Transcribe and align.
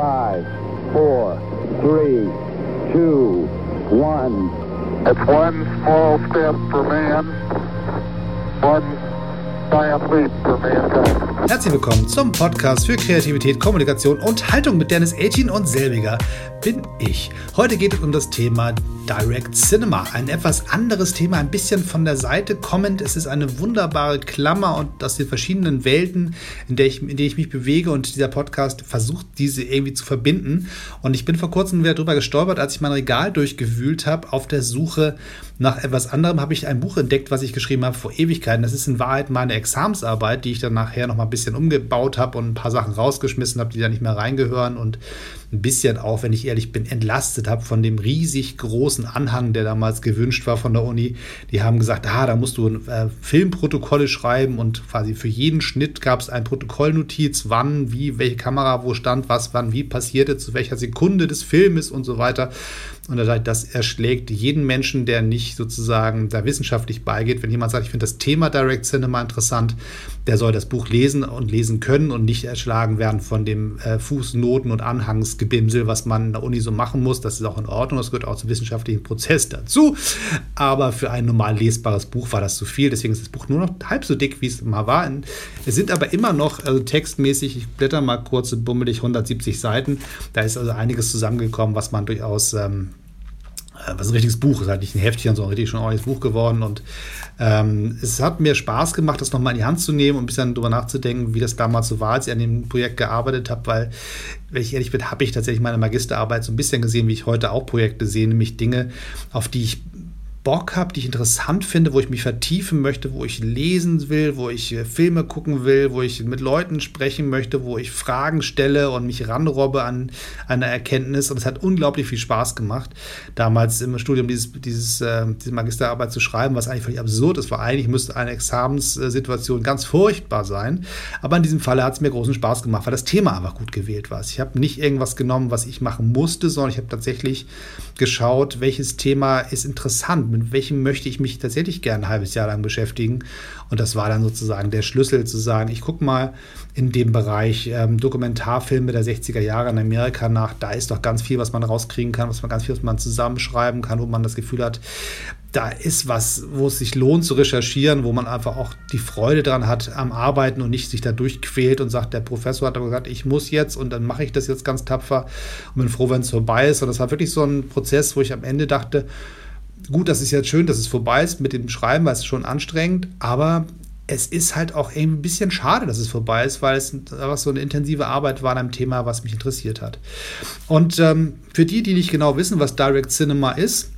Five, 0.00 0.46
four, 0.94 1.36
three, 1.82 2.24
two, 2.90 3.46
one. 3.90 4.48
It's 5.06 5.20
one 5.28 5.62
small 5.82 6.18
step 6.30 6.54
for 6.70 6.84
man, 6.84 7.26
one 8.62 8.96
giant 9.70 10.10
leap 10.10 10.30
for 10.42 10.56
mankind. 10.56 11.29
Herzlich 11.50 11.72
willkommen 11.72 12.06
zum 12.06 12.30
Podcast 12.30 12.86
für 12.86 12.94
Kreativität, 12.94 13.58
Kommunikation 13.58 14.20
und 14.20 14.52
Haltung 14.52 14.76
mit 14.76 14.92
Dennis 14.92 15.12
18 15.12 15.50
und 15.50 15.66
selbiger 15.66 16.16
bin 16.62 16.82
ich. 17.00 17.30
Heute 17.56 17.76
geht 17.76 17.94
es 17.94 17.98
um 17.98 18.12
das 18.12 18.30
Thema 18.30 18.72
Direct 19.08 19.56
Cinema. 19.56 20.04
Ein 20.12 20.28
etwas 20.28 20.68
anderes 20.68 21.12
Thema, 21.12 21.38
ein 21.38 21.50
bisschen 21.50 21.82
von 21.82 22.04
der 22.04 22.16
Seite 22.16 22.54
kommend. 22.54 23.00
Es 23.00 23.16
ist 23.16 23.26
eine 23.26 23.58
wunderbare 23.58 24.20
Klammer 24.20 24.76
und 24.76 25.02
aus 25.02 25.16
den 25.16 25.26
verschiedenen 25.26 25.84
Welten, 25.84 26.36
in 26.68 26.76
der 26.76 26.86
ich, 26.86 27.02
in 27.02 27.16
der 27.16 27.26
ich 27.26 27.36
mich 27.36 27.48
bewege 27.48 27.90
und 27.90 28.14
dieser 28.14 28.28
Podcast 28.28 28.82
versucht, 28.82 29.26
diese 29.38 29.64
irgendwie 29.64 29.94
zu 29.94 30.04
verbinden. 30.04 30.68
Und 31.02 31.14
ich 31.14 31.24
bin 31.24 31.34
vor 31.34 31.50
kurzem 31.50 31.80
wieder 31.80 31.94
darüber 31.94 32.14
gestolpert, 32.14 32.60
als 32.60 32.76
ich 32.76 32.80
mein 32.80 32.92
Regal 32.92 33.32
durchgewühlt 33.32 34.06
habe 34.06 34.32
auf 34.32 34.46
der 34.46 34.62
Suche 34.62 35.16
nach 35.16 35.20
etwas 35.60 36.10
anderem, 36.10 36.40
habe 36.40 36.54
ich 36.54 36.66
ein 36.66 36.80
Buch 36.80 36.96
entdeckt, 36.96 37.30
was 37.30 37.42
ich 37.42 37.52
geschrieben 37.52 37.84
habe 37.84 37.96
vor 37.96 38.12
Ewigkeiten. 38.16 38.62
Das 38.62 38.72
ist 38.72 38.88
in 38.88 38.98
Wahrheit 38.98 39.28
meine 39.28 39.52
Examsarbeit, 39.52 40.44
die 40.46 40.52
ich 40.52 40.58
dann 40.58 40.72
nachher 40.72 41.06
noch 41.06 41.16
mal 41.16 41.24
ein 41.24 41.30
bisschen 41.30 41.54
umgebaut 41.54 42.16
habe 42.16 42.38
und 42.38 42.48
ein 42.48 42.54
paar 42.54 42.70
Sachen 42.70 42.94
rausgeschmissen 42.94 43.60
habe, 43.60 43.70
die 43.70 43.78
da 43.78 43.90
nicht 43.90 44.00
mehr 44.00 44.16
reingehören 44.16 44.78
und 44.78 44.98
ein 45.52 45.62
bisschen 45.62 45.98
auch, 45.98 46.22
wenn 46.22 46.32
ich 46.32 46.46
ehrlich 46.46 46.70
bin, 46.70 46.86
entlastet 46.86 47.48
habe 47.48 47.62
von 47.62 47.82
dem 47.82 47.98
riesig 47.98 48.56
großen 48.56 49.04
Anhang, 49.04 49.52
der 49.52 49.64
damals 49.64 50.00
gewünscht 50.00 50.46
war 50.46 50.56
von 50.56 50.72
der 50.72 50.84
Uni. 50.84 51.16
Die 51.50 51.62
haben 51.62 51.78
gesagt, 51.78 52.06
ah, 52.06 52.26
da 52.26 52.36
musst 52.36 52.56
du 52.56 52.68
äh, 52.68 53.08
Filmprotokolle 53.20 54.06
schreiben 54.06 54.58
und 54.58 54.88
quasi 54.88 55.14
für 55.14 55.28
jeden 55.28 55.60
Schnitt 55.60 56.00
gab 56.00 56.20
es 56.20 56.30
ein 56.30 56.44
Protokollnotiz, 56.44 57.48
wann, 57.48 57.92
wie, 57.92 58.18
welche 58.18 58.36
Kamera 58.36 58.84
wo 58.84 58.94
stand, 58.94 59.28
was, 59.28 59.52
wann, 59.52 59.72
wie 59.72 59.84
passierte, 59.84 60.38
zu 60.38 60.54
welcher 60.54 60.76
Sekunde 60.76 61.26
des 61.26 61.42
Filmes 61.42 61.90
und 61.90 62.04
so 62.04 62.16
weiter. 62.16 62.50
Und 63.10 63.18
das 63.18 63.64
erschlägt 63.64 64.30
jeden 64.30 64.64
Menschen, 64.64 65.04
der 65.04 65.20
nicht 65.20 65.56
sozusagen 65.56 66.28
da 66.28 66.44
wissenschaftlich 66.44 67.04
beigeht. 67.04 67.42
Wenn 67.42 67.50
jemand 67.50 67.72
sagt, 67.72 67.84
ich 67.84 67.90
finde 67.90 68.04
das 68.04 68.18
Thema 68.18 68.50
Direct 68.50 68.84
Cinema 68.84 69.20
interessant, 69.20 69.74
der 70.28 70.36
soll 70.36 70.52
das 70.52 70.66
Buch 70.66 70.88
lesen 70.88 71.24
und 71.24 71.50
lesen 71.50 71.80
können 71.80 72.12
und 72.12 72.24
nicht 72.24 72.44
erschlagen 72.44 72.98
werden 72.98 73.20
von 73.20 73.44
dem 73.44 73.78
äh, 73.80 73.98
Fußnoten- 73.98 74.70
und 74.70 74.80
Anhangsgebimsel, 74.80 75.88
was 75.88 76.06
man 76.06 76.26
in 76.26 76.32
der 76.34 76.44
Uni 76.44 76.60
so 76.60 76.70
machen 76.70 77.02
muss. 77.02 77.20
Das 77.20 77.40
ist 77.40 77.46
auch 77.46 77.58
in 77.58 77.66
Ordnung, 77.66 77.98
das 77.98 78.12
gehört 78.12 78.28
auch 78.28 78.36
zum 78.36 78.48
wissenschaftlichen 78.48 79.02
Prozess 79.02 79.48
dazu. 79.48 79.96
Aber 80.54 80.92
für 80.92 81.10
ein 81.10 81.24
normal 81.24 81.58
lesbares 81.58 82.06
Buch 82.06 82.30
war 82.32 82.40
das 82.40 82.56
zu 82.56 82.64
viel. 82.64 82.90
Deswegen 82.90 83.12
ist 83.12 83.22
das 83.22 83.28
Buch 83.28 83.48
nur 83.48 83.58
noch 83.58 83.74
halb 83.86 84.04
so 84.04 84.14
dick, 84.14 84.40
wie 84.40 84.46
es 84.46 84.62
mal 84.62 84.86
war. 84.86 85.10
Es 85.66 85.74
sind 85.74 85.90
aber 85.90 86.12
immer 86.12 86.32
noch, 86.32 86.64
also 86.64 86.78
textmäßig, 86.78 87.56
ich 87.56 87.66
blätter 87.66 88.00
mal 88.00 88.18
kurz, 88.18 88.54
bummelig 88.54 88.98
170 88.98 89.58
Seiten. 89.58 89.98
Da 90.32 90.42
ist 90.42 90.56
also 90.56 90.70
einiges 90.70 91.10
zusammengekommen, 91.10 91.74
was 91.74 91.90
man 91.90 92.06
durchaus 92.06 92.52
ähm, 92.52 92.90
äh, 92.90 92.99
was 93.96 94.08
ein 94.08 94.12
richtiges 94.12 94.38
Buch 94.38 94.60
ist, 94.60 94.68
halt 94.68 94.80
nicht 94.80 94.94
ein 94.94 95.00
Heftchen, 95.00 95.34
sondern 95.34 95.50
richtig 95.50 95.70
schon 95.70 95.80
ein 95.80 95.84
ordentliches 95.84 96.12
Buch 96.12 96.20
geworden. 96.20 96.62
Und 96.62 96.82
ähm, 97.38 97.98
es 98.02 98.20
hat 98.20 98.40
mir 98.40 98.54
Spaß 98.54 98.94
gemacht, 98.94 99.20
das 99.20 99.32
nochmal 99.32 99.52
in 99.52 99.58
die 99.58 99.64
Hand 99.64 99.80
zu 99.80 99.92
nehmen 99.92 100.18
und 100.18 100.24
ein 100.24 100.26
bisschen 100.26 100.54
darüber 100.54 100.70
nachzudenken, 100.70 101.34
wie 101.34 101.40
das 101.40 101.56
damals 101.56 101.88
so 101.88 102.00
war, 102.00 102.14
als 102.14 102.26
ich 102.26 102.32
an 102.32 102.38
dem 102.38 102.68
Projekt 102.68 102.96
gearbeitet 102.96 103.50
habe, 103.50 103.66
weil, 103.66 103.90
wenn 104.50 104.62
ich 104.62 104.74
ehrlich 104.74 104.90
bin, 104.90 105.10
habe 105.10 105.24
ich 105.24 105.32
tatsächlich 105.32 105.62
meine 105.62 105.78
Magisterarbeit 105.78 106.44
so 106.44 106.52
ein 106.52 106.56
bisschen 106.56 106.82
gesehen, 106.82 107.08
wie 107.08 107.12
ich 107.12 107.26
heute 107.26 107.50
auch 107.50 107.66
Projekte 107.66 108.06
sehe, 108.06 108.28
nämlich 108.28 108.56
Dinge, 108.56 108.90
auf 109.32 109.48
die 109.48 109.62
ich 109.62 109.82
Bock 110.42 110.74
habe, 110.74 110.94
die 110.94 111.00
ich 111.00 111.06
interessant 111.06 111.66
finde, 111.66 111.92
wo 111.92 112.00
ich 112.00 112.08
mich 112.08 112.22
vertiefen 112.22 112.80
möchte, 112.80 113.12
wo 113.12 113.26
ich 113.26 113.40
lesen 113.40 114.08
will, 114.08 114.36
wo 114.36 114.48
ich 114.48 114.72
äh, 114.72 114.86
Filme 114.86 115.24
gucken 115.24 115.64
will, 115.66 115.90
wo 115.90 116.00
ich 116.00 116.24
mit 116.24 116.40
Leuten 116.40 116.80
sprechen 116.80 117.28
möchte, 117.28 117.62
wo 117.62 117.76
ich 117.76 117.90
Fragen 117.90 118.40
stelle 118.40 118.90
und 118.90 119.04
mich 119.04 119.28
ranrobbe 119.28 119.82
an 119.82 120.10
eine 120.48 120.64
Erkenntnis. 120.64 121.30
Und 121.30 121.36
es 121.36 121.44
hat 121.44 121.62
unglaublich 121.62 122.06
viel 122.06 122.16
Spaß 122.16 122.56
gemacht, 122.56 122.90
damals 123.34 123.82
im 123.82 123.98
Studium 123.98 124.28
dieses, 124.28 124.50
dieses, 124.52 125.02
äh, 125.02 125.26
diese 125.38 125.52
Magisterarbeit 125.52 126.10
zu 126.10 126.20
schreiben, 126.20 126.54
was 126.54 126.68
eigentlich 126.68 126.84
völlig 126.84 127.00
absurd 127.00 127.36
ist, 127.36 127.50
weil 127.50 127.60
eigentlich 127.60 127.88
müsste 127.88 128.16
eine 128.16 128.30
Examenssituation 128.30 129.62
ganz 129.62 129.84
furchtbar 129.84 130.46
sein. 130.46 130.86
Aber 131.20 131.36
in 131.36 131.42
diesem 131.42 131.60
Falle 131.60 131.84
hat 131.84 131.92
es 131.92 132.00
mir 132.00 132.10
großen 132.10 132.32
Spaß 132.32 132.62
gemacht, 132.62 132.86
weil 132.86 132.92
das 132.92 133.04
Thema 133.04 133.36
einfach 133.36 133.56
gut 133.56 133.72
gewählt 133.72 134.10
war. 134.10 134.22
Ich 134.22 134.40
habe 134.40 134.58
nicht 134.58 134.80
irgendwas 134.80 135.16
genommen, 135.16 135.50
was 135.50 135.66
ich 135.66 135.82
machen 135.82 136.12
musste, 136.12 136.48
sondern 136.48 136.70
ich 136.70 136.78
habe 136.78 136.88
tatsächlich 136.88 137.44
geschaut, 137.98 138.60
welches 138.60 138.96
Thema 138.96 139.40
ist 139.40 139.66
interessant 139.66 140.29
mit 140.30 140.52
welchem 140.52 140.82
möchte 140.82 141.08
ich 141.08 141.20
mich 141.20 141.38
tatsächlich 141.38 141.82
gern 141.82 142.04
ein 142.04 142.08
halbes 142.08 142.34
Jahr 142.34 142.46
lang 142.46 142.62
beschäftigen. 142.62 143.20
Und 143.70 143.80
das 143.80 143.96
war 143.96 144.08
dann 144.08 144.22
sozusagen 144.22 144.70
der 144.70 144.82
Schlüssel 144.82 145.24
zu 145.24 145.38
sagen, 145.38 145.70
ich 145.70 145.80
gucke 145.80 146.04
mal 146.04 146.34
in 146.74 146.92
dem 146.92 147.12
Bereich 147.12 147.68
ähm, 147.72 147.98
Dokumentarfilme 147.98 148.92
der 148.92 149.04
60er 149.04 149.40
Jahre 149.40 149.70
in 149.70 149.78
Amerika 149.78 150.28
nach. 150.28 150.54
Da 150.54 150.70
ist 150.72 150.90
doch 150.90 151.02
ganz 151.02 151.22
viel, 151.22 151.38
was 151.38 151.52
man 151.52 151.62
rauskriegen 151.62 152.12
kann, 152.12 152.28
was 152.28 152.42
man 152.42 152.48
ganz 152.48 152.64
viel, 152.64 152.74
was 152.74 152.82
man 152.82 152.98
zusammenschreiben 152.98 153.82
kann, 153.82 154.00
wo 154.00 154.06
man 154.06 154.22
das 154.22 154.34
Gefühl 154.34 154.64
hat, 154.64 154.80
da 155.52 155.68
ist 155.68 156.06
was, 156.06 156.44
wo 156.52 156.68
es 156.68 156.78
sich 156.78 156.94
lohnt 156.94 157.24
zu 157.24 157.34
recherchieren, 157.34 158.04
wo 158.04 158.12
man 158.12 158.26
einfach 158.26 158.56
auch 158.56 158.74
die 158.92 158.98
Freude 158.98 159.42
dran 159.42 159.66
hat 159.66 159.94
am 159.96 160.12
Arbeiten 160.12 160.62
und 160.62 160.70
nicht 160.70 160.90
sich 160.90 161.00
da 161.00 161.10
durchquält 161.10 161.80
und 161.80 161.90
sagt, 161.90 162.14
der 162.14 162.20
Professor 162.20 162.68
hat 162.68 162.76
aber 162.76 162.86
gesagt, 162.86 163.08
ich 163.08 163.24
muss 163.24 163.50
jetzt 163.50 163.76
und 163.76 163.90
dann 163.90 164.04
mache 164.04 164.22
ich 164.22 164.32
das 164.32 164.46
jetzt 164.46 164.64
ganz 164.64 164.84
tapfer 164.84 165.26
und 165.74 165.82
bin 165.82 165.88
froh, 165.88 166.08
wenn 166.08 166.20
es 166.20 166.30
vorbei 166.30 166.68
ist. 166.68 166.82
Und 166.82 166.88
das 166.88 167.00
war 167.00 167.10
wirklich 167.10 167.32
so 167.32 167.42
ein 167.42 167.68
Prozess, 167.68 168.14
wo 168.14 168.20
ich 168.20 168.32
am 168.32 168.44
Ende 168.44 168.68
dachte, 168.68 169.06
gut, 169.90 170.08
das 170.08 170.20
ist 170.20 170.30
jetzt 170.30 170.48
schön, 170.48 170.66
dass 170.66 170.78
es 170.78 170.86
vorbei 170.86 171.22
ist 171.22 171.40
mit 171.40 171.52
dem 171.52 171.68
Schreiben, 171.68 172.04
weil 172.04 172.12
es 172.12 172.24
schon 172.24 172.44
anstrengend, 172.44 173.08
aber 173.18 173.66
es 174.06 174.26
ist 174.26 174.56
halt 174.56 174.74
auch 174.74 174.90
irgendwie 174.90 175.18
ein 175.18 175.22
bisschen 175.22 175.50
schade, 175.50 175.86
dass 175.86 175.98
es 175.98 176.08
vorbei 176.08 176.44
ist, 176.44 176.62
weil 176.62 176.76
es 176.76 176.92
einfach 176.92 177.38
so 177.38 177.50
eine 177.50 177.60
intensive 177.60 178.06
Arbeit 178.06 178.42
war 178.42 178.52
an 178.52 178.58
einem 178.58 178.72
Thema, 178.72 179.06
was 179.06 179.22
mich 179.22 179.32
interessiert 179.32 179.80
hat. 179.80 179.98
Und 180.66 180.98
ähm, 180.98 181.34
für 181.54 181.64
die, 181.64 181.82
die 181.82 181.94
nicht 181.94 182.10
genau 182.10 182.36
wissen, 182.36 182.58
was 182.58 182.74
Direct 182.74 183.12
Cinema 183.12 183.52
ist, 183.52 183.90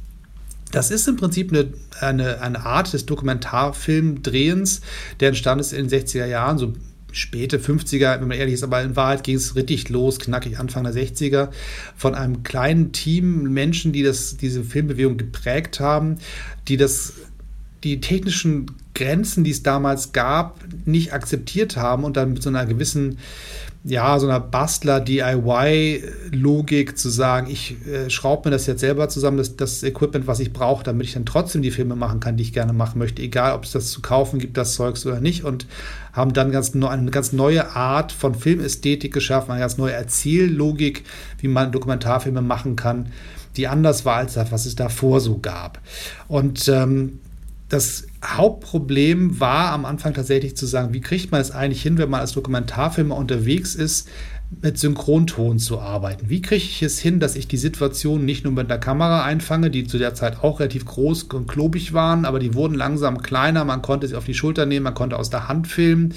das 0.70 0.90
ist 0.90 1.08
im 1.08 1.16
Prinzip 1.16 1.50
eine, 1.52 1.72
eine, 2.00 2.40
eine 2.40 2.64
Art 2.64 2.92
des 2.92 3.06
Dokumentarfilmdrehens, 3.06 4.80
der 5.20 5.28
entstanden 5.28 5.60
ist 5.60 5.72
in 5.72 5.88
den 5.88 6.00
60er 6.00 6.26
Jahren, 6.26 6.58
so 6.58 6.74
späte 7.12 7.58
50er, 7.58 8.20
wenn 8.20 8.28
man 8.28 8.38
ehrlich 8.38 8.54
ist, 8.54 8.64
aber 8.64 8.82
in 8.82 8.96
Wahrheit 8.96 9.24
ging 9.24 9.36
es 9.36 9.54
richtig 9.54 9.88
los, 9.88 10.18
knackig 10.18 10.58
Anfang 10.58 10.84
der 10.84 10.94
60er, 10.94 11.50
von 11.96 12.14
einem 12.14 12.42
kleinen 12.42 12.92
Team 12.92 13.52
Menschen, 13.52 13.92
die 13.92 14.02
das, 14.02 14.36
diese 14.36 14.64
Filmbewegung 14.64 15.16
geprägt 15.16 15.80
haben, 15.80 16.18
die 16.68 16.76
das, 16.76 17.14
die 17.84 18.00
technischen 18.00 18.66
Grenzen, 18.94 19.44
die 19.44 19.50
es 19.50 19.62
damals 19.62 20.12
gab, 20.12 20.58
nicht 20.84 21.12
akzeptiert 21.12 21.76
haben 21.76 22.04
und 22.04 22.16
dann 22.16 22.32
mit 22.32 22.42
so 22.42 22.50
einer 22.50 22.66
gewissen 22.66 23.18
ja, 23.84 24.18
so 24.18 24.26
einer 24.28 24.38
Bastler-DIY-Logik 24.38 26.96
zu 26.96 27.08
sagen, 27.08 27.48
ich 27.50 27.84
äh, 27.86 28.08
schraube 28.10 28.48
mir 28.48 28.52
das 28.52 28.66
jetzt 28.66 28.78
selber 28.80 29.08
zusammen, 29.08 29.38
das, 29.38 29.56
das 29.56 29.82
Equipment, 29.82 30.28
was 30.28 30.38
ich 30.38 30.52
brauche, 30.52 30.84
damit 30.84 31.08
ich 31.08 31.14
dann 31.14 31.26
trotzdem 31.26 31.62
die 31.62 31.72
Filme 31.72 31.96
machen 31.96 32.20
kann, 32.20 32.36
die 32.36 32.44
ich 32.44 32.52
gerne 32.52 32.72
machen 32.72 33.00
möchte, 33.00 33.22
egal 33.22 33.54
ob 33.54 33.64
es 33.64 33.72
das 33.72 33.90
zu 33.90 34.00
kaufen 34.00 34.38
gibt, 34.38 34.56
das 34.56 34.74
Zeugs 34.74 35.04
oder 35.04 35.20
nicht. 35.20 35.42
Und 35.42 35.66
haben 36.12 36.32
dann 36.32 36.52
ganz 36.52 36.74
eine 36.74 37.10
ganz 37.10 37.32
neue 37.32 37.74
Art 37.74 38.12
von 38.12 38.34
Filmästhetik 38.34 39.12
geschaffen, 39.12 39.50
eine 39.50 39.60
ganz 39.60 39.78
neue 39.78 39.92
Erzähllogik, 39.92 41.04
wie 41.38 41.48
man 41.48 41.72
Dokumentarfilme 41.72 42.42
machen 42.42 42.76
kann, 42.76 43.08
die 43.56 43.68
anders 43.68 44.04
war 44.04 44.16
als 44.16 44.34
das, 44.34 44.52
was 44.52 44.66
es 44.66 44.76
davor 44.76 45.20
so 45.20 45.38
gab. 45.38 45.80
Und 46.28 46.68
ähm, 46.68 47.20
das 47.68 48.06
Hauptproblem 48.22 49.40
war 49.40 49.72
am 49.72 49.86
Anfang 49.86 50.12
tatsächlich 50.12 50.56
zu 50.56 50.66
sagen, 50.66 50.92
wie 50.92 51.00
kriegt 51.00 51.32
man 51.32 51.40
es 51.40 51.50
eigentlich 51.50 51.80
hin, 51.80 51.96
wenn 51.96 52.10
man 52.10 52.20
als 52.20 52.32
Dokumentarfilmer 52.32 53.16
unterwegs 53.16 53.74
ist, 53.74 54.08
mit 54.60 54.78
Synchronton 54.78 55.58
zu 55.58 55.80
arbeiten. 55.80 56.28
Wie 56.28 56.42
kriege 56.42 56.62
ich 56.62 56.82
es 56.82 56.98
hin, 56.98 57.20
dass 57.20 57.36
ich 57.36 57.48
die 57.48 57.56
Situation 57.56 58.24
nicht 58.24 58.44
nur 58.44 58.52
mit 58.52 58.70
einer 58.70 58.78
Kamera 58.78 59.24
einfange, 59.24 59.70
die 59.70 59.86
zu 59.86 59.98
der 59.98 60.14
Zeit 60.14 60.42
auch 60.42 60.60
relativ 60.60 60.84
groß 60.84 61.24
und 61.24 61.48
klobig 61.48 61.92
waren, 61.92 62.24
aber 62.24 62.38
die 62.38 62.54
wurden 62.54 62.74
langsam 62.74 63.22
kleiner, 63.22 63.64
man 63.64 63.82
konnte 63.82 64.06
sie 64.08 64.16
auf 64.16 64.24
die 64.24 64.34
Schulter 64.34 64.66
nehmen, 64.66 64.84
man 64.84 64.94
konnte 64.94 65.18
aus 65.18 65.30
der 65.30 65.48
Hand 65.48 65.68
filmen. 65.68 66.14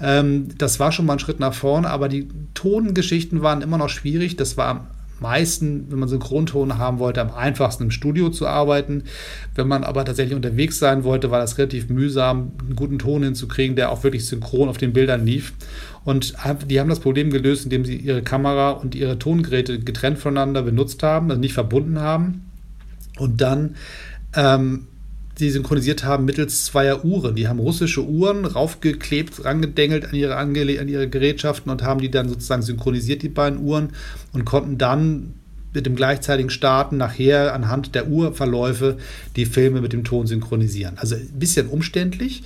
Ähm, 0.00 0.48
das 0.58 0.78
war 0.78 0.92
schon 0.92 1.06
mal 1.06 1.14
ein 1.14 1.18
Schritt 1.18 1.40
nach 1.40 1.54
vorne, 1.54 1.88
aber 1.88 2.08
die 2.08 2.28
Tongeschichten 2.54 3.42
waren 3.42 3.62
immer 3.62 3.78
noch 3.78 3.88
schwierig. 3.88 4.36
Das 4.36 4.56
war 4.56 4.86
meisten, 5.20 5.86
wenn 5.90 5.98
man 5.98 6.08
Synchronton 6.08 6.78
haben 6.78 6.98
wollte, 6.98 7.20
am 7.20 7.30
einfachsten 7.30 7.84
im 7.84 7.90
Studio 7.90 8.30
zu 8.30 8.46
arbeiten. 8.46 9.04
Wenn 9.54 9.68
man 9.68 9.84
aber 9.84 10.04
tatsächlich 10.04 10.34
unterwegs 10.34 10.78
sein 10.78 11.04
wollte, 11.04 11.30
war 11.30 11.40
das 11.40 11.58
relativ 11.58 11.88
mühsam, 11.88 12.52
einen 12.60 12.76
guten 12.76 12.98
Ton 12.98 13.22
hinzukriegen, 13.22 13.76
der 13.76 13.90
auch 13.90 14.04
wirklich 14.04 14.26
synchron 14.26 14.68
auf 14.68 14.78
den 14.78 14.92
Bildern 14.92 15.24
lief. 15.24 15.52
Und 16.04 16.34
die 16.68 16.80
haben 16.80 16.88
das 16.88 17.00
Problem 17.00 17.30
gelöst, 17.30 17.64
indem 17.64 17.84
sie 17.84 17.96
ihre 17.96 18.22
Kamera 18.22 18.70
und 18.70 18.94
ihre 18.94 19.18
Tongeräte 19.18 19.80
getrennt 19.80 20.18
voneinander 20.18 20.62
benutzt 20.62 21.02
haben, 21.02 21.30
also 21.30 21.40
nicht 21.40 21.54
verbunden 21.54 22.00
haben. 22.00 22.46
Und 23.18 23.40
dann 23.40 23.76
ähm, 24.34 24.86
die 25.40 25.50
synchronisiert 25.50 26.04
haben 26.04 26.24
mittels 26.24 26.66
zweier 26.66 27.04
Uhren. 27.04 27.34
Die 27.34 27.48
haben 27.48 27.58
russische 27.58 28.04
Uhren 28.04 28.44
raufgeklebt, 28.44 29.44
rangedengelt 29.44 30.06
an 30.06 30.14
ihre, 30.14 30.36
an 30.36 30.54
ihre 30.54 31.08
Gerätschaften 31.08 31.70
und 31.70 31.82
haben 31.82 32.00
die 32.00 32.10
dann 32.10 32.28
sozusagen 32.28 32.62
synchronisiert, 32.62 33.22
die 33.22 33.28
beiden 33.28 33.60
Uhren, 33.60 33.90
und 34.32 34.44
konnten 34.44 34.78
dann 34.78 35.34
mit 35.72 35.86
dem 35.86 35.96
gleichzeitigen 35.96 36.50
Starten 36.50 36.96
nachher 36.96 37.54
anhand 37.54 37.94
der 37.94 38.08
Uhrverläufe 38.08 38.96
die 39.36 39.46
Filme 39.46 39.80
mit 39.80 39.92
dem 39.92 40.04
Ton 40.04 40.26
synchronisieren. 40.26 40.98
Also 40.98 41.14
ein 41.14 41.38
bisschen 41.38 41.68
umständlich, 41.68 42.42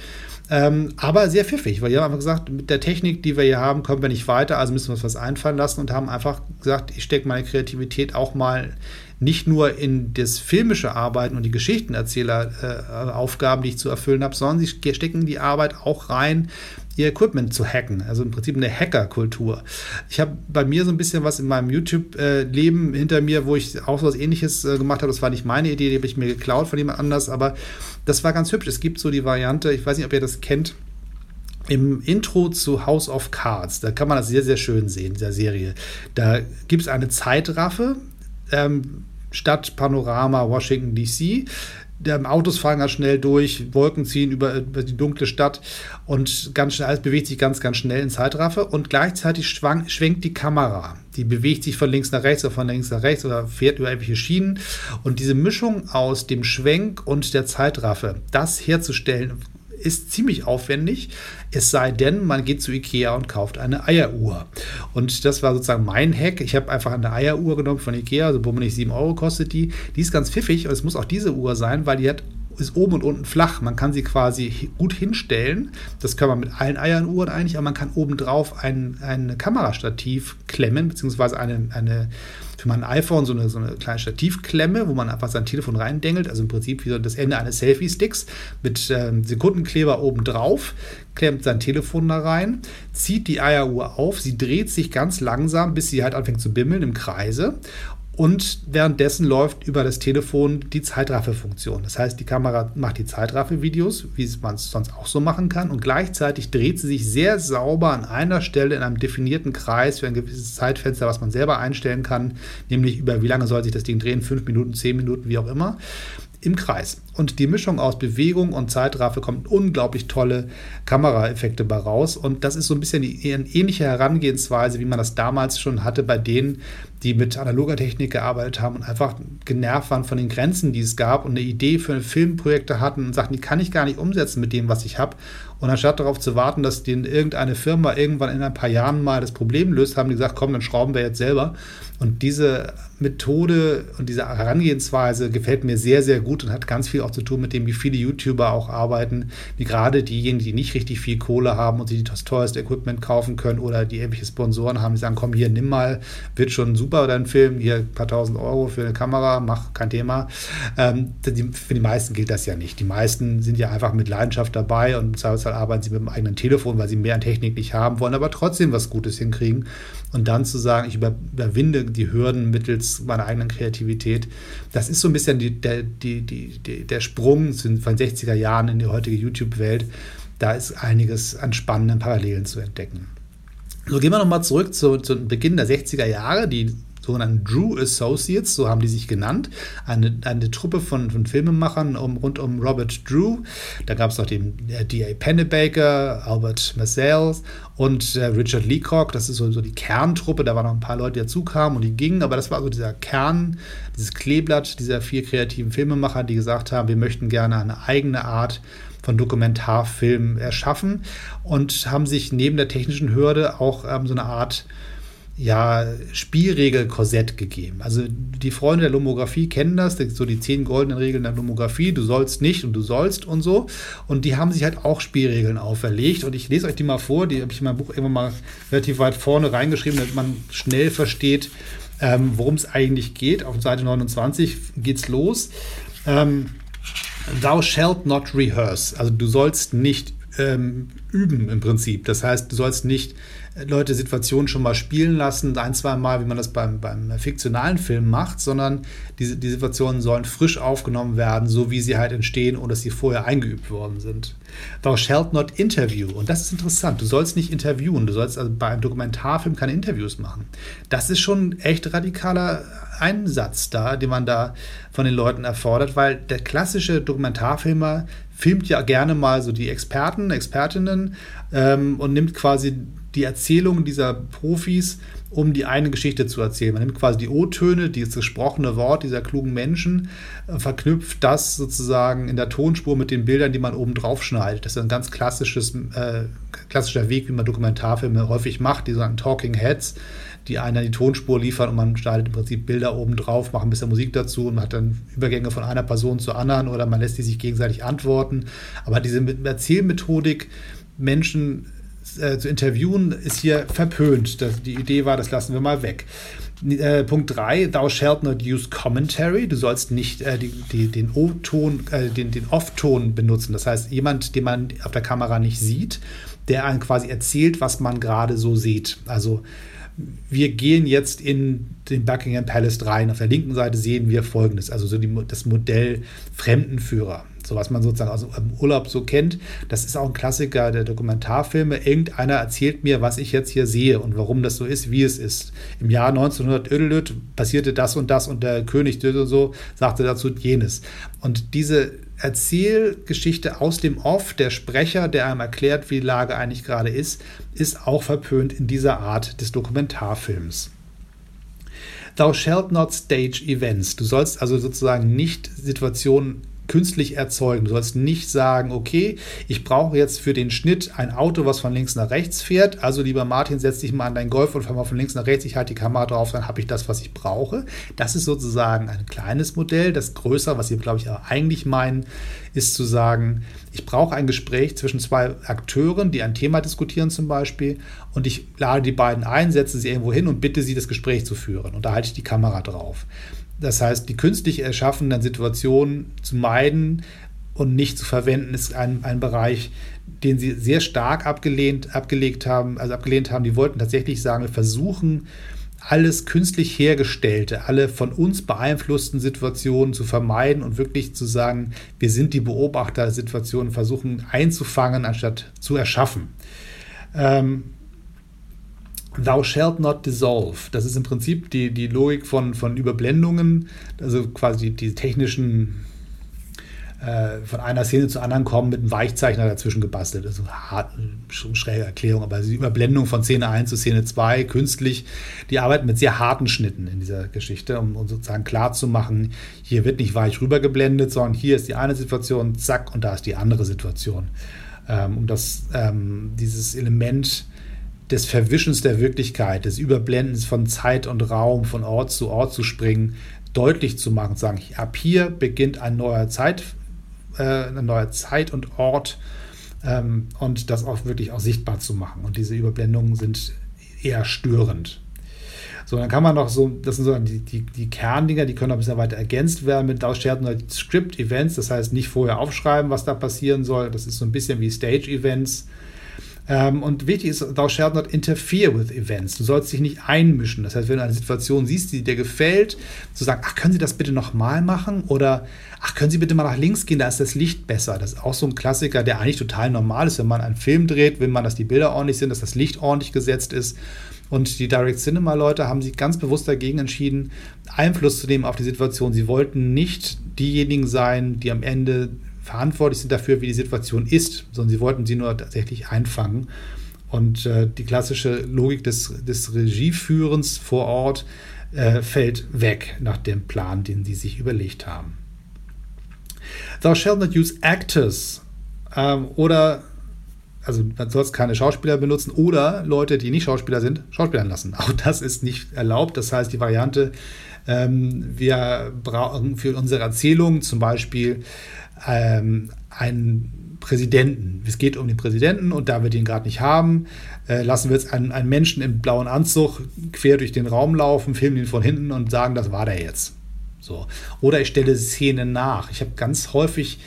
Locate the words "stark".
390.81-391.27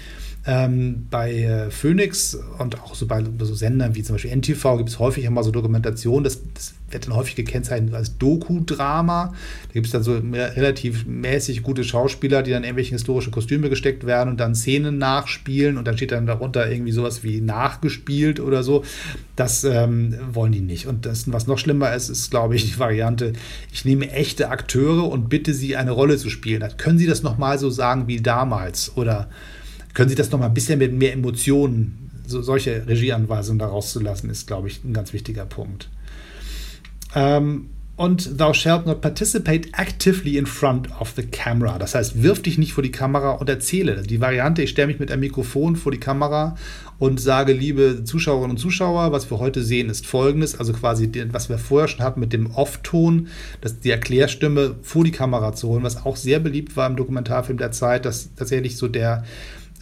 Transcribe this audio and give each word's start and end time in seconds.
ähm, 0.48 1.08
bei 1.12 1.34
äh, 1.44 1.70
Phoenix 1.70 2.40
und 2.58 2.82
auch 2.82 2.96
so 2.96 3.06
bei 3.06 3.22
so 3.40 3.54
Sendern 3.54 3.96
wie 3.96 4.04
zum 4.04 4.16
Beispiel 4.16 4.32
NTV 4.32 4.78
gibt 4.78 4.90
es 4.90 4.98
häufig 4.98 5.26
immer 5.26 5.44
so 5.44 5.52
Dokumentationen. 5.52 6.24
Das, 6.24 6.42
das, 6.54 6.74
wird 6.90 7.06
dann 7.06 7.16
häufig 7.16 7.36
gekennzeichnet 7.36 7.94
als 7.94 8.18
Doku-Drama. 8.18 9.34
Da 9.68 9.74
gibt 9.74 9.88
es 9.88 9.92
dann 9.92 10.04
so 10.04 10.22
relativ 10.32 11.06
mäßig 11.06 11.62
gute 11.62 11.84
Schauspieler, 11.84 12.44
die 12.44 12.52
dann 12.52 12.64
irgendwelche 12.64 12.92
historische 12.92 13.30
Kostüme 13.30 13.70
gesteckt 13.70 14.06
werden 14.06 14.30
und 14.30 14.40
dann 14.40 14.56
Szenen 14.56 14.98
nachspielen 14.98 15.78
und 15.78 15.86
dann 15.86 15.98
steht 15.98 16.14
dann 16.14 16.26
darunter 16.26 16.72
irgendwie 16.72 16.94
sowas 16.94 17.26
wie 17.26 17.42
nachgespielt 17.42 18.40
oder 18.40 18.64
so. 18.64 18.86
Das 19.36 19.66
ähm, 19.66 20.16
wollen 20.32 20.54
die 20.54 20.62
nicht. 20.62 20.88
Und 20.88 21.06
das, 21.06 21.30
was 21.30 21.46
noch 21.46 21.58
schlimmer 21.58 21.94
ist, 21.94 22.08
ist, 22.08 22.32
glaube 22.32 22.56
ich, 22.56 22.72
die 22.72 22.80
Variante, 22.80 23.34
ich 23.74 23.84
nehme 23.84 24.10
echte 24.12 24.50
Akteure 24.50 25.10
und 25.10 25.28
bitte 25.28 25.54
sie, 25.54 25.76
eine 25.76 25.92
Rolle 25.92 26.16
zu 26.16 26.30
spielen. 26.30 26.62
Dann 26.62 26.78
können 26.78 26.98
sie 26.98 27.08
das 27.08 27.22
nochmal 27.22 27.60
so 27.60 27.70
sagen 27.70 28.08
wie 28.08 28.22
damals 28.22 28.96
oder 28.96 29.28
können 29.98 30.10
Sie 30.10 30.16
das 30.16 30.30
noch 30.30 30.38
mal 30.38 30.46
ein 30.46 30.54
bisschen 30.54 30.78
mit 30.78 30.94
mehr 30.94 31.12
Emotionen, 31.12 32.12
so, 32.28 32.44
solche 32.44 32.86
Regieanweisungen 32.88 33.58
daraus 33.58 33.94
zu 33.94 34.00
lassen, 34.00 34.30
ist, 34.30 34.46
glaube 34.46 34.68
ich, 34.68 34.84
ein 34.84 34.94
ganz 34.94 35.12
wichtiger 35.12 35.44
Punkt. 35.44 35.90
Ähm, 37.16 37.70
und 37.96 38.40
thou 38.40 38.54
shalt 38.54 38.86
not 38.86 39.02
participate 39.02 39.70
actively 39.74 40.38
in 40.38 40.46
front 40.46 40.88
of 41.02 41.14
the 41.16 41.24
camera. 41.24 41.80
Das 41.80 41.96
heißt, 41.96 42.22
wirf 42.22 42.44
dich 42.44 42.60
nicht 42.60 42.74
vor 42.74 42.84
die 42.84 42.92
Kamera 42.92 43.32
und 43.32 43.50
erzähle. 43.50 44.04
Die 44.04 44.22
Variante, 44.22 44.62
ich 44.62 44.70
stelle 44.70 44.86
mich 44.86 45.00
mit 45.00 45.12
einem 45.12 45.22
Mikrofon 45.22 45.76
vor 45.76 45.92
die 45.92 46.00
Kamera 46.00 46.56
und 47.00 47.20
sage, 47.20 47.54
liebe 47.54 48.04
Zuschauerinnen 48.04 48.52
und 48.52 48.58
Zuschauer, 48.60 49.12
was 49.12 49.32
wir 49.32 49.40
heute 49.40 49.64
sehen, 49.64 49.90
ist 49.90 50.06
folgendes. 50.06 50.60
Also 50.60 50.74
quasi, 50.74 51.10
was 51.32 51.50
wir 51.50 51.58
vorher 51.58 51.88
schon 51.88 52.06
hatten 52.06 52.20
mit 52.20 52.34
dem 52.34 52.52
Off-Ton, 52.52 53.30
die 53.84 53.90
Erklärstimme 53.90 54.76
vor 54.84 55.04
die 55.04 55.12
Kamera 55.12 55.54
zu 55.54 55.70
holen, 55.70 55.82
was 55.82 56.06
auch 56.06 56.18
sehr 56.18 56.40
beliebt 56.40 56.78
war 56.78 56.86
im 56.86 56.98
Dokumentarfilm 56.98 57.58
der 57.58 57.72
Zeit, 57.72 58.06
dass 58.06 58.30
tatsächlich 58.36 58.78
so 58.78 58.88
der 58.88 59.24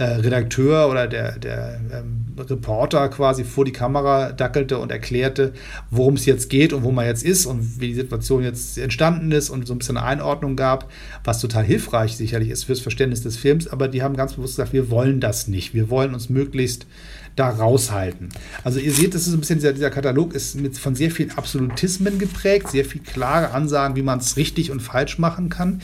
Redakteur 0.04 0.90
oder 0.90 1.08
der, 1.08 1.40
der 1.40 1.80
ähm, 1.94 2.26
Reporter 2.38 3.08
quasi 3.08 3.46
vor 3.46 3.64
die 3.64 3.72
Kamera 3.72 4.34
dackelte 4.34 4.78
und 4.78 4.92
erklärte, 4.92 5.54
worum 5.90 6.16
es 6.16 6.26
jetzt 6.26 6.50
geht 6.50 6.74
und 6.74 6.84
wo 6.84 6.92
man 6.92 7.06
jetzt 7.06 7.24
ist 7.24 7.46
und 7.46 7.80
wie 7.80 7.88
die 7.88 7.94
Situation 7.94 8.44
jetzt 8.44 8.78
entstanden 8.78 9.32
ist 9.32 9.50
und 9.50 9.66
so 9.66 9.74
ein 9.74 9.78
bisschen 9.78 9.96
eine 9.96 10.06
Einordnung 10.06 10.58
gab, 10.58 10.92
was 11.24 11.40
total 11.40 11.64
hilfreich 11.64 12.18
sicherlich 12.18 12.50
ist 12.50 12.66
fürs 12.66 12.82
Verständnis 12.82 13.22
des 13.22 13.38
Films. 13.38 13.68
Aber 13.70 13.88
die 13.88 14.04
haben 14.04 14.18
ganz 14.18 14.34
bewusst 14.34 14.58
gesagt, 14.58 14.74
wir 14.74 14.90
wollen 14.90 15.22
das 15.22 15.48
nicht. 15.48 15.74
Wir 15.74 15.90
wollen 15.90 16.14
uns 16.14 16.30
möglichst 16.30 16.88
da 17.36 17.50
raushalten. 17.50 18.30
Also 18.64 18.80
ihr 18.80 18.94
seht, 18.94 19.14
das 19.14 19.28
ist 19.28 19.34
ein 19.34 19.40
bisschen 19.40 19.60
dieser, 19.60 19.74
dieser 19.74 19.90
Katalog 19.90 20.34
ist 20.34 20.56
mit 20.56 20.78
von 20.78 20.96
sehr 20.96 21.12
vielen 21.12 21.32
Absolutismen 21.32 22.18
geprägt, 22.18 22.70
sehr 22.70 22.86
viel 22.86 23.02
klare 23.02 23.52
Ansagen, 23.52 23.96
wie 23.96 24.02
man 24.04 24.20
es 24.20 24.38
richtig 24.38 24.72
und 24.72 24.80
falsch 24.80 25.20
machen 25.20 25.50
kann. 25.50 25.82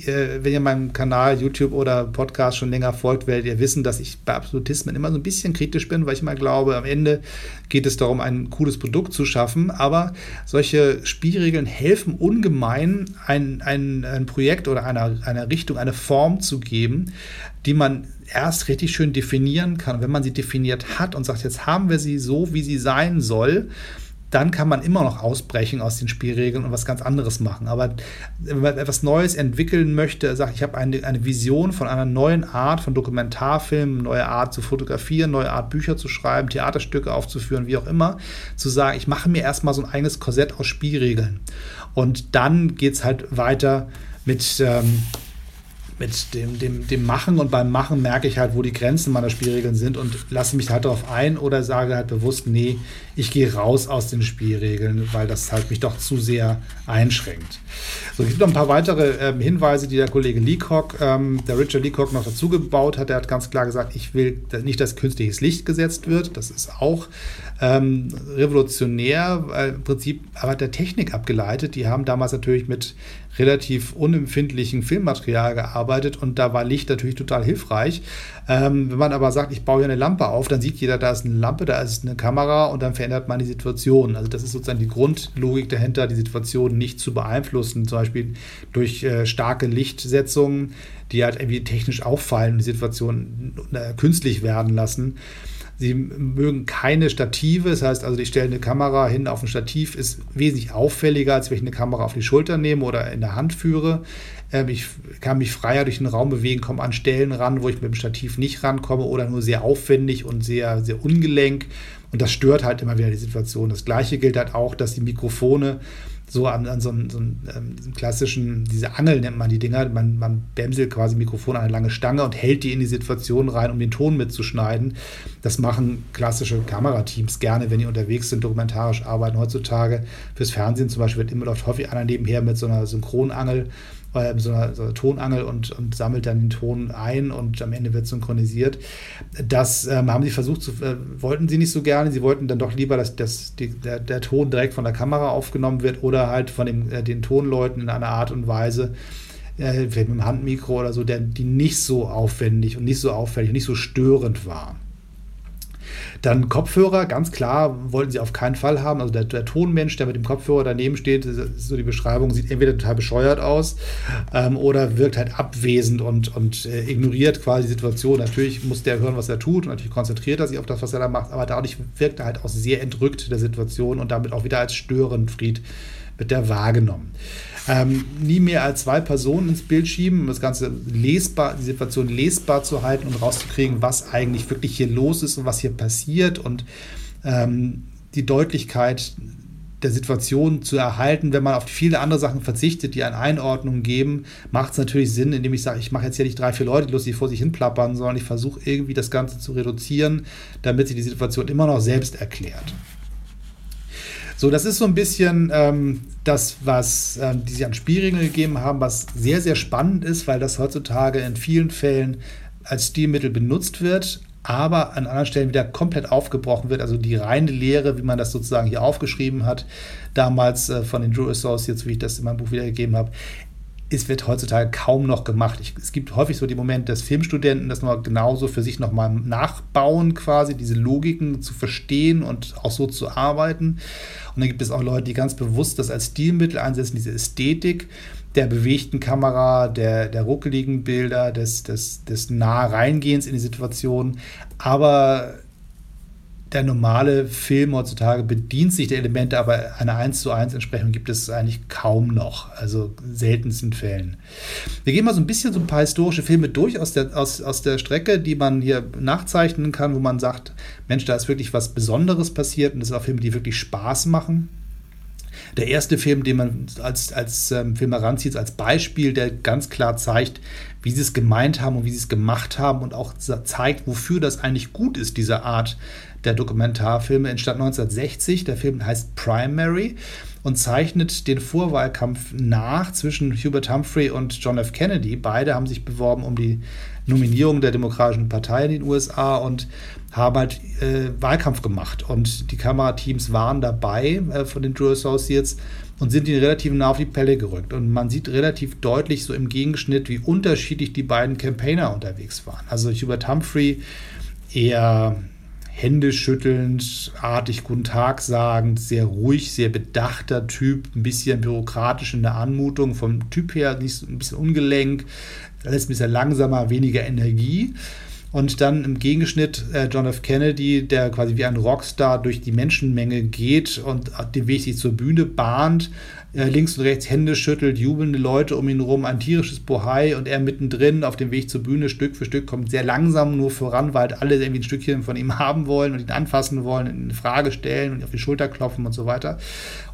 Äh, 0.00 0.42
wenn 0.42 0.52
ihr 0.52 0.60
meinem 0.60 0.92
Kanal, 0.94 1.40
YouTube 1.40 1.72
oder 1.72 2.04
Podcast 2.04 2.56
schon 2.56 2.70
länger 2.70 2.94
folgt, 2.94 3.26
werdet 3.26 3.46
ihr 3.46 3.58
wissen, 3.58 3.82
dass 3.82 4.00
ich 4.00 4.18
bei 4.24 4.34
Absolutismen 4.34 4.96
immer 4.96 5.10
so 5.10 5.18
ein 5.18 5.22
bisschen 5.22 5.52
kritisch 5.52 5.88
bin, 5.88 6.06
weil 6.06 6.14
ich 6.14 6.22
immer 6.22 6.34
glaube, 6.34 6.76
am 6.76 6.84
Ende 6.84 7.20
geht 7.68 7.84
es 7.84 7.98
darum, 7.98 8.20
ein 8.20 8.48
cooles 8.48 8.78
Produkt 8.78 9.12
zu 9.12 9.26
schaffen. 9.26 9.70
Aber 9.70 10.14
solche 10.46 11.04
Spielregeln 11.04 11.66
helfen 11.66 12.14
ungemein, 12.14 13.06
ein, 13.26 13.60
ein, 13.62 14.04
ein 14.06 14.24
Projekt 14.24 14.66
oder 14.68 14.84
einer, 14.84 15.18
einer 15.24 15.50
Richtung, 15.50 15.76
eine 15.76 15.92
Form 15.92 16.40
zu 16.40 16.58
geben, 16.58 17.12
die 17.66 17.74
man 17.74 18.06
erst 18.32 18.68
richtig 18.68 18.92
schön 18.92 19.12
definieren 19.12 19.78
kann. 19.78 20.00
Wenn 20.00 20.10
man 20.10 20.22
sie 20.22 20.32
definiert 20.32 20.98
hat 20.98 21.14
und 21.14 21.24
sagt, 21.24 21.44
jetzt 21.44 21.66
haben 21.66 21.90
wir 21.90 21.98
sie 21.98 22.18
so, 22.18 22.52
wie 22.52 22.62
sie 22.62 22.78
sein 22.78 23.20
soll, 23.20 23.68
dann 24.30 24.50
kann 24.50 24.68
man 24.68 24.82
immer 24.82 25.04
noch 25.04 25.22
ausbrechen 25.22 25.80
aus 25.80 25.98
den 25.98 26.08
Spielregeln 26.08 26.64
und 26.64 26.72
was 26.72 26.84
ganz 26.84 27.00
anderes 27.00 27.38
machen. 27.38 27.68
Aber 27.68 27.94
wenn 28.40 28.60
man 28.60 28.76
etwas 28.76 29.02
Neues 29.02 29.36
entwickeln 29.36 29.94
möchte, 29.94 30.34
sagt, 30.34 30.56
ich 30.56 30.62
habe 30.62 30.76
eine, 30.76 31.04
eine 31.04 31.24
Vision 31.24 31.72
von 31.72 31.86
einer 31.86 32.04
neuen 32.04 32.42
Art 32.42 32.80
von 32.80 32.92
Dokumentarfilmen, 32.92 34.02
neue 34.02 34.26
Art 34.26 34.52
zu 34.52 34.62
fotografieren, 34.62 35.30
neue 35.30 35.52
Art 35.52 35.70
Bücher 35.70 35.96
zu 35.96 36.08
schreiben, 36.08 36.48
Theaterstücke 36.48 37.14
aufzuführen, 37.14 37.68
wie 37.68 37.76
auch 37.76 37.86
immer, 37.86 38.18
zu 38.56 38.68
sagen, 38.68 38.98
ich 38.98 39.06
mache 39.06 39.28
mir 39.28 39.42
erstmal 39.42 39.74
so 39.74 39.82
ein 39.82 39.90
eigenes 39.90 40.18
Korsett 40.18 40.58
aus 40.58 40.66
Spielregeln. 40.66 41.40
Und 41.94 42.34
dann 42.34 42.74
geht 42.74 42.94
es 42.94 43.04
halt 43.04 43.24
weiter 43.30 43.88
mit, 44.24 44.60
ähm, 44.60 45.02
mit 45.98 46.34
dem, 46.34 46.58
dem, 46.58 46.86
dem 46.86 47.04
Machen 47.06 47.38
und 47.38 47.50
beim 47.50 47.70
Machen 47.70 48.02
merke 48.02 48.28
ich 48.28 48.38
halt, 48.38 48.54
wo 48.54 48.60
die 48.60 48.72
Grenzen 48.72 49.12
meiner 49.12 49.30
Spielregeln 49.30 49.74
sind 49.74 49.96
und 49.96 50.14
lasse 50.30 50.56
mich 50.56 50.68
halt 50.68 50.84
darauf 50.84 51.10
ein 51.10 51.38
oder 51.38 51.62
sage 51.62 51.94
halt 51.94 52.08
bewusst, 52.08 52.46
nee, 52.46 52.78
ich 53.16 53.30
gehe 53.30 53.54
raus 53.54 53.88
aus 53.88 54.10
den 54.10 54.20
Spielregeln, 54.20 55.08
weil 55.12 55.26
das 55.26 55.52
halt 55.52 55.70
mich 55.70 55.80
doch 55.80 55.96
zu 55.96 56.18
sehr 56.18 56.60
einschränkt. 56.86 57.60
So, 58.14 58.22
es 58.24 58.28
gibt 58.28 58.40
noch 58.40 58.48
ein 58.48 58.52
paar 58.52 58.68
weitere 58.68 59.12
ähm, 59.20 59.40
Hinweise, 59.40 59.88
die 59.88 59.96
der 59.96 60.08
Kollege 60.08 60.38
Leacock, 60.38 60.96
ähm, 61.00 61.40
der 61.48 61.58
Richard 61.58 61.82
Leacock 61.82 62.12
noch 62.12 62.24
dazu 62.24 62.50
gebaut 62.50 62.98
hat. 62.98 63.08
Er 63.08 63.16
hat 63.16 63.28
ganz 63.28 63.48
klar 63.48 63.64
gesagt, 63.64 63.96
ich 63.96 64.12
will 64.12 64.42
nicht, 64.62 64.80
dass 64.80 64.96
künstliches 64.96 65.40
Licht 65.40 65.64
gesetzt 65.64 66.08
wird. 66.08 66.36
Das 66.36 66.50
ist 66.50 66.70
auch 66.78 67.08
ähm, 67.60 68.08
revolutionär, 68.36 69.44
weil 69.46 69.68
im 69.70 69.82
Prinzip 69.82 70.24
aber 70.34 70.54
der 70.54 70.70
Technik 70.70 71.14
abgeleitet. 71.14 71.74
Die 71.74 71.86
haben 71.86 72.04
damals 72.04 72.32
natürlich 72.32 72.68
mit 72.68 72.94
relativ 73.38 73.92
unempfindlichen 73.92 74.82
Filmmaterial 74.82 75.54
gearbeitet 75.54 76.16
und 76.16 76.38
da 76.38 76.52
war 76.52 76.64
Licht 76.64 76.88
natürlich 76.88 77.16
total 77.16 77.44
hilfreich. 77.44 78.02
Ähm, 78.48 78.90
wenn 78.90 78.98
man 78.98 79.12
aber 79.12 79.32
sagt, 79.32 79.52
ich 79.52 79.64
baue 79.64 79.78
hier 79.78 79.86
eine 79.86 79.94
Lampe 79.94 80.28
auf, 80.28 80.48
dann 80.48 80.60
sieht 80.60 80.76
jeder, 80.76 80.98
da 80.98 81.10
ist 81.10 81.24
eine 81.24 81.34
Lampe, 81.34 81.64
da 81.64 81.80
ist 81.80 82.04
eine 82.04 82.14
Kamera 82.14 82.66
und 82.66 82.82
dann 82.82 82.94
verändert 82.94 83.28
man 83.28 83.38
die 83.38 83.44
Situation. 83.44 84.16
Also 84.16 84.28
das 84.28 84.42
ist 84.42 84.52
sozusagen 84.52 84.78
die 84.78 84.88
Grundlogik 84.88 85.68
dahinter, 85.68 86.06
die 86.06 86.14
Situation 86.14 86.78
nicht 86.78 87.00
zu 87.00 87.12
beeinflussen, 87.12 87.86
zum 87.86 87.98
Beispiel 87.98 88.34
durch 88.72 89.02
äh, 89.02 89.26
starke 89.26 89.66
Lichtsetzungen, 89.66 90.74
die 91.12 91.24
halt 91.24 91.36
irgendwie 91.36 91.64
technisch 91.64 92.02
auffallen 92.02 92.52
und 92.52 92.58
die 92.58 92.64
Situation 92.64 93.54
äh, 93.72 93.94
künstlich 93.94 94.42
werden 94.42 94.74
lassen. 94.74 95.16
Sie 95.78 95.92
mögen 95.92 96.64
keine 96.64 97.10
Stative, 97.10 97.68
das 97.68 97.82
heißt 97.82 98.02
also, 98.02 98.18
ich 98.18 98.28
stelle 98.28 98.46
eine 98.46 98.60
Kamera 98.60 99.08
hin 99.08 99.26
auf 99.28 99.42
ein 99.42 99.48
Stativ, 99.48 99.94
ist 99.94 100.20
wesentlich 100.32 100.72
auffälliger, 100.72 101.34
als 101.34 101.50
wenn 101.50 101.56
ich 101.56 101.62
eine 101.62 101.70
Kamera 101.70 102.04
auf 102.04 102.14
die 102.14 102.22
Schulter 102.22 102.56
nehme 102.56 102.82
oder 102.82 103.12
in 103.12 103.20
der 103.20 103.36
Hand 103.36 103.52
führe. 103.52 104.02
Ähm, 104.52 104.68
ich 104.68 104.86
kann 105.20 105.36
mich 105.36 105.52
freier 105.52 105.84
durch 105.84 105.98
den 105.98 106.06
Raum 106.06 106.30
bewegen, 106.30 106.62
komme 106.62 106.82
an 106.82 106.92
Stellen 106.92 107.32
ran, 107.32 107.62
wo 107.62 107.68
ich 107.68 107.76
mit 107.76 107.84
dem 107.84 107.94
Stativ 107.94 108.38
nicht 108.38 108.62
rankomme 108.62 109.04
oder 109.04 109.28
nur 109.28 109.42
sehr 109.42 109.62
aufwendig 109.62 110.24
und 110.24 110.42
sehr, 110.42 110.82
sehr 110.82 111.04
ungelenk. 111.04 111.66
Und 112.10 112.22
das 112.22 112.32
stört 112.32 112.64
halt 112.64 112.80
immer 112.80 112.96
wieder 112.96 113.10
die 113.10 113.16
Situation. 113.16 113.68
Das 113.68 113.84
gleiche 113.84 114.16
gilt 114.16 114.38
halt 114.38 114.54
auch, 114.54 114.74
dass 114.74 114.94
die 114.94 115.02
Mikrofone 115.02 115.80
so 116.28 116.46
an, 116.46 116.66
an 116.66 116.80
so, 116.80 116.90
einen, 116.90 117.08
so 117.08 117.18
ähm, 117.18 117.76
klassischen, 117.94 118.64
diese 118.64 118.98
Angel 118.98 119.20
nennt 119.20 119.38
man 119.38 119.48
die 119.48 119.58
Dinger, 119.58 119.88
man, 119.88 120.18
man 120.18 120.42
bämselt 120.54 120.92
quasi 120.92 121.14
Mikrofon 121.14 121.56
an 121.56 121.62
eine 121.62 121.72
lange 121.72 121.90
Stange 121.90 122.24
und 122.24 122.34
hält 122.34 122.64
die 122.64 122.72
in 122.72 122.80
die 122.80 122.86
Situation 122.86 123.48
rein, 123.48 123.70
um 123.70 123.78
den 123.78 123.90
Ton 123.92 124.16
mitzuschneiden. 124.16 124.96
Das 125.42 125.58
machen 125.58 126.04
klassische 126.12 126.58
Kamerateams 126.62 127.38
gerne, 127.38 127.70
wenn 127.70 127.78
die 127.78 127.86
unterwegs 127.86 128.28
sind, 128.30 128.42
dokumentarisch 128.42 129.06
arbeiten. 129.06 129.38
Heutzutage 129.38 130.04
fürs 130.34 130.50
Fernsehen 130.50 130.88
zum 130.88 131.00
Beispiel 131.00 131.22
wird 131.22 131.32
immer 131.32 131.46
läuft 131.46 131.66
häufig 131.66 131.90
einer 131.90 132.04
nebenher 132.04 132.42
mit 132.42 132.58
so 132.58 132.66
einer 132.66 132.86
Synchronangel 132.86 133.68
äh, 134.16 134.38
so 134.38 134.52
einer, 134.52 134.74
so 134.74 134.82
einer 134.82 134.94
Tonangel 134.94 135.42
und, 135.44 135.70
und, 135.72 135.94
sammelt 135.94 136.26
dann 136.26 136.40
den 136.40 136.50
Ton 136.50 136.90
ein 136.90 137.30
und 137.30 137.60
am 137.62 137.72
Ende 137.72 137.92
wird 137.92 138.06
synchronisiert. 138.06 138.78
Das 139.46 139.86
ähm, 139.86 140.10
haben 140.10 140.24
sie 140.24 140.30
versucht 140.30 140.62
zu, 140.62 140.72
äh, 140.82 140.96
wollten 141.18 141.48
sie 141.48 141.58
nicht 141.58 141.72
so 141.72 141.82
gerne. 141.82 142.12
Sie 142.12 142.22
wollten 142.22 142.48
dann 142.48 142.58
doch 142.58 142.74
lieber, 142.74 142.96
dass, 142.96 143.16
dass 143.16 143.54
die, 143.56 143.68
der, 143.68 144.00
der, 144.00 144.20
Ton 144.20 144.50
direkt 144.50 144.74
von 144.74 144.84
der 144.84 144.92
Kamera 144.92 145.28
aufgenommen 145.28 145.82
wird 145.82 146.02
oder 146.02 146.28
halt 146.28 146.50
von 146.50 146.66
dem, 146.66 146.90
äh, 146.90 147.02
den 147.02 147.22
Tonleuten 147.22 147.82
in 147.82 147.88
einer 147.88 148.08
Art 148.08 148.30
und 148.30 148.46
Weise, 148.46 148.94
äh, 149.58 149.72
vielleicht 149.88 150.08
mit 150.08 150.18
dem 150.18 150.24
Handmikro 150.24 150.80
oder 150.80 150.92
so, 150.92 151.04
der, 151.04 151.20
die 151.20 151.44
nicht 151.44 151.78
so 151.78 152.06
aufwendig 152.06 152.76
und 152.76 152.84
nicht 152.84 153.00
so 153.00 153.12
auffällig 153.12 153.50
und 153.50 153.54
nicht 153.54 153.64
so 153.64 153.74
störend 153.74 154.46
war. 154.46 154.76
Dann 156.22 156.48
Kopfhörer, 156.48 157.06
ganz 157.06 157.32
klar, 157.32 157.92
wollten 157.92 158.10
sie 158.10 158.18
auf 158.18 158.32
keinen 158.32 158.56
Fall 158.56 158.82
haben. 158.82 159.00
Also 159.00 159.12
der, 159.12 159.24
der 159.24 159.44
Tonmensch, 159.44 159.96
der 159.96 160.06
mit 160.06 160.16
dem 160.16 160.24
Kopfhörer 160.24 160.64
daneben 160.64 160.96
steht, 160.96 161.26
so 161.56 161.76
die 161.76 161.82
Beschreibung, 161.82 162.32
sieht 162.32 162.50
entweder 162.50 162.76
total 162.76 162.94
bescheuert 162.94 163.40
aus 163.40 163.76
ähm, 164.32 164.56
oder 164.56 164.98
wirkt 164.98 165.16
halt 165.16 165.38
abwesend 165.38 166.00
und, 166.00 166.34
und 166.36 166.66
äh, 166.66 166.88
ignoriert 166.90 167.42
quasi 167.42 167.62
die 167.62 167.72
Situation. 167.72 168.18
Natürlich 168.18 168.64
muss 168.64 168.82
der 168.82 168.98
hören, 168.98 169.16
was 169.16 169.28
er 169.28 169.38
tut 169.38 169.64
und 169.64 169.70
natürlich 169.70 169.92
konzentriert 169.92 170.40
er 170.40 170.48
sich 170.48 170.58
auf 170.58 170.66
das, 170.66 170.82
was 170.82 170.92
er 170.92 171.00
da 171.00 171.08
macht, 171.08 171.32
aber 171.32 171.46
dadurch 171.46 171.76
wirkt 171.96 172.20
er 172.20 172.26
halt 172.26 172.44
auch 172.44 172.48
sehr 172.48 172.82
entrückt 172.82 173.30
der 173.30 173.38
Situation 173.38 173.98
und 173.98 174.10
damit 174.10 174.32
auch 174.32 174.44
wieder 174.44 174.58
als 174.58 174.74
Störenfried 174.74 175.62
wird 176.18 176.30
der 176.30 176.48
wahrgenommen. 176.48 177.12
Ähm, 177.68 178.04
nie 178.22 178.38
mehr 178.38 178.62
als 178.62 178.82
zwei 178.82 179.00
Personen 179.00 179.48
ins 179.48 179.62
Bild 179.62 179.88
schieben, 179.88 180.20
um 180.20 180.26
das 180.28 180.40
Ganze 180.40 180.70
lesbar, 180.92 181.56
die 181.58 181.64
Situation 181.64 182.08
lesbar 182.08 182.62
zu 182.62 182.82
halten 182.82 183.08
und 183.08 183.20
rauszukriegen, 183.20 183.82
was 183.82 184.12
eigentlich 184.12 184.48
wirklich 184.50 184.76
hier 184.76 184.88
los 184.88 185.24
ist 185.24 185.36
und 185.36 185.46
was 185.46 185.58
hier 185.58 185.70
passiert 185.70 186.38
und 186.38 186.64
ähm, 187.24 187.82
die 188.14 188.24
Deutlichkeit 188.24 189.14
der 189.82 189.90
Situation 189.90 190.62
zu 190.62 190.76
erhalten, 190.76 191.32
wenn 191.32 191.42
man 191.42 191.54
auf 191.54 191.64
viele 191.64 192.00
andere 192.00 192.18
Sachen 192.18 192.40
verzichtet, 192.40 192.94
die 192.94 193.04
eine 193.04 193.18
Einordnung 193.18 193.82
geben, 193.82 194.24
macht 194.50 194.72
es 194.72 194.78
natürlich 194.78 195.12
Sinn, 195.12 195.32
indem 195.32 195.52
ich 195.52 195.62
sage, 195.62 195.78
ich 195.78 195.92
mache 195.92 196.06
jetzt 196.06 196.16
hier 196.16 196.24
nicht 196.24 196.38
drei, 196.38 196.52
vier 196.52 196.66
Leute 196.66 196.90
lustig 196.90 197.14
vor 197.14 197.28
sich 197.28 197.40
hin 197.40 197.52
plappern, 197.52 197.94
sondern 197.94 198.16
ich 198.16 198.22
versuche 198.22 198.60
irgendwie 198.64 198.94
das 198.94 199.10
Ganze 199.10 199.38
zu 199.38 199.52
reduzieren, 199.52 200.24
damit 200.62 200.88
sich 200.88 200.96
die 200.96 201.02
Situation 201.02 201.48
immer 201.48 201.66
noch 201.66 201.80
selbst 201.80 202.20
erklärt. 202.20 202.74
So, 204.38 204.50
das 204.50 204.66
ist 204.66 204.76
so 204.76 204.84
ein 204.84 204.94
bisschen 204.94 205.50
ähm, 205.52 206.02
das, 206.22 206.58
was 206.62 207.18
ähm, 207.22 207.44
die 207.46 207.54
sie 207.54 207.64
an 207.64 207.72
Spielregeln 207.72 208.22
gegeben 208.22 208.58
haben, 208.58 208.80
was 208.80 209.06
sehr, 209.14 209.40
sehr 209.40 209.56
spannend 209.56 210.04
ist, 210.04 210.26
weil 210.26 210.38
das 210.38 210.58
heutzutage 210.58 211.20
in 211.20 211.36
vielen 211.36 211.70
Fällen 211.70 212.18
als 212.62 212.88
Stilmittel 212.88 213.30
benutzt 213.30 213.80
wird, 213.80 214.20
aber 214.42 214.94
an 214.94 215.06
anderen 215.06 215.24
Stellen 215.24 215.48
wieder 215.48 215.64
komplett 215.64 216.12
aufgebrochen 216.12 216.68
wird. 216.68 216.82
Also 216.82 216.98
die 216.98 217.16
reine 217.16 217.50
Lehre, 217.50 217.96
wie 217.96 218.02
man 218.02 218.18
das 218.18 218.30
sozusagen 218.30 218.68
hier 218.68 218.82
aufgeschrieben 218.82 219.46
hat, 219.46 219.64
damals 220.12 220.68
äh, 220.68 220.82
von 220.82 221.00
den 221.00 221.12
Drew 221.12 221.30
Associates, 221.30 221.86
wie 221.86 221.92
ich 221.92 221.98
das 221.98 222.18
in 222.18 222.24
meinem 222.24 222.36
Buch 222.36 222.50
wiedergegeben 222.50 222.94
habe, 222.94 223.12
es 223.88 224.08
wird 224.08 224.26
heutzutage 224.26 224.70
kaum 224.70 225.06
noch 225.06 225.22
gemacht. 225.22 225.60
Ich, 225.60 225.74
es 225.76 225.92
gibt 225.92 226.16
häufig 226.16 226.36
so 226.36 226.46
die 226.46 226.56
Momente, 226.56 226.92
dass 226.92 227.02
Filmstudenten 227.02 227.68
das 227.68 227.82
noch 227.82 228.02
genauso 228.02 228.48
für 228.48 228.62
sich 228.62 228.80
nochmal 228.80 229.10
nachbauen, 229.10 230.14
quasi 230.14 230.56
diese 230.56 230.74
Logiken 230.74 231.40
zu 231.40 231.54
verstehen 231.54 232.22
und 232.22 232.54
auch 232.62 232.72
so 232.72 232.86
zu 232.86 233.10
arbeiten. 233.10 233.78
Und 234.34 234.40
dann 234.40 234.48
gibt 234.48 234.62
es 234.62 234.72
auch 234.72 234.82
Leute, 234.82 235.04
die 235.04 235.14
ganz 235.14 235.34
bewusst 235.34 235.78
das 235.78 235.90
als 235.90 236.06
Stilmittel 236.06 236.58
einsetzen, 236.58 236.96
diese 236.96 237.12
Ästhetik 237.12 237.88
der 238.34 238.46
bewegten 238.46 239.00
Kamera, 239.00 239.68
der, 239.68 240.08
der 240.08 240.22
ruckeligen 240.22 240.84
Bilder, 240.84 241.32
des, 241.32 241.62
des, 241.62 242.04
des 242.04 242.28
nah 242.28 242.66
Reingehens 242.66 243.26
in 243.26 243.32
die 243.32 243.38
Situation. 243.38 244.18
Aber 244.58 245.36
der 246.52 246.62
normale 246.62 247.26
Film 247.26 247.74
heutzutage 247.74 248.22
bedient 248.22 248.72
sich 248.72 248.86
der 248.86 248.98
Elemente, 248.98 249.38
aber 249.38 249.78
eine 249.78 249.96
1 249.96 250.20
zu 250.20 250.30
1 250.30 250.54
Entsprechung 250.54 250.92
gibt 250.92 251.08
es 251.08 251.28
eigentlich 251.28 251.68
kaum 251.68 252.08
noch, 252.08 252.52
also 252.52 252.94
seltensten 253.04 253.72
Fällen. 253.72 254.16
Wir 254.84 254.92
gehen 254.92 255.04
mal 255.04 255.14
so 255.14 255.20
ein 255.20 255.26
bisschen 255.26 255.52
so 255.52 255.58
ein 255.58 255.66
paar 255.66 255.80
historische 255.80 256.22
Filme 256.22 256.48
durch 256.48 256.78
aus 256.78 256.92
der, 256.92 257.16
aus, 257.16 257.42
aus 257.42 257.62
der 257.62 257.78
Strecke, 257.78 258.20
die 258.20 258.36
man 258.36 258.62
hier 258.62 258.84
nachzeichnen 258.98 259.72
kann, 259.72 259.94
wo 259.96 259.98
man 259.98 260.20
sagt, 260.20 260.52
Mensch, 260.86 261.04
da 261.04 261.16
ist 261.16 261.26
wirklich 261.26 261.52
was 261.52 261.74
Besonderes 261.74 262.32
passiert 262.32 262.74
und 262.74 262.80
das 262.80 262.88
sind 262.88 262.96
auch 262.96 263.02
Filme, 263.02 263.20
die 263.20 263.34
wirklich 263.34 263.58
Spaß 263.58 264.06
machen. 264.06 264.48
Der 265.56 265.66
erste 265.66 265.98
Film, 265.98 266.22
den 266.22 266.36
man 266.36 266.66
als, 266.80 267.12
als 267.12 267.50
ähm, 267.50 267.76
Film 267.76 267.92
heranzieht, 267.92 268.36
als 268.36 268.52
Beispiel, 268.52 269.12
der 269.12 269.30
ganz 269.30 269.68
klar 269.68 269.96
zeigt, 269.96 270.40
wie 270.82 270.90
sie 270.90 271.00
es 271.00 271.12
gemeint 271.12 271.60
haben 271.60 271.76
und 271.76 271.84
wie 271.84 271.90
sie 271.90 271.96
es 271.96 272.08
gemacht 272.08 272.58
haben 272.58 272.82
und 272.82 272.94
auch 272.94 273.14
zeigt, 273.14 273.86
wofür 273.86 274.20
das 274.20 274.38
eigentlich 274.38 274.72
gut 274.72 274.96
ist, 274.96 275.16
diese 275.16 275.42
Art 275.42 275.76
der 276.26 276.34
Dokumentarfilme, 276.34 277.30
entstand 277.30 277.60
1960. 277.60 278.44
Der 278.44 278.56
Film 278.56 278.84
heißt 278.84 279.14
Primary 279.14 279.96
und 280.42 280.56
zeichnet 280.56 281.26
den 281.26 281.40
Vorwahlkampf 281.40 282.32
nach 282.32 282.92
zwischen 282.92 283.32
Hubert 283.32 283.68
Humphrey 283.68 284.10
und 284.10 284.34
John 284.34 284.58
F. 284.58 284.72
Kennedy. 284.72 285.16
Beide 285.16 285.54
haben 285.54 285.66
sich 285.66 285.84
beworben 285.84 286.22
um 286.22 286.36
die 286.36 286.60
Nominierung 287.06 287.60
der 287.60 287.70
Demokratischen 287.70 288.28
Partei 288.28 288.66
in 288.66 288.70
den 288.72 288.82
USA 288.82 289.36
und 289.36 289.68
haben 290.12 290.36
halt 290.36 290.60
äh, 290.80 291.10
Wahlkampf 291.20 291.62
gemacht. 291.62 292.08
Und 292.08 292.50
die 292.50 292.56
Kamerateams 292.56 293.32
waren 293.32 293.60
dabei 293.60 294.22
äh, 294.32 294.44
von 294.44 294.62
den 294.62 294.74
Drew 294.74 294.90
Associates 294.90 295.56
und 295.98 296.10
sind 296.10 296.28
ihnen 296.28 296.40
relativ 296.40 296.72
nah 296.72 296.90
auf 296.90 296.98
die 296.98 297.06
Pelle 297.06 297.36
gerückt. 297.36 297.72
Und 297.72 297.90
man 297.90 298.10
sieht 298.10 298.28
relativ 298.28 298.80
deutlich 298.80 299.24
so 299.24 299.34
im 299.34 299.48
Gegenschnitt, 299.48 300.08
wie 300.08 300.18
unterschiedlich 300.18 300.92
die 300.92 301.02
beiden 301.02 301.38
Campaigner 301.38 301.92
unterwegs 301.92 302.46
waren. 302.46 302.64
Also 302.68 302.90
Hubert 302.90 303.28
Humphrey 303.28 303.82
eher 304.52 305.16
händeschüttelnd, 305.76 307.12
artig 307.20 307.62
Guten 307.62 307.84
Tag 307.84 308.22
sagend, 308.22 308.80
sehr 308.80 309.04
ruhig, 309.04 309.52
sehr 309.52 309.68
bedachter 309.68 310.46
Typ, 310.46 310.88
ein 310.96 311.02
bisschen 311.02 311.42
bürokratisch 311.42 312.14
in 312.14 312.22
der 312.22 312.34
Anmutung, 312.34 312.94
vom 312.94 313.28
Typ 313.28 313.54
her 313.54 313.78
nicht 313.78 314.02
ein 314.08 314.16
bisschen 314.16 314.38
ungelenk, 314.38 315.04
alles 315.66 315.84
ein 315.84 315.88
bisschen 315.88 316.10
langsamer, 316.10 316.70
weniger 316.70 317.06
Energie. 317.06 317.74
Und 318.32 318.62
dann 318.62 318.84
im 318.84 318.98
Gegenschnitt 318.98 319.64
äh, 319.74 319.88
John 319.88 320.06
F. 320.06 320.22
Kennedy, 320.22 320.88
der 320.88 321.10
quasi 321.10 321.36
wie 321.36 321.44
ein 321.44 321.56
Rockstar 321.56 322.20
durch 322.22 322.40
die 322.40 322.52
Menschenmenge 322.52 323.22
geht 323.22 323.76
und 323.78 324.10
den 324.34 324.46
Weg 324.46 324.62
sich 324.62 324.78
zur 324.78 324.92
Bühne 324.92 325.26
bahnt, 325.26 325.90
äh, 326.32 326.48
links 326.48 326.76
und 326.76 326.84
rechts 326.84 327.08
Hände 327.08 327.36
schüttelt, 327.36 327.78
jubelnde 327.78 328.18
Leute 328.18 328.56
um 328.56 328.68
ihn 328.68 328.80
herum, 328.80 329.04
ein 329.04 329.20
tierisches 329.20 329.60
Bohai 329.60 330.16
und 330.16 330.28
er 330.28 330.38
mittendrin 330.38 331.04
auf 331.04 331.16
dem 331.16 331.30
Weg 331.30 331.48
zur 331.48 331.62
Bühne 331.62 331.88
Stück 331.88 332.16
für 332.16 332.24
Stück 332.24 332.46
kommt 332.46 332.70
sehr 332.70 332.84
langsam 332.84 333.36
nur 333.36 333.50
voran, 333.50 333.94
weil 333.94 334.10
halt 334.10 334.22
alle 334.22 334.36
irgendwie 334.36 334.60
ein 334.60 334.64
Stückchen 334.64 335.02
von 335.02 335.16
ihm 335.16 335.38
haben 335.38 335.66
wollen 335.66 335.92
und 335.92 336.00
ihn 336.00 336.10
anfassen 336.10 336.64
wollen, 336.64 336.86
eine 336.88 337.14
Frage 337.14 337.52
stellen 337.52 337.92
und 337.92 338.04
auf 338.04 338.10
die 338.10 338.18
Schulter 338.18 338.48
klopfen 338.48 338.84
und 338.86 338.92
so 338.92 339.06
weiter. 339.06 339.38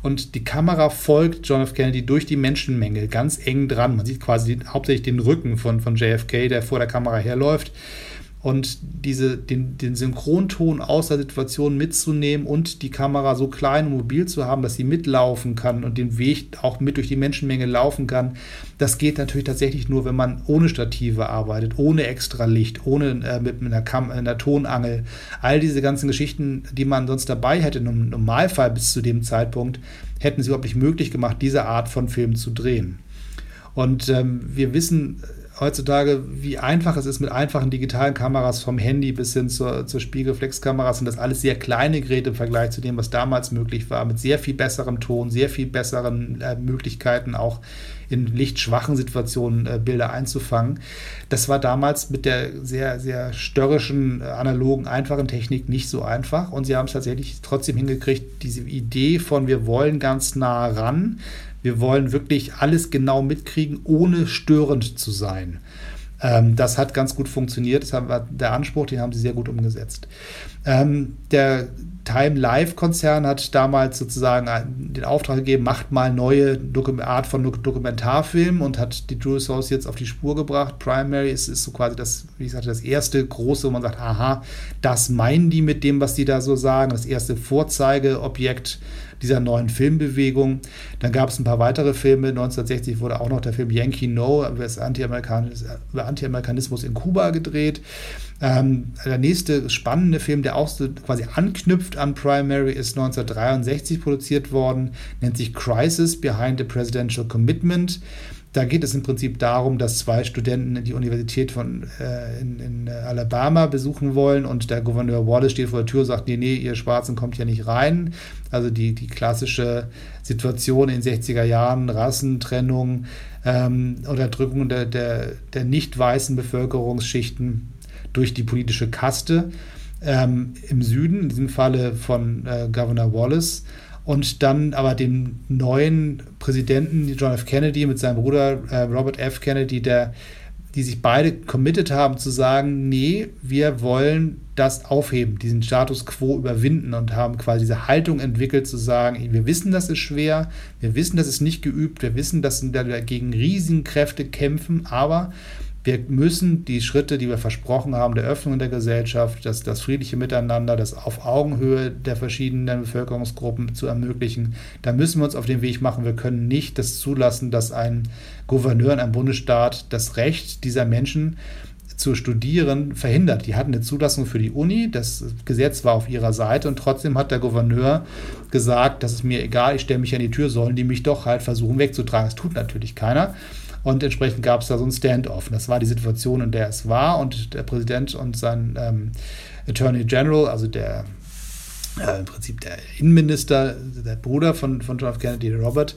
Und 0.03 0.35
die 0.35 0.45
Kamera 0.45 0.91
folgt 0.91 1.47
John 1.47 1.63
F. 1.63 1.75
Kennedy 1.75 2.05
durch 2.05 2.27
die 2.27 2.37
Menschenmenge 2.37 3.07
ganz 3.07 3.39
eng 3.47 3.69
dran. 3.69 3.97
Man 3.97 4.07
sieht 4.07 4.21
quasi 4.21 4.59
hauptsächlich 4.67 5.03
den 5.03 5.21
Rücken 5.21 5.59
von, 5.59 5.81
von 5.81 5.97
JFK, 5.97 6.49
der 6.49 6.63
vor 6.63 6.79
der 6.79 6.89
Kamera 6.89 7.19
herläuft 7.19 7.73
und 8.43 8.79
diese, 8.83 9.37
den, 9.37 9.79
den 9.79 9.95
Synchronton 9.95 10.81
aus 10.81 11.09
der 11.09 11.19
Situation 11.19 11.77
mitzunehmen 11.77 12.45
und 12.45 12.83
die 12.83 12.91
Kamera 12.91 13.37
so 13.37 13.47
klein 13.47 13.87
und 13.87 13.93
mobil 13.99 14.27
zu 14.27 14.45
haben, 14.45 14.63
dass 14.63 14.75
sie 14.75 14.83
mitlaufen 14.83 15.55
kann 15.55 15.85
und 15.85 15.97
den 15.97 16.19
Weg 16.19 16.59
auch 16.61 16.81
mit 16.81 16.97
durch 16.97 17.07
die 17.07 17.17
Menschenmenge 17.17 17.67
laufen 17.67 18.09
kann, 18.09 18.37
das 18.79 18.99
geht 18.99 19.19
natürlich 19.19 19.45
tatsächlich 19.45 19.89
nur, 19.89 20.05
wenn 20.05 20.17
man 20.17 20.43
ohne 20.47 20.69
Stative 20.69 21.29
arbeitet, 21.29 21.75
ohne 21.77 22.09
extra 22.09 22.47
Licht, 22.47 22.85
ohne 22.85 23.21
äh, 23.25 23.41
mit 23.41 23.63
einer, 23.63 23.81
Kam 23.81 24.11
einer 24.11 24.39
Tonangel. 24.39 25.05
All 25.41 25.61
diese 25.61 25.81
ganzen 25.81 26.09
Geschichten, 26.09 26.65
die 26.73 26.85
man 26.85 27.07
sonst 27.07 27.29
dabei 27.29 27.61
hätte, 27.61 27.79
im 27.79 28.11
Normalfall 28.11 28.73
bis 28.73 28.93
zu 28.93 29.03
dem 29.03 29.23
Zeitpunkt, 29.23 29.79
hätten 30.19 30.43
sie 30.43 30.49
überhaupt 30.49 30.65
nicht 30.65 30.77
möglich 30.77 31.13
gemacht, 31.13 31.37
diese 31.41 31.65
Art 31.65 31.89
von 31.89 32.09
Film 32.09 32.35
zu 32.35 32.51
drehen. 32.51 32.99
Und 33.75 34.09
ähm, 34.09 34.41
wir 34.53 34.75
wissen 34.75 35.23
heutzutage, 35.63 36.23
wie 36.29 36.59
einfach 36.59 36.97
es 36.97 37.07
ist 37.07 37.21
mit 37.21 37.31
einfachen 37.31 37.71
digitalen 37.71 38.15
Kameras 38.15 38.63
vom 38.63 38.79
Handy 38.79 39.13
bis 39.13 39.33
hin 39.33 39.49
zur, 39.49 39.87
zur 39.87 40.01
Spiegelreflexkameras 40.01 40.99
sind 40.99 41.07
das 41.07 41.19
alles 41.19 41.41
sehr 41.41 41.59
kleine 41.59 42.01
Geräte 42.01 42.31
im 42.31 42.37
Vergleich 42.37 42.71
zu 42.71 42.81
dem, 42.81 42.97
was 42.97 43.11
damals 43.11 43.53
möglich 43.53 43.89
war, 43.89 44.05
mit 44.05 44.19
sehr 44.19 44.39
viel 44.39 44.55
besserem 44.55 45.01
Ton, 45.01 45.31
sehr 45.31 45.49
viel 45.49 45.67
besseren 45.67 46.41
äh, 46.41 46.57
Möglichkeiten 46.57 47.35
auch 47.35 47.61
in 48.11 48.27
lichtschwachen 48.27 48.97
Situationen 48.97 49.67
äh, 49.67 49.81
Bilder 49.83 50.13
einzufangen. 50.13 50.81
Das 51.29 51.49
war 51.49 51.59
damals 51.59 52.11
mit 52.11 52.25
der 52.25 52.65
sehr, 52.65 53.01
sehr 53.01 53.33
störrischen, 53.33 54.21
äh, 54.21 54.25
analogen, 54.25 54.87
einfachen 54.87 55.29
Technik 55.29 55.69
nicht 55.69 55.89
so 55.89 56.03
einfach 56.03 56.53
und 56.53 56.65
sie 56.65 56.77
haben 56.77 56.87
es 56.87 56.93
tatsächlich 56.93 57.39
trotzdem 57.41 57.77
hingekriegt, 57.77 58.43
diese 58.43 58.63
Idee 58.63 59.19
von 59.19 59.47
wir 59.47 59.67
wollen 59.67 59.99
ganz 59.99 60.37
nah 60.37 60.67
ran, 60.67 61.21
wir 61.63 61.81
wollen 61.81 62.13
wirklich 62.13 62.55
alles 62.55 62.91
genau 62.91 63.23
mitkriegen, 63.23 63.81
ohne 63.85 64.27
störend 64.27 64.99
zu 64.99 65.11
sein. 65.11 65.61
Ähm, 66.23 66.57
das 66.57 66.79
hat 66.79 66.95
ganz 66.95 67.17
gut 67.17 67.29
funktioniert. 67.29 67.83
Das 67.83 67.93
war 67.93 68.27
der 68.31 68.53
Anspruch, 68.53 68.87
den 68.87 69.01
haben 69.01 69.13
sie 69.13 69.21
sehr 69.21 69.33
gut 69.33 69.49
umgesetzt. 69.49 70.07
Ähm, 70.65 71.17
der 71.31 71.69
Time 72.05 72.39
Life 72.39 72.75
Konzern 72.75 73.27
hat 73.27 73.55
damals 73.55 73.99
sozusagen 73.99 74.49
den 74.93 75.05
Auftrag 75.05 75.37
gegeben, 75.37 75.63
macht 75.63 75.93
mal 75.93 76.13
neue 76.13 76.57
Dokum 76.57 77.01
Art 77.01 77.27
von 77.27 77.45
Dokumentarfilmen 77.45 78.61
und 78.61 78.79
hat 78.79 79.09
die 79.11 79.19
Drew 79.19 79.37
Associates 79.37 79.87
auf 79.87 79.95
die 79.95 80.07
Spur 80.07 80.35
gebracht. 80.35 80.79
Primary 80.81 81.31
ist, 81.31 81.49
ist 81.49 81.63
so 81.63 81.71
quasi 81.71 81.95
das, 81.95 82.27
wie 82.39 82.47
ich 82.47 82.53
sagte, 82.53 82.69
das 82.69 82.81
erste 82.81 83.25
große, 83.25 83.67
wo 83.69 83.71
man 83.71 83.83
sagt, 83.83 84.01
aha, 84.01 84.43
das 84.81 85.11
meinen 85.11 85.51
die 85.51 85.63
mit 85.63 85.85
dem, 85.85 86.01
was 86.01 86.15
die 86.15 86.25
da 86.25 86.41
so 86.41 86.57
sagen. 86.57 86.91
Das 86.91 87.07
erste 87.07 87.37
Vorzeigeobjekt 87.37 88.81
dieser 89.23 89.41
neuen 89.41 89.69
Filmbewegung. 89.69 90.61
Dann 90.99 91.13
gab 91.13 91.31
es 91.31 91.39
ein 91.39 91.45
paar 91.45 91.59
weitere 91.59 91.95
Filme. 91.95 92.29
1960 92.29 93.01
wurde 93.01 93.21
auch 93.21 93.29
noch 93.29 93.41
der 93.41 93.53
Film 93.53 93.71
Yankee 93.71 94.09
No 94.09 94.47
über, 94.47 94.67
Anti-Amerikanismus 96.07 96.85
in 96.85 96.95
Kuba 96.95 97.31
gedreht. 97.31 97.81
Ähm, 98.41 98.93
der 99.05 99.19
nächste 99.19 99.71
spannende 99.71 100.19
Film, 100.19 100.43
der 100.43 100.57
auch 100.57 100.69
so 100.69 100.89
quasi 100.89 101.25
anknüpft 101.35 101.97
an 101.97 102.15
Primary, 102.15 102.73
ist 102.73 102.99
1963 102.99 104.01
produziert 104.01 104.51
worden, 104.51 104.91
nennt 105.21 105.37
sich 105.37 105.55
Crisis 105.55 106.21
Behind 106.21 106.59
the 106.59 106.65
Presidential 106.65 107.27
Commitment. 107.27 108.01
Da 108.53 108.67
geht 108.67 108.85
es 108.85 108.95
im 108.95 109.03
Prinzip 109.03 109.39
darum, 109.39 109.79
dass 109.79 109.99
zwei 109.99 110.25
Studenten 110.25 110.85
die 110.85 110.93
Universität 110.93 111.53
von, 111.53 111.89
äh, 111.99 112.39
in, 112.39 112.61
in, 112.61 112.89
Alabama 112.89 113.67
besuchen 113.67 114.15
wollen 114.15 114.45
und 114.45 114.69
der 114.69 114.83
Gouverneur 114.83 115.27
Wallace 115.27 115.53
steht 115.53 115.71
vor 115.71 115.81
der 115.81 115.87
Tür 115.87 116.01
und 116.01 116.07
sagt, 116.07 116.29
nee, 116.29 116.37
nee, 116.37 116.57
ihr 116.57 116.75
Schwarzen 116.75 117.17
kommt 117.17 117.37
hier 117.37 117.47
nicht 117.47 117.67
rein. 117.67 118.13
Also 118.51 118.69
die, 118.69 118.95
die 118.95 119.07
klassische 119.07 119.89
Situation 120.23 120.91
in 120.91 121.01
den 121.01 121.21
60er 121.23 121.45
Jahren, 121.45 121.89
Rassentrennung, 121.89 123.07
ähm, 123.47 123.97
Unterdrückung 124.07 124.69
der, 124.69 124.85
der, 124.85 125.33
der 125.55 125.65
nicht 125.65 125.99
weißen 125.99 126.37
Bevölkerungsschichten 126.37 127.73
durch 128.13 128.35
die 128.35 128.43
politische 128.43 128.91
Kaste 128.91 129.51
ähm, 130.03 130.55
im 130.69 130.83
Süden, 130.83 131.21
in 131.21 131.29
diesem 131.31 131.49
Falle 131.49 131.95
von 131.95 132.47
äh, 132.47 132.69
Governor 132.71 133.15
Wallace 133.15 133.65
und 134.05 134.43
dann 134.43 134.75
aber 134.75 134.95
den 134.95 135.41
neuen 135.49 136.23
Präsidenten, 136.39 137.09
John 137.17 137.33
F. 137.33 137.47
Kennedy, 137.47 137.87
mit 137.87 137.99
seinem 137.99 138.17
Bruder 138.17 138.59
äh, 138.71 138.83
Robert 138.83 139.19
F. 139.19 139.41
Kennedy, 139.41 139.81
der, 139.81 140.13
die 140.75 140.83
sich 140.83 141.03
beide 141.03 141.33
committed 141.33 141.91
haben 141.91 142.19
zu 142.19 142.31
sagen, 142.31 142.89
nee, 142.89 143.29
wir 143.43 143.81
wollen 143.81 144.41
das 144.55 144.85
aufheben, 144.87 145.39
diesen 145.39 145.63
Status 145.63 146.05
quo 146.05 146.37
überwinden 146.37 146.95
und 146.95 147.15
haben 147.15 147.39
quasi 147.39 147.61
diese 147.61 147.87
Haltung 147.89 148.21
entwickelt 148.21 148.67
zu 148.67 148.77
sagen, 148.77 149.33
wir 149.33 149.47
wissen, 149.47 149.71
das 149.71 149.89
ist 149.89 149.99
schwer, 149.99 150.51
wir 150.81 150.95
wissen, 150.95 151.17
das 151.17 151.27
ist 151.27 151.41
nicht 151.41 151.63
geübt, 151.63 152.03
wir 152.03 152.15
wissen, 152.15 152.43
dass 152.43 152.61
sie 152.61 152.73
dagegen 152.73 153.33
Riesenkräfte 153.33 154.25
kämpfen, 154.25 154.87
aber 154.87 155.33
wir 155.85 155.99
müssen 156.09 156.65
die 156.65 156.81
Schritte, 156.81 157.19
die 157.19 157.29
wir 157.29 157.39
versprochen 157.39 157.97
haben, 157.97 158.15
der 158.15 158.25
Öffnung 158.25 158.59
der 158.59 158.69
Gesellschaft, 158.69 159.45
das, 159.45 159.63
das 159.63 159.81
friedliche 159.81 160.17
Miteinander, 160.17 160.77
das 160.77 160.95
auf 160.95 161.27
Augenhöhe 161.27 161.91
der 161.91 162.15
verschiedenen 162.15 162.83
Bevölkerungsgruppen 162.83 163.75
zu 163.75 163.87
ermöglichen, 163.87 164.55
da 164.83 164.93
müssen 164.93 165.21
wir 165.21 165.25
uns 165.25 165.35
auf 165.35 165.47
den 165.47 165.61
Weg 165.61 165.83
machen. 165.83 166.05
Wir 166.05 166.15
können 166.15 166.47
nicht 166.47 166.79
das 166.79 166.99
zulassen, 166.99 167.51
dass 167.51 167.73
ein 167.73 168.05
Gouverneur 168.47 168.93
in 168.93 169.01
einem 169.01 169.13
Bundesstaat 169.13 169.87
das 169.93 170.17
Recht 170.17 170.63
dieser 170.63 170.85
Menschen 170.85 171.37
zu 171.97 172.15
studieren 172.15 172.95
verhindert. 172.95 173.47
Die 173.47 173.55
hatten 173.55 173.73
eine 173.73 173.83
Zulassung 173.83 174.27
für 174.27 174.39
die 174.39 174.51
Uni, 174.51 174.91
das 174.91 175.25
Gesetz 175.45 175.85
war 175.85 175.95
auf 175.95 176.09
ihrer 176.09 176.33
Seite 176.33 176.69
und 176.69 176.79
trotzdem 176.79 177.19
hat 177.19 177.31
der 177.31 177.39
Gouverneur 177.39 178.07
gesagt, 178.51 179.03
das 179.03 179.13
ist 179.13 179.25
mir 179.25 179.43
egal, 179.43 179.77
ich 179.77 179.83
stelle 179.83 180.01
mich 180.01 180.15
an 180.15 180.21
die 180.21 180.31
Tür, 180.31 180.49
sollen 180.49 180.77
die 180.77 180.85
mich 180.85 181.03
doch 181.03 181.27
halt 181.27 181.43
versuchen 181.43 181.79
wegzutragen. 181.79 182.27
Das 182.27 182.35
tut 182.35 182.55
natürlich 182.55 182.95
keiner. 182.95 183.35
Und 183.83 184.03
entsprechend 184.03 184.43
gab 184.43 184.63
es 184.63 184.69
da 184.69 184.79
so 184.79 184.85
ein 184.85 184.93
Standoff. 184.93 185.49
Das 185.51 185.69
war 185.69 185.81
die 185.81 185.87
Situation, 185.87 186.41
in 186.41 186.53
der 186.53 186.69
es 186.69 186.89
war. 186.89 187.19
Und 187.19 187.55
der 187.55 187.63
Präsident 187.63 188.15
und 188.15 188.37
sein 188.37 188.77
ähm, 188.79 189.13
Attorney 189.69 190.05
General, 190.05 190.49
also 190.49 190.69
der 190.69 191.05
äh, 192.01 192.21
im 192.21 192.25
Prinzip 192.25 192.61
der 192.61 192.79
Innenminister, 192.99 193.75
der 193.75 194.17
Bruder 194.17 194.55
von, 194.55 194.83
von 194.83 194.99
John 194.99 195.11
F. 195.11 195.19
Kennedy, 195.19 195.53
Robert, 195.53 195.97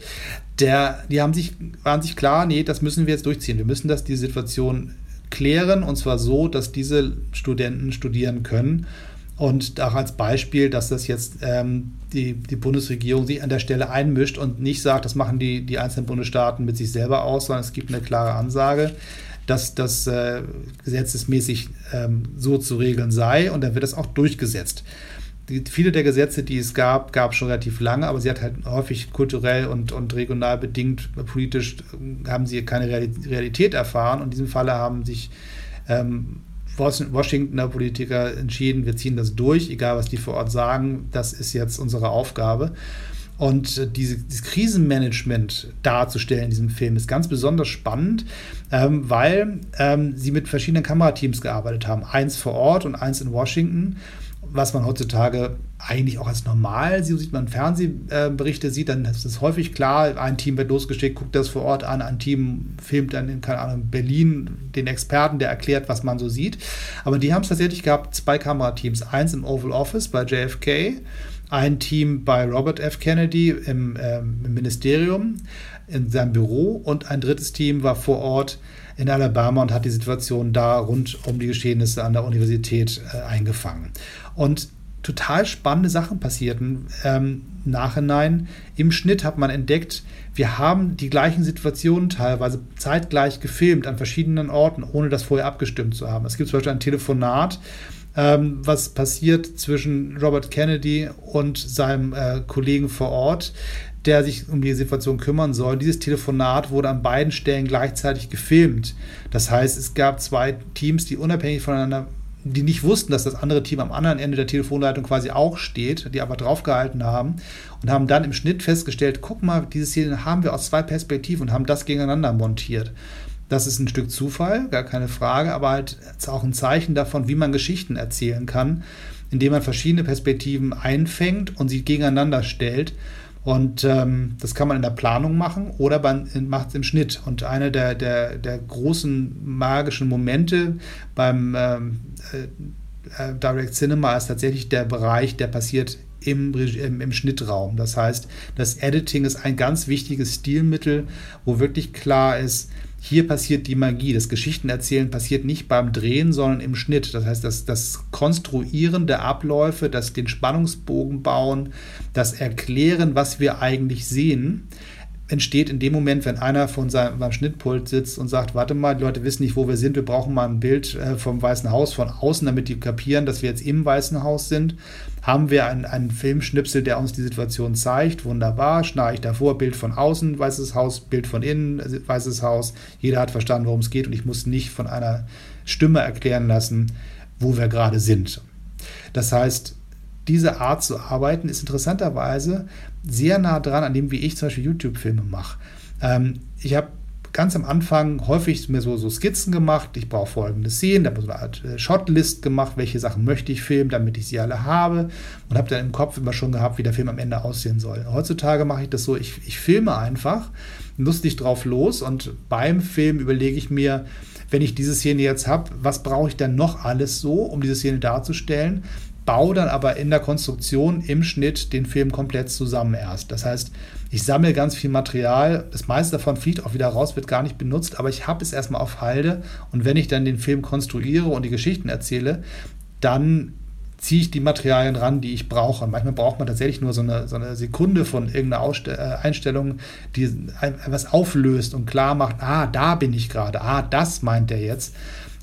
der, 0.59 1.03
die 1.09 1.21
haben 1.21 1.33
sich, 1.33 1.53
waren 1.83 2.01
sich 2.01 2.15
klar, 2.15 2.45
nee, 2.45 2.63
das 2.63 2.81
müssen 2.81 3.07
wir 3.07 3.13
jetzt 3.13 3.25
durchziehen. 3.25 3.57
Wir 3.57 3.65
müssen 3.65 3.87
das, 3.87 4.03
die 4.03 4.15
Situation 4.15 4.95
klären 5.29 5.83
und 5.83 5.95
zwar 5.95 6.17
so, 6.17 6.47
dass 6.47 6.71
diese 6.71 7.17
Studenten 7.31 7.91
studieren 7.91 8.43
können 8.43 8.87
Und 9.37 9.81
auch 9.81 9.95
als 9.95 10.13
Beispiel, 10.13 10.69
dass 10.69 10.89
das 10.89 11.07
jetzt 11.07 11.39
ähm, 11.41 11.95
die, 12.13 12.35
die 12.35 12.55
Bundesregierung 12.55 13.25
sich 13.25 13.43
an 13.43 13.49
der 13.49 13.59
Stelle 13.59 13.89
einmischt 13.89 14.37
und 14.37 14.61
nicht 14.61 14.81
sagt, 14.81 15.03
das 15.03 15.15
machen 15.15 15.39
die, 15.39 15.65
die 15.65 15.77
einzelnen 15.77 16.05
Bundesstaaten 16.05 16.63
mit 16.65 16.77
sich 16.77 16.91
selber 16.91 17.23
aus, 17.25 17.47
sondern 17.47 17.63
es 17.63 17.73
gibt 17.73 17.93
eine 17.93 18.01
klare 18.01 18.33
Ansage, 18.33 18.93
dass 19.45 19.75
das 19.75 20.07
äh, 20.07 20.41
gesetzesmäßig 20.85 21.69
ähm, 21.93 22.23
so 22.37 22.57
zu 22.57 22.77
regeln 22.77 23.11
sei 23.11 23.51
und 23.51 23.61
dann 23.61 23.73
wird 23.73 23.83
das 23.83 23.93
auch 23.93 24.05
durchgesetzt. 24.05 24.83
Die, 25.49 25.63
viele 25.69 25.91
der 25.91 26.03
Gesetze, 26.03 26.41
die 26.41 26.57
es 26.57 26.73
gab, 26.73 27.11
gab 27.11 27.31
es 27.31 27.37
schon 27.37 27.49
relativ 27.49 27.81
lange, 27.81 28.07
aber 28.07 28.21
sie 28.21 28.29
hat 28.29 28.41
halt 28.41 28.65
häufig 28.65 29.11
kulturell 29.11 29.67
und, 29.67 29.91
und 29.91 30.15
regional 30.15 30.57
bedingt, 30.57 31.09
politisch 31.25 31.75
äh, 31.93 32.29
haben 32.29 32.47
sie 32.47 32.63
keine 32.63 32.87
Realität 32.87 33.73
erfahren 33.73 34.19
und 34.19 34.27
in 34.27 34.31
diesem 34.31 34.47
Falle 34.47 34.71
haben 34.71 35.03
sich 35.03 35.29
ähm, 35.89 36.37
Washingtoner 36.77 37.67
Politiker 37.67 38.37
entschieden, 38.37 38.85
wir 38.85 38.95
ziehen 38.95 39.15
das 39.15 39.35
durch, 39.35 39.69
egal 39.69 39.97
was 39.97 40.09
die 40.09 40.17
vor 40.17 40.35
Ort 40.35 40.51
sagen, 40.51 41.07
das 41.11 41.33
ist 41.33 41.53
jetzt 41.53 41.79
unsere 41.79 42.09
Aufgabe. 42.09 42.73
Und 43.37 43.77
äh, 43.77 43.87
diese, 43.87 44.17
dieses 44.17 44.43
Krisenmanagement 44.43 45.73
darzustellen 45.83 46.45
in 46.45 46.49
diesem 46.49 46.69
Film 46.69 46.95
ist 46.95 47.07
ganz 47.07 47.27
besonders 47.27 47.67
spannend, 47.67 48.25
ähm, 48.71 49.09
weil 49.09 49.59
ähm, 49.77 50.15
sie 50.15 50.31
mit 50.31 50.47
verschiedenen 50.47 50.83
Kamerateams 50.83 51.41
gearbeitet 51.41 51.87
haben. 51.87 52.03
Eins 52.03 52.37
vor 52.37 52.53
Ort 52.53 52.85
und 52.85 52.95
eins 52.95 53.21
in 53.21 53.31
Washington 53.31 53.97
was 54.55 54.73
man 54.73 54.85
heutzutage 54.85 55.57
eigentlich 55.77 56.17
auch 56.17 56.27
als 56.27 56.45
normal 56.45 57.03
sieht, 57.03 57.19
sieht 57.19 57.33
man 57.33 57.47
Fernsehberichte 57.47 58.71
sieht, 58.71 58.89
dann 58.89 59.05
ist 59.05 59.25
es 59.25 59.41
häufig 59.41 59.73
klar, 59.73 60.17
ein 60.17 60.37
Team 60.37 60.57
wird 60.57 60.69
losgeschickt, 60.69 61.15
guckt 61.15 61.35
das 61.35 61.49
vor 61.49 61.63
Ort 61.63 61.83
an, 61.83 62.01
ein 62.01 62.19
Team 62.19 62.75
filmt 62.81 63.13
dann 63.13 63.29
in, 63.29 63.41
keine 63.41 63.59
Ahnung, 63.59 63.87
Berlin 63.89 64.49
den 64.75 64.87
Experten, 64.87 65.39
der 65.39 65.49
erklärt, 65.49 65.89
was 65.89 66.03
man 66.03 66.17
so 66.17 66.29
sieht. 66.29 66.57
Aber 67.03 67.19
die 67.19 67.33
haben 67.33 67.43
es 67.43 67.49
tatsächlich 67.49 67.83
gehabt, 67.83 68.15
zwei 68.15 68.37
Kamerateams, 68.37 69.01
eins 69.03 69.33
im 69.33 69.43
Oval 69.43 69.71
Office 69.71 70.07
bei 70.07 70.23
JFK, 70.23 71.01
ein 71.49 71.79
Team 71.79 72.23
bei 72.23 72.45
Robert 72.45 72.79
F. 72.79 72.99
Kennedy 72.99 73.49
im, 73.49 73.97
ähm, 74.01 74.41
im 74.43 74.53
Ministerium, 74.53 75.35
in 75.87 76.09
seinem 76.09 76.33
Büro 76.33 76.81
und 76.83 77.11
ein 77.11 77.21
drittes 77.21 77.53
Team 77.53 77.83
war 77.83 77.95
vor 77.95 78.19
Ort 78.19 78.59
in 78.97 79.09
Alabama 79.09 79.61
und 79.61 79.71
hat 79.71 79.85
die 79.85 79.89
Situation 79.89 80.53
da 80.53 80.79
rund 80.79 81.19
um 81.27 81.39
die 81.39 81.47
Geschehnisse 81.47 82.03
an 82.03 82.13
der 82.13 82.23
Universität 82.23 83.01
äh, 83.13 83.21
eingefangen. 83.21 83.91
Und 84.35 84.69
total 85.05 85.45
spannende 85.45 85.89
Sachen 85.89 86.19
passierten 86.19 86.87
ähm, 87.03 87.43
Nachhinein. 87.63 88.47
Im 88.75 88.91
Schnitt 88.91 89.23
hat 89.23 89.37
man 89.37 89.49
entdeckt, 89.49 90.03
wir 90.33 90.57
haben 90.57 90.97
die 90.97 91.09
gleichen 91.09 91.43
Situationen 91.43 92.09
teilweise 92.09 92.59
zeitgleich 92.77 93.39
gefilmt 93.39 93.87
an 93.87 93.97
verschiedenen 93.97 94.49
Orten, 94.49 94.83
ohne 94.83 95.09
das 95.09 95.23
vorher 95.23 95.45
abgestimmt 95.45 95.95
zu 95.95 96.09
haben. 96.09 96.25
Es 96.25 96.37
gibt 96.37 96.49
zum 96.49 96.57
Beispiel 96.57 96.71
ein 96.71 96.79
Telefonat, 96.79 97.59
ähm, 98.17 98.59
was 98.63 98.89
passiert 98.89 99.59
zwischen 99.59 100.17
Robert 100.17 100.49
Kennedy 100.49 101.09
und 101.31 101.57
seinem 101.57 102.13
äh, 102.13 102.41
Kollegen 102.45 102.89
vor 102.89 103.09
Ort, 103.09 103.53
der 104.05 104.23
sich 104.23 104.49
um 104.49 104.61
die 104.61 104.73
Situation 104.73 105.17
kümmern 105.17 105.53
soll. 105.53 105.77
Dieses 105.77 105.99
Telefonat 105.99 106.71
wurde 106.71 106.89
an 106.89 107.03
beiden 107.03 107.31
Stellen 107.31 107.67
gleichzeitig 107.67 108.29
gefilmt. 108.29 108.95
Das 109.31 109.51
heißt, 109.51 109.77
es 109.77 109.93
gab 109.93 110.19
zwei 110.19 110.57
Teams, 110.73 111.05
die 111.05 111.17
unabhängig 111.17 111.61
voneinander 111.61 112.07
die 112.47 112.61
nicht 112.61 112.83
wussten, 112.83 113.11
dass 113.11 113.23
das 113.23 113.33
andere 113.33 113.63
Team 113.63 113.79
am 113.79 113.91
anderen 113.91 114.19
Ende 114.19 114.37
der 114.37 114.45
Telefonleitung 114.45 115.03
quasi 115.03 115.31
auch 115.31 115.57
steht, 115.57 116.13
die 116.13 116.21
aber 116.21 116.37
draufgehalten 116.37 117.03
haben 117.03 117.37
und 117.81 117.89
haben 117.89 118.05
dann 118.05 118.23
im 118.23 118.33
Schnitt 118.33 118.61
festgestellt, 118.61 119.19
guck 119.21 119.41
mal, 119.41 119.65
diese 119.73 119.87
Szene 119.87 120.25
haben 120.25 120.43
wir 120.43 120.53
aus 120.53 120.67
zwei 120.67 120.83
Perspektiven 120.83 121.43
und 121.43 121.51
haben 121.51 121.65
das 121.65 121.85
gegeneinander 121.85 122.33
montiert. 122.33 122.93
Das 123.49 123.65
ist 123.65 123.79
ein 123.79 123.87
Stück 123.87 124.11
Zufall, 124.11 124.67
gar 124.69 124.83
keine 124.83 125.07
Frage, 125.07 125.53
aber 125.53 125.69
halt 125.69 125.97
auch 126.27 126.43
ein 126.43 126.53
Zeichen 126.53 126.93
davon, 126.93 127.27
wie 127.27 127.35
man 127.35 127.51
Geschichten 127.51 127.95
erzählen 127.95 128.45
kann, 128.45 128.83
indem 129.31 129.51
man 129.51 129.63
verschiedene 129.63 130.03
Perspektiven 130.03 130.71
einfängt 130.71 131.59
und 131.59 131.69
sie 131.69 131.83
gegeneinander 131.83 132.43
stellt 132.43 132.93
und 133.45 133.83
ähm, 133.83 134.35
das 134.41 134.55
kann 134.55 134.67
man 134.67 134.75
in 134.75 134.81
der 134.81 134.89
Planung 134.89 135.37
machen 135.37 135.71
oder 135.77 136.01
man 136.01 136.27
macht 136.49 136.69
es 136.69 136.75
im 136.75 136.81
Schnitt. 136.81 137.21
Und 137.25 137.43
einer 137.43 137.69
der, 137.69 137.93
der, 137.93 138.39
der 138.39 138.57
großen 138.57 139.39
magischen 139.45 140.09
Momente 140.09 140.77
beim 141.13 141.55
ähm, 141.55 141.99
äh, 142.33 143.23
äh, 143.23 143.35
Direct 143.35 143.75
Cinema 143.75 144.17
ist 144.17 144.27
tatsächlich 144.27 144.67
der 144.69 144.83
Bereich, 144.83 145.37
der 145.37 145.45
passiert 145.45 145.99
im, 146.21 146.55
im, 146.55 147.01
im, 147.01 147.11
Schnittraum. 147.11 147.77
Das 147.77 147.95
heißt, 147.95 148.27
das 148.55 148.77
Editing 148.77 149.25
ist 149.25 149.45
ein 149.45 149.55
ganz 149.55 149.87
wichtiges 149.87 150.33
Stilmittel, 150.33 151.05
wo 151.45 151.59
wirklich 151.59 151.93
klar 151.93 152.39
ist, 152.39 152.71
hier 153.07 153.27
passiert 153.27 153.67
die 153.67 153.75
Magie. 153.75 154.13
Das 154.13 154.29
Geschichtenerzählen 154.29 155.11
passiert 155.11 155.45
nicht 155.45 155.67
beim 155.67 155.91
Drehen, 155.91 156.33
sondern 156.33 156.59
im 156.59 156.73
Schnitt. 156.73 157.13
Das 157.13 157.23
heißt, 157.23 157.43
das, 157.43 157.63
das 157.63 157.99
Konstruieren 158.09 159.05
der 159.05 159.21
Abläufe, 159.21 159.91
das 159.91 160.13
den 160.13 160.27
Spannungsbogen 160.27 161.21
bauen, 161.21 161.69
das 162.13 162.33
Erklären, 162.33 163.13
was 163.13 163.39
wir 163.39 163.61
eigentlich 163.61 164.07
sehen, 164.07 164.67
entsteht 165.27 165.71
in 165.71 165.79
dem 165.79 165.91
Moment, 165.91 166.23
wenn 166.25 166.37
einer 166.37 166.67
von 166.67 166.89
seinem 166.89 167.17
beim 167.17 167.31
Schnittpult 167.31 167.89
sitzt 167.89 168.19
und 168.19 168.27
sagt, 168.27 168.53
warte 168.53 168.75
mal, 168.75 168.95
die 168.95 169.03
Leute 169.03 169.23
wissen 169.23 169.41
nicht, 169.41 169.55
wo 169.55 169.67
wir 169.67 169.75
sind, 169.75 169.95
wir 169.95 170.05
brauchen 170.05 170.35
mal 170.35 170.47
ein 170.47 170.59
Bild 170.59 170.93
äh, 170.95 171.17
vom 171.17 171.41
Weißen 171.41 171.71
Haus 171.71 171.93
von 171.93 172.09
außen, 172.09 172.45
damit 172.45 172.69
die 172.69 172.79
kapieren, 172.79 173.25
dass 173.25 173.41
wir 173.41 173.49
jetzt 173.49 173.65
im 173.65 173.83
Weißen 173.83 174.21
Haus 174.21 174.49
sind. 174.49 174.75
Haben 175.23 175.49
wir 175.49 175.65
einen, 175.65 175.85
einen 175.85 176.11
Filmschnipsel, 176.11 176.83
der 176.83 176.99
uns 176.99 177.11
die 177.13 177.23
Situation 177.23 177.73
zeigt, 177.73 178.25
wunderbar, 178.25 178.83
schneide 178.83 179.15
ich 179.15 179.21
davor, 179.21 179.57
Bild 179.57 179.75
von 179.75 179.93
außen, 179.93 180.37
Weißes 180.37 180.75
Haus, 180.75 180.99
Bild 180.99 181.25
von 181.25 181.41
innen, 181.41 181.81
Weißes 182.05 182.43
Haus. 182.43 182.75
Jeder 182.99 183.19
hat 183.19 183.31
verstanden, 183.31 183.65
worum 183.65 183.79
es 183.79 183.89
geht 183.89 184.05
und 184.05 184.13
ich 184.13 184.25
muss 184.25 184.45
nicht 184.45 184.69
von 184.69 184.85
einer 184.85 185.25
Stimme 185.63 186.01
erklären 186.01 186.47
lassen, 186.47 186.91
wo 187.39 187.57
wir 187.57 187.67
gerade 187.67 187.99
sind. 187.99 188.41
Das 189.13 189.31
heißt, 189.31 189.75
diese 190.27 190.59
Art 190.59 190.83
zu 190.83 190.99
arbeiten 190.99 191.49
ist 191.49 191.61
interessanterweise 191.61 192.67
sehr 193.07 193.39
nah 193.39 193.59
dran 193.59 193.83
an 193.83 193.93
dem, 193.93 194.11
wie 194.11 194.19
ich 194.19 194.37
zum 194.37 194.47
Beispiel 194.47 194.65
YouTube-Filme 194.65 195.23
mache. 195.23 195.59
Ähm, 196.01 196.39
ich 196.59 196.75
habe 196.75 196.89
ganz 197.35 197.53
am 197.53 197.65
Anfang 197.65 198.25
häufig 198.27 198.69
mir 198.69 198.81
so, 198.81 198.95
so 198.95 199.09
Skizzen 199.09 199.51
gemacht. 199.51 199.89
Ich 199.95 200.07
brauche 200.07 200.31
folgende 200.31 200.69
Szenen, 200.69 201.03
da 201.03 201.09
habe 201.09 201.19
ich 201.19 201.25
so 201.25 201.31
eine 201.31 201.41
Art 201.41 201.61
Shotlist 201.75 202.41
gemacht, 202.41 202.73
welche 202.77 202.97
Sachen 202.97 203.25
möchte 203.25 203.51
ich 203.51 203.61
filmen, 203.61 203.89
damit 203.89 204.17
ich 204.17 204.27
sie 204.27 204.39
alle 204.39 204.63
habe 204.63 205.09
und 205.49 205.57
habe 205.57 205.69
dann 205.69 205.87
im 205.87 205.91
Kopf 205.91 206.17
immer 206.17 206.31
schon 206.31 206.53
gehabt, 206.53 206.77
wie 206.77 206.83
der 206.83 206.93
Film 206.93 207.09
am 207.09 207.19
Ende 207.19 207.43
aussehen 207.43 207.81
soll. 207.81 208.05
Heutzutage 208.09 208.63
mache 208.63 208.83
ich 208.83 208.89
das 208.89 209.03
so, 209.03 209.17
ich, 209.17 209.41
ich 209.45 209.59
filme 209.59 209.97
einfach, 209.97 210.49
lustig 210.97 211.35
drauf 211.35 211.65
los 211.65 212.01
und 212.01 212.31
beim 212.47 212.79
Film 212.79 213.19
überlege 213.19 213.57
ich 213.57 213.69
mir, 213.69 214.05
wenn 214.49 214.61
ich 214.61 214.73
diese 214.73 214.95
Szene 214.95 215.21
jetzt 215.21 215.45
habe, 215.45 215.71
was 215.81 216.03
brauche 216.03 216.29
ich 216.29 216.37
denn 216.37 216.55
noch 216.55 216.85
alles 216.85 217.19
so, 217.19 217.43
um 217.43 217.59
diese 217.59 217.75
Szene 217.75 217.99
darzustellen? 217.99 218.85
Baue 219.25 219.55
dann 219.55 219.67
aber 219.67 219.97
in 219.97 220.09
der 220.09 220.19
Konstruktion 220.19 221.01
im 221.01 221.23
Schnitt 221.23 221.73
den 221.73 221.85
Film 221.85 222.11
komplett 222.11 222.49
zusammen 222.49 222.93
erst. 222.93 223.31
Das 223.31 223.43
heißt, 223.45 223.71
ich 224.11 224.23
sammle 224.23 224.53
ganz 224.53 224.75
viel 224.75 224.89
Material, 224.89 225.65
das 225.71 225.87
meiste 225.87 226.17
davon 226.17 226.37
fliegt 226.37 226.65
auch 226.65 226.73
wieder 226.73 226.87
raus, 226.87 227.15
wird 227.15 227.27
gar 227.27 227.43
nicht 227.43 227.57
benutzt, 227.57 227.99
aber 227.99 228.09
ich 228.09 228.27
habe 228.27 228.43
es 228.43 228.53
erstmal 228.53 228.81
auf 228.81 229.01
Halde 229.01 229.41
und 229.71 229.83
wenn 229.83 229.97
ich 229.97 230.07
dann 230.07 230.25
den 230.25 230.37
Film 230.37 230.61
konstruiere 230.61 231.27
und 231.27 231.43
die 231.43 231.49
Geschichten 231.49 231.89
erzähle, 231.89 232.43
dann 233.01 233.53
ziehe 233.97 234.21
ich 234.21 234.31
die 234.31 234.39
Materialien 234.39 234.95
ran, 234.95 235.21
die 235.21 235.33
ich 235.33 235.49
brauche. 235.49 235.87
Manchmal 235.87 236.13
braucht 236.13 236.37
man 236.37 236.47
tatsächlich 236.47 236.81
nur 236.81 236.93
so 236.93 237.01
eine, 237.01 237.27
so 237.27 237.37
eine 237.37 237.55
Sekunde 237.55 238.05
von 238.05 238.27
irgendeiner 238.27 238.61
Ausste 238.61 238.97
äh, 238.97 239.25
Einstellung, 239.25 239.79
die 240.15 240.29
etwas 240.61 241.11
auflöst 241.11 241.73
und 241.73 241.87
klar 241.87 242.13
macht, 242.13 242.37
ah, 242.41 242.67
da 242.67 242.95
bin 242.95 243.13
ich 243.13 243.29
gerade, 243.29 243.61
ah, 243.61 243.81
das 243.81 244.21
meint 244.21 244.51
er 244.51 244.59
jetzt 244.59 244.93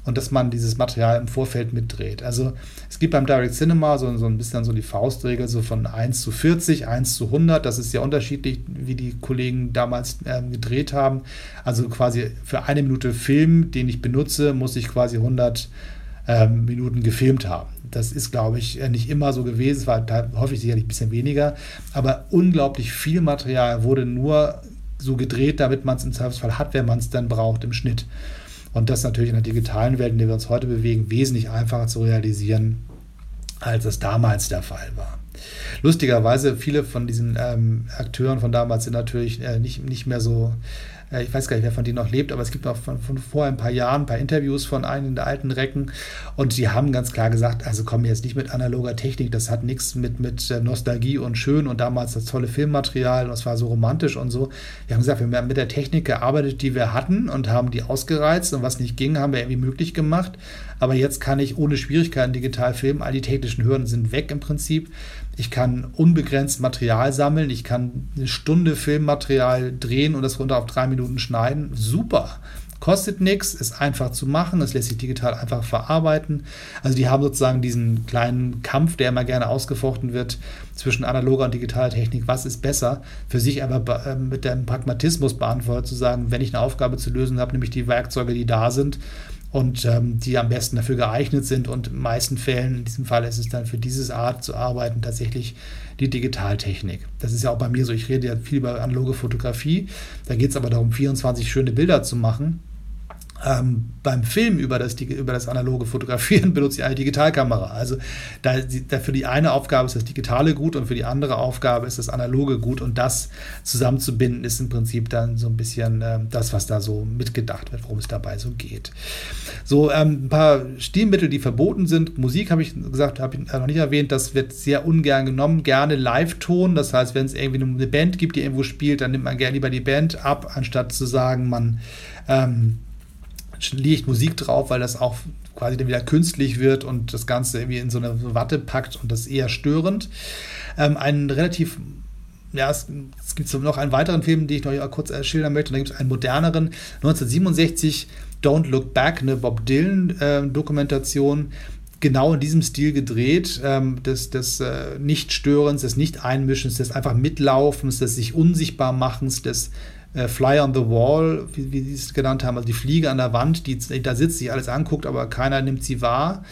und 0.04 0.18
dass 0.18 0.30
man 0.30 0.50
dieses 0.50 0.78
Material 0.78 1.20
im 1.20 1.28
Vorfeld 1.28 1.72
mitdreht. 1.72 2.22
Also 2.22 2.52
es 2.90 2.98
gibt 2.98 3.12
beim 3.12 3.26
Direct 3.26 3.54
Cinema 3.54 3.98
so, 3.98 4.16
so 4.16 4.26
ein 4.26 4.36
bisschen 4.36 4.64
so 4.64 4.72
die 4.72 4.82
Faustregel 4.82 5.46
so 5.48 5.62
von 5.62 5.86
1 5.86 6.20
zu 6.20 6.32
40, 6.32 6.88
1 6.88 7.14
zu 7.14 7.26
100. 7.26 7.64
Das 7.64 7.78
ist 7.78 7.92
sehr 7.92 8.02
unterschiedlich, 8.02 8.60
wie 8.66 8.94
die 8.94 9.18
Kollegen 9.20 9.72
damals 9.72 10.18
ähm, 10.24 10.50
gedreht 10.50 10.92
haben. 10.92 11.22
Also 11.64 11.88
quasi 11.88 12.30
für 12.44 12.64
eine 12.64 12.82
Minute 12.82 13.12
Film, 13.12 13.70
den 13.70 13.88
ich 13.88 14.02
benutze, 14.02 14.54
muss 14.54 14.74
ich 14.74 14.88
quasi 14.88 15.16
100 15.16 15.68
ähm, 16.26 16.64
Minuten 16.64 17.02
gefilmt 17.02 17.46
haben. 17.46 17.68
Das 17.90 18.10
ist, 18.10 18.30
glaube 18.32 18.58
ich, 18.58 18.80
nicht 18.88 19.08
immer 19.08 19.32
so 19.32 19.44
gewesen. 19.44 19.80
Es 19.80 19.86
war 19.86 20.04
häufig 20.34 20.60
sicherlich 20.60 20.84
ein 20.84 20.88
bisschen 20.88 21.10
weniger. 21.10 21.56
Aber 21.92 22.24
unglaublich 22.30 22.92
viel 22.92 23.20
Material 23.20 23.84
wurde 23.84 24.06
nur 24.06 24.62
so 24.98 25.16
gedreht, 25.16 25.60
damit 25.60 25.84
man 25.84 25.96
es 25.96 26.04
im 26.04 26.12
Zweifelsfall 26.12 26.58
hat, 26.58 26.74
wenn 26.74 26.86
man 26.86 26.98
es 26.98 27.10
dann 27.10 27.28
braucht 27.28 27.64
im 27.64 27.72
Schnitt. 27.72 28.06
Und 28.72 28.90
das 28.90 29.04
natürlich 29.04 29.30
in 29.30 29.36
der 29.36 29.42
digitalen 29.42 29.98
Welt, 29.98 30.12
in 30.12 30.18
der 30.18 30.28
wir 30.28 30.34
uns 30.34 30.48
heute 30.48 30.66
bewegen, 30.66 31.10
wesentlich 31.10 31.50
einfacher 31.50 31.86
zu 31.86 32.02
realisieren, 32.02 32.78
als 33.60 33.84
es 33.84 33.98
damals 33.98 34.48
der 34.48 34.62
Fall 34.62 34.90
war. 34.96 35.18
Lustigerweise, 35.82 36.56
viele 36.56 36.84
von 36.84 37.06
diesen 37.06 37.36
ähm, 37.40 37.86
Akteuren 37.96 38.40
von 38.40 38.52
damals 38.52 38.84
sind 38.84 38.92
natürlich 38.92 39.40
äh, 39.42 39.58
nicht, 39.58 39.84
nicht 39.84 40.06
mehr 40.06 40.20
so 40.20 40.54
äh, 41.12 41.22
ich 41.22 41.32
weiß 41.32 41.48
gar 41.48 41.56
nicht, 41.56 41.64
wer 41.64 41.72
von 41.72 41.84
denen 41.84 41.96
noch 41.96 42.10
lebt, 42.10 42.32
aber 42.32 42.42
es 42.42 42.50
gibt 42.50 42.66
auch 42.66 42.76
von, 42.76 42.98
von 42.98 43.18
vor 43.18 43.44
ein 43.44 43.56
paar 43.56 43.70
Jahren 43.70 44.02
ein 44.02 44.06
paar 44.06 44.18
Interviews 44.18 44.64
von 44.64 44.84
einigen 44.84 45.14
der 45.14 45.26
alten 45.26 45.50
Recken 45.50 45.92
und 46.36 46.56
die 46.56 46.68
haben 46.68 46.92
ganz 46.92 47.12
klar 47.12 47.30
gesagt, 47.30 47.66
also 47.66 47.84
kommen 47.84 48.04
jetzt 48.04 48.24
nicht 48.24 48.36
mit 48.36 48.50
analoger 48.50 48.96
Technik, 48.96 49.30
das 49.30 49.50
hat 49.50 49.64
nichts 49.64 49.94
mit, 49.94 50.20
mit 50.20 50.50
äh, 50.50 50.60
Nostalgie 50.60 51.18
und 51.18 51.36
schön 51.36 51.66
und 51.66 51.80
damals 51.80 52.14
das 52.14 52.24
tolle 52.24 52.48
Filmmaterial 52.48 53.26
und 53.26 53.32
es 53.32 53.46
war 53.46 53.56
so 53.56 53.66
romantisch 53.66 54.16
und 54.16 54.30
so. 54.30 54.50
Wir 54.86 54.96
haben 54.96 55.02
gesagt, 55.02 55.20
wir 55.20 55.38
haben 55.38 55.48
mit 55.48 55.56
der 55.56 55.68
Technik 55.68 56.04
gearbeitet, 56.04 56.62
die 56.62 56.74
wir 56.74 56.92
hatten 56.92 57.28
und 57.28 57.48
haben 57.48 57.70
die 57.70 57.82
ausgereizt 57.82 58.54
und 58.54 58.62
was 58.62 58.80
nicht 58.80 58.96
ging, 58.96 59.18
haben 59.18 59.32
wir 59.32 59.40
irgendwie 59.40 59.56
möglich 59.56 59.94
gemacht. 59.94 60.32
Aber 60.82 60.94
jetzt 60.94 61.20
kann 61.20 61.38
ich 61.38 61.58
ohne 61.58 61.76
Schwierigkeiten 61.76 62.32
digital 62.32 62.74
filmen. 62.74 63.02
All 63.02 63.12
die 63.12 63.20
technischen 63.20 63.62
Hürden 63.62 63.86
sind 63.86 64.10
weg 64.10 64.32
im 64.32 64.40
Prinzip. 64.40 64.90
Ich 65.36 65.48
kann 65.52 65.84
unbegrenzt 65.92 66.58
Material 66.58 67.12
sammeln. 67.12 67.50
Ich 67.50 67.62
kann 67.62 68.08
eine 68.16 68.26
Stunde 68.26 68.74
Filmmaterial 68.74 69.72
drehen 69.78 70.16
und 70.16 70.22
das 70.22 70.40
runter 70.40 70.58
auf 70.58 70.66
drei 70.66 70.88
Minuten 70.88 71.20
schneiden. 71.20 71.70
Super. 71.74 72.40
Kostet 72.80 73.20
nichts, 73.20 73.54
ist 73.54 73.80
einfach 73.80 74.10
zu 74.10 74.26
machen, 74.26 74.60
es 74.60 74.74
lässt 74.74 74.88
sich 74.88 74.98
digital 74.98 75.34
einfach 75.34 75.62
verarbeiten. 75.62 76.46
Also 76.82 76.96
die 76.96 77.08
haben 77.08 77.22
sozusagen 77.22 77.62
diesen 77.62 78.04
kleinen 78.06 78.64
Kampf, 78.64 78.96
der 78.96 79.10
immer 79.10 79.22
gerne 79.22 79.46
ausgefochten 79.46 80.12
wird 80.12 80.38
zwischen 80.74 81.04
analoger 81.04 81.44
und 81.44 81.54
digitaler 81.54 81.90
Technik. 81.90 82.24
Was 82.26 82.44
ist 82.44 82.60
besser? 82.60 83.02
Für 83.28 83.38
sich 83.38 83.62
aber 83.62 84.04
äh, 84.04 84.16
mit 84.16 84.44
dem 84.44 84.66
Pragmatismus 84.66 85.38
beantwortet 85.38 85.86
zu 85.86 85.94
sagen, 85.94 86.32
wenn 86.32 86.40
ich 86.40 86.52
eine 86.52 86.60
Aufgabe 86.64 86.96
zu 86.96 87.10
lösen 87.10 87.38
habe, 87.38 87.52
nämlich 87.52 87.70
die 87.70 87.86
Werkzeuge, 87.86 88.34
die 88.34 88.46
da 88.46 88.72
sind, 88.72 88.98
und 89.52 89.84
ähm, 89.84 90.18
die 90.18 90.38
am 90.38 90.48
besten 90.48 90.76
dafür 90.76 90.96
geeignet 90.96 91.44
sind. 91.44 91.68
Und 91.68 91.88
in 91.88 91.98
meisten 91.98 92.38
Fällen, 92.38 92.78
in 92.78 92.84
diesem 92.84 93.04
Fall 93.04 93.24
ist 93.24 93.38
es 93.38 93.48
dann 93.48 93.66
für 93.66 93.78
diese 93.78 94.14
Art 94.14 94.42
zu 94.42 94.56
arbeiten 94.56 95.02
tatsächlich 95.02 95.54
die 96.00 96.10
Digitaltechnik. 96.10 97.06
Das 97.20 97.32
ist 97.32 97.44
ja 97.44 97.50
auch 97.50 97.58
bei 97.58 97.68
mir 97.68 97.84
so. 97.84 97.92
Ich 97.92 98.08
rede 98.08 98.26
ja 98.26 98.36
viel 98.36 98.58
über 98.58 98.80
analoge 98.80 99.12
Fotografie. 99.12 99.88
Da 100.26 100.34
geht 100.34 100.50
es 100.50 100.56
aber 100.56 100.70
darum, 100.70 100.90
24 100.90 101.50
schöne 101.50 101.70
Bilder 101.70 102.02
zu 102.02 102.16
machen 102.16 102.60
ähm, 103.44 103.90
beim 104.02 104.24
Film 104.24 104.58
über 104.58 104.78
das, 104.78 104.94
über 104.94 105.32
das 105.32 105.48
analoge 105.48 105.86
Fotografieren 105.86 106.54
benutze 106.54 106.80
ich 106.80 106.84
eine 106.84 106.94
Digitalkamera. 106.94 107.66
Also 107.66 107.96
da, 108.42 108.54
da 108.88 108.98
für 108.98 109.12
die 109.12 109.26
eine 109.26 109.52
Aufgabe 109.52 109.86
ist 109.86 109.96
das 109.96 110.04
Digitale 110.04 110.54
gut 110.54 110.76
und 110.76 110.86
für 110.86 110.94
die 110.94 111.04
andere 111.04 111.36
Aufgabe 111.36 111.86
ist 111.86 111.98
das 111.98 112.08
Analoge 112.08 112.58
gut 112.58 112.80
und 112.80 112.98
das 112.98 113.30
zusammenzubinden 113.62 114.44
ist 114.44 114.60
im 114.60 114.68
Prinzip 114.68 115.08
dann 115.08 115.36
so 115.36 115.48
ein 115.48 115.56
bisschen 115.56 116.02
äh, 116.02 116.20
das, 116.30 116.52
was 116.52 116.66
da 116.66 116.80
so 116.80 117.04
mitgedacht 117.04 117.72
wird, 117.72 117.84
worum 117.84 117.98
es 117.98 118.08
dabei 118.08 118.38
so 118.38 118.50
geht. 118.50 118.92
So 119.64 119.90
ähm, 119.90 120.24
ein 120.24 120.28
paar 120.28 120.62
Stilmittel, 120.78 121.28
die 121.28 121.38
verboten 121.38 121.86
sind. 121.86 122.18
Musik 122.18 122.50
habe 122.50 122.62
ich 122.62 122.74
gesagt, 122.74 123.20
habe 123.20 123.36
ich 123.36 123.52
noch 123.52 123.66
nicht 123.66 123.76
erwähnt, 123.76 124.12
das 124.12 124.34
wird 124.34 124.52
sehr 124.52 124.86
ungern 124.86 125.26
genommen. 125.26 125.62
Gerne 125.62 125.96
Live-Ton, 125.96 126.74
das 126.74 126.92
heißt, 126.92 127.14
wenn 127.14 127.26
es 127.26 127.34
irgendwie 127.34 127.62
eine 127.62 127.86
Band 127.86 128.18
gibt, 128.18 128.36
die 128.36 128.42
irgendwo 128.42 128.62
spielt, 128.62 129.00
dann 129.00 129.10
nimmt 129.10 129.24
man 129.24 129.38
gerne 129.38 129.54
lieber 129.54 129.70
die 129.70 129.80
Band 129.80 130.24
ab, 130.24 130.52
anstatt 130.54 130.92
zu 130.92 131.06
sagen, 131.06 131.48
man 131.48 131.80
ähm, 132.28 132.78
legt 133.70 134.06
Musik 134.06 134.36
drauf, 134.36 134.70
weil 134.70 134.80
das 134.80 135.00
auch 135.00 135.16
quasi 135.54 135.76
dann 135.76 135.86
wieder 135.86 136.00
künstlich 136.00 136.58
wird 136.58 136.84
und 136.84 137.14
das 137.14 137.26
Ganze 137.26 137.60
irgendwie 137.60 137.78
in 137.78 137.90
so 137.90 137.98
eine 137.98 138.34
Watte 138.34 138.58
packt 138.58 138.98
und 139.02 139.12
das 139.12 139.20
ist 139.20 139.26
eher 139.28 139.48
störend. 139.48 140.08
Ähm, 140.76 140.96
ein 140.96 141.30
relativ 141.30 141.78
ja, 142.52 142.70
es, 142.70 142.86
es, 143.24 143.34
gibt 143.34 143.52
noch 143.62 143.78
einen 143.78 143.92
weiteren 143.92 144.22
Film, 144.22 144.46
den 144.46 144.58
ich 144.58 144.64
noch 144.64 144.90
kurz 144.90 145.10
schildern 145.24 145.54
möchte. 145.54 145.72
Da 145.72 145.78
gibt 145.78 145.90
es 145.90 145.96
einen 145.96 146.10
moderneren, 146.10 146.66
1967, 146.96 148.08
Don't 148.42 148.68
Look 148.68 148.92
Back, 148.92 149.22
eine 149.22 149.36
Bob 149.36 149.64
Dylan-Dokumentation, 149.64 151.46
äh, 151.50 151.54
genau 152.00 152.34
in 152.34 152.40
diesem 152.40 152.60
Stil 152.60 152.92
gedreht, 152.92 153.60
ähm, 153.64 154.02
des, 154.02 154.30
des 154.30 154.60
äh, 154.60 154.98
Nicht-Störens, 154.98 155.82
des 155.82 155.96
Nicht-Einmischens, 155.96 156.76
des 156.76 156.90
einfach 156.90 157.14
Mitlaufens, 157.14 158.00
des 158.00 158.16
sich 158.16 158.34
unsichtbar 158.34 158.92
machens, 158.92 159.40
des 159.42 159.70
äh, 160.14 160.28
Fly 160.28 160.60
on 160.60 160.74
the 160.74 160.80
Wall, 160.80 161.46
wie, 161.54 161.72
wie 161.72 161.82
sie 161.82 161.94
es 161.94 162.14
genannt 162.14 162.44
haben, 162.44 162.56
also 162.56 162.66
die 162.66 162.72
Fliege 162.72 163.10
an 163.10 163.18
der 163.18 163.32
Wand, 163.32 163.66
die 163.66 163.78
da 164.02 164.14
sitzt, 164.14 164.38
sich 164.38 164.52
alles 164.52 164.68
anguckt, 164.68 165.06
aber 165.06 165.26
keiner 165.28 165.62
nimmt 165.62 165.84
sie 165.84 166.00
wahr. 166.00 166.44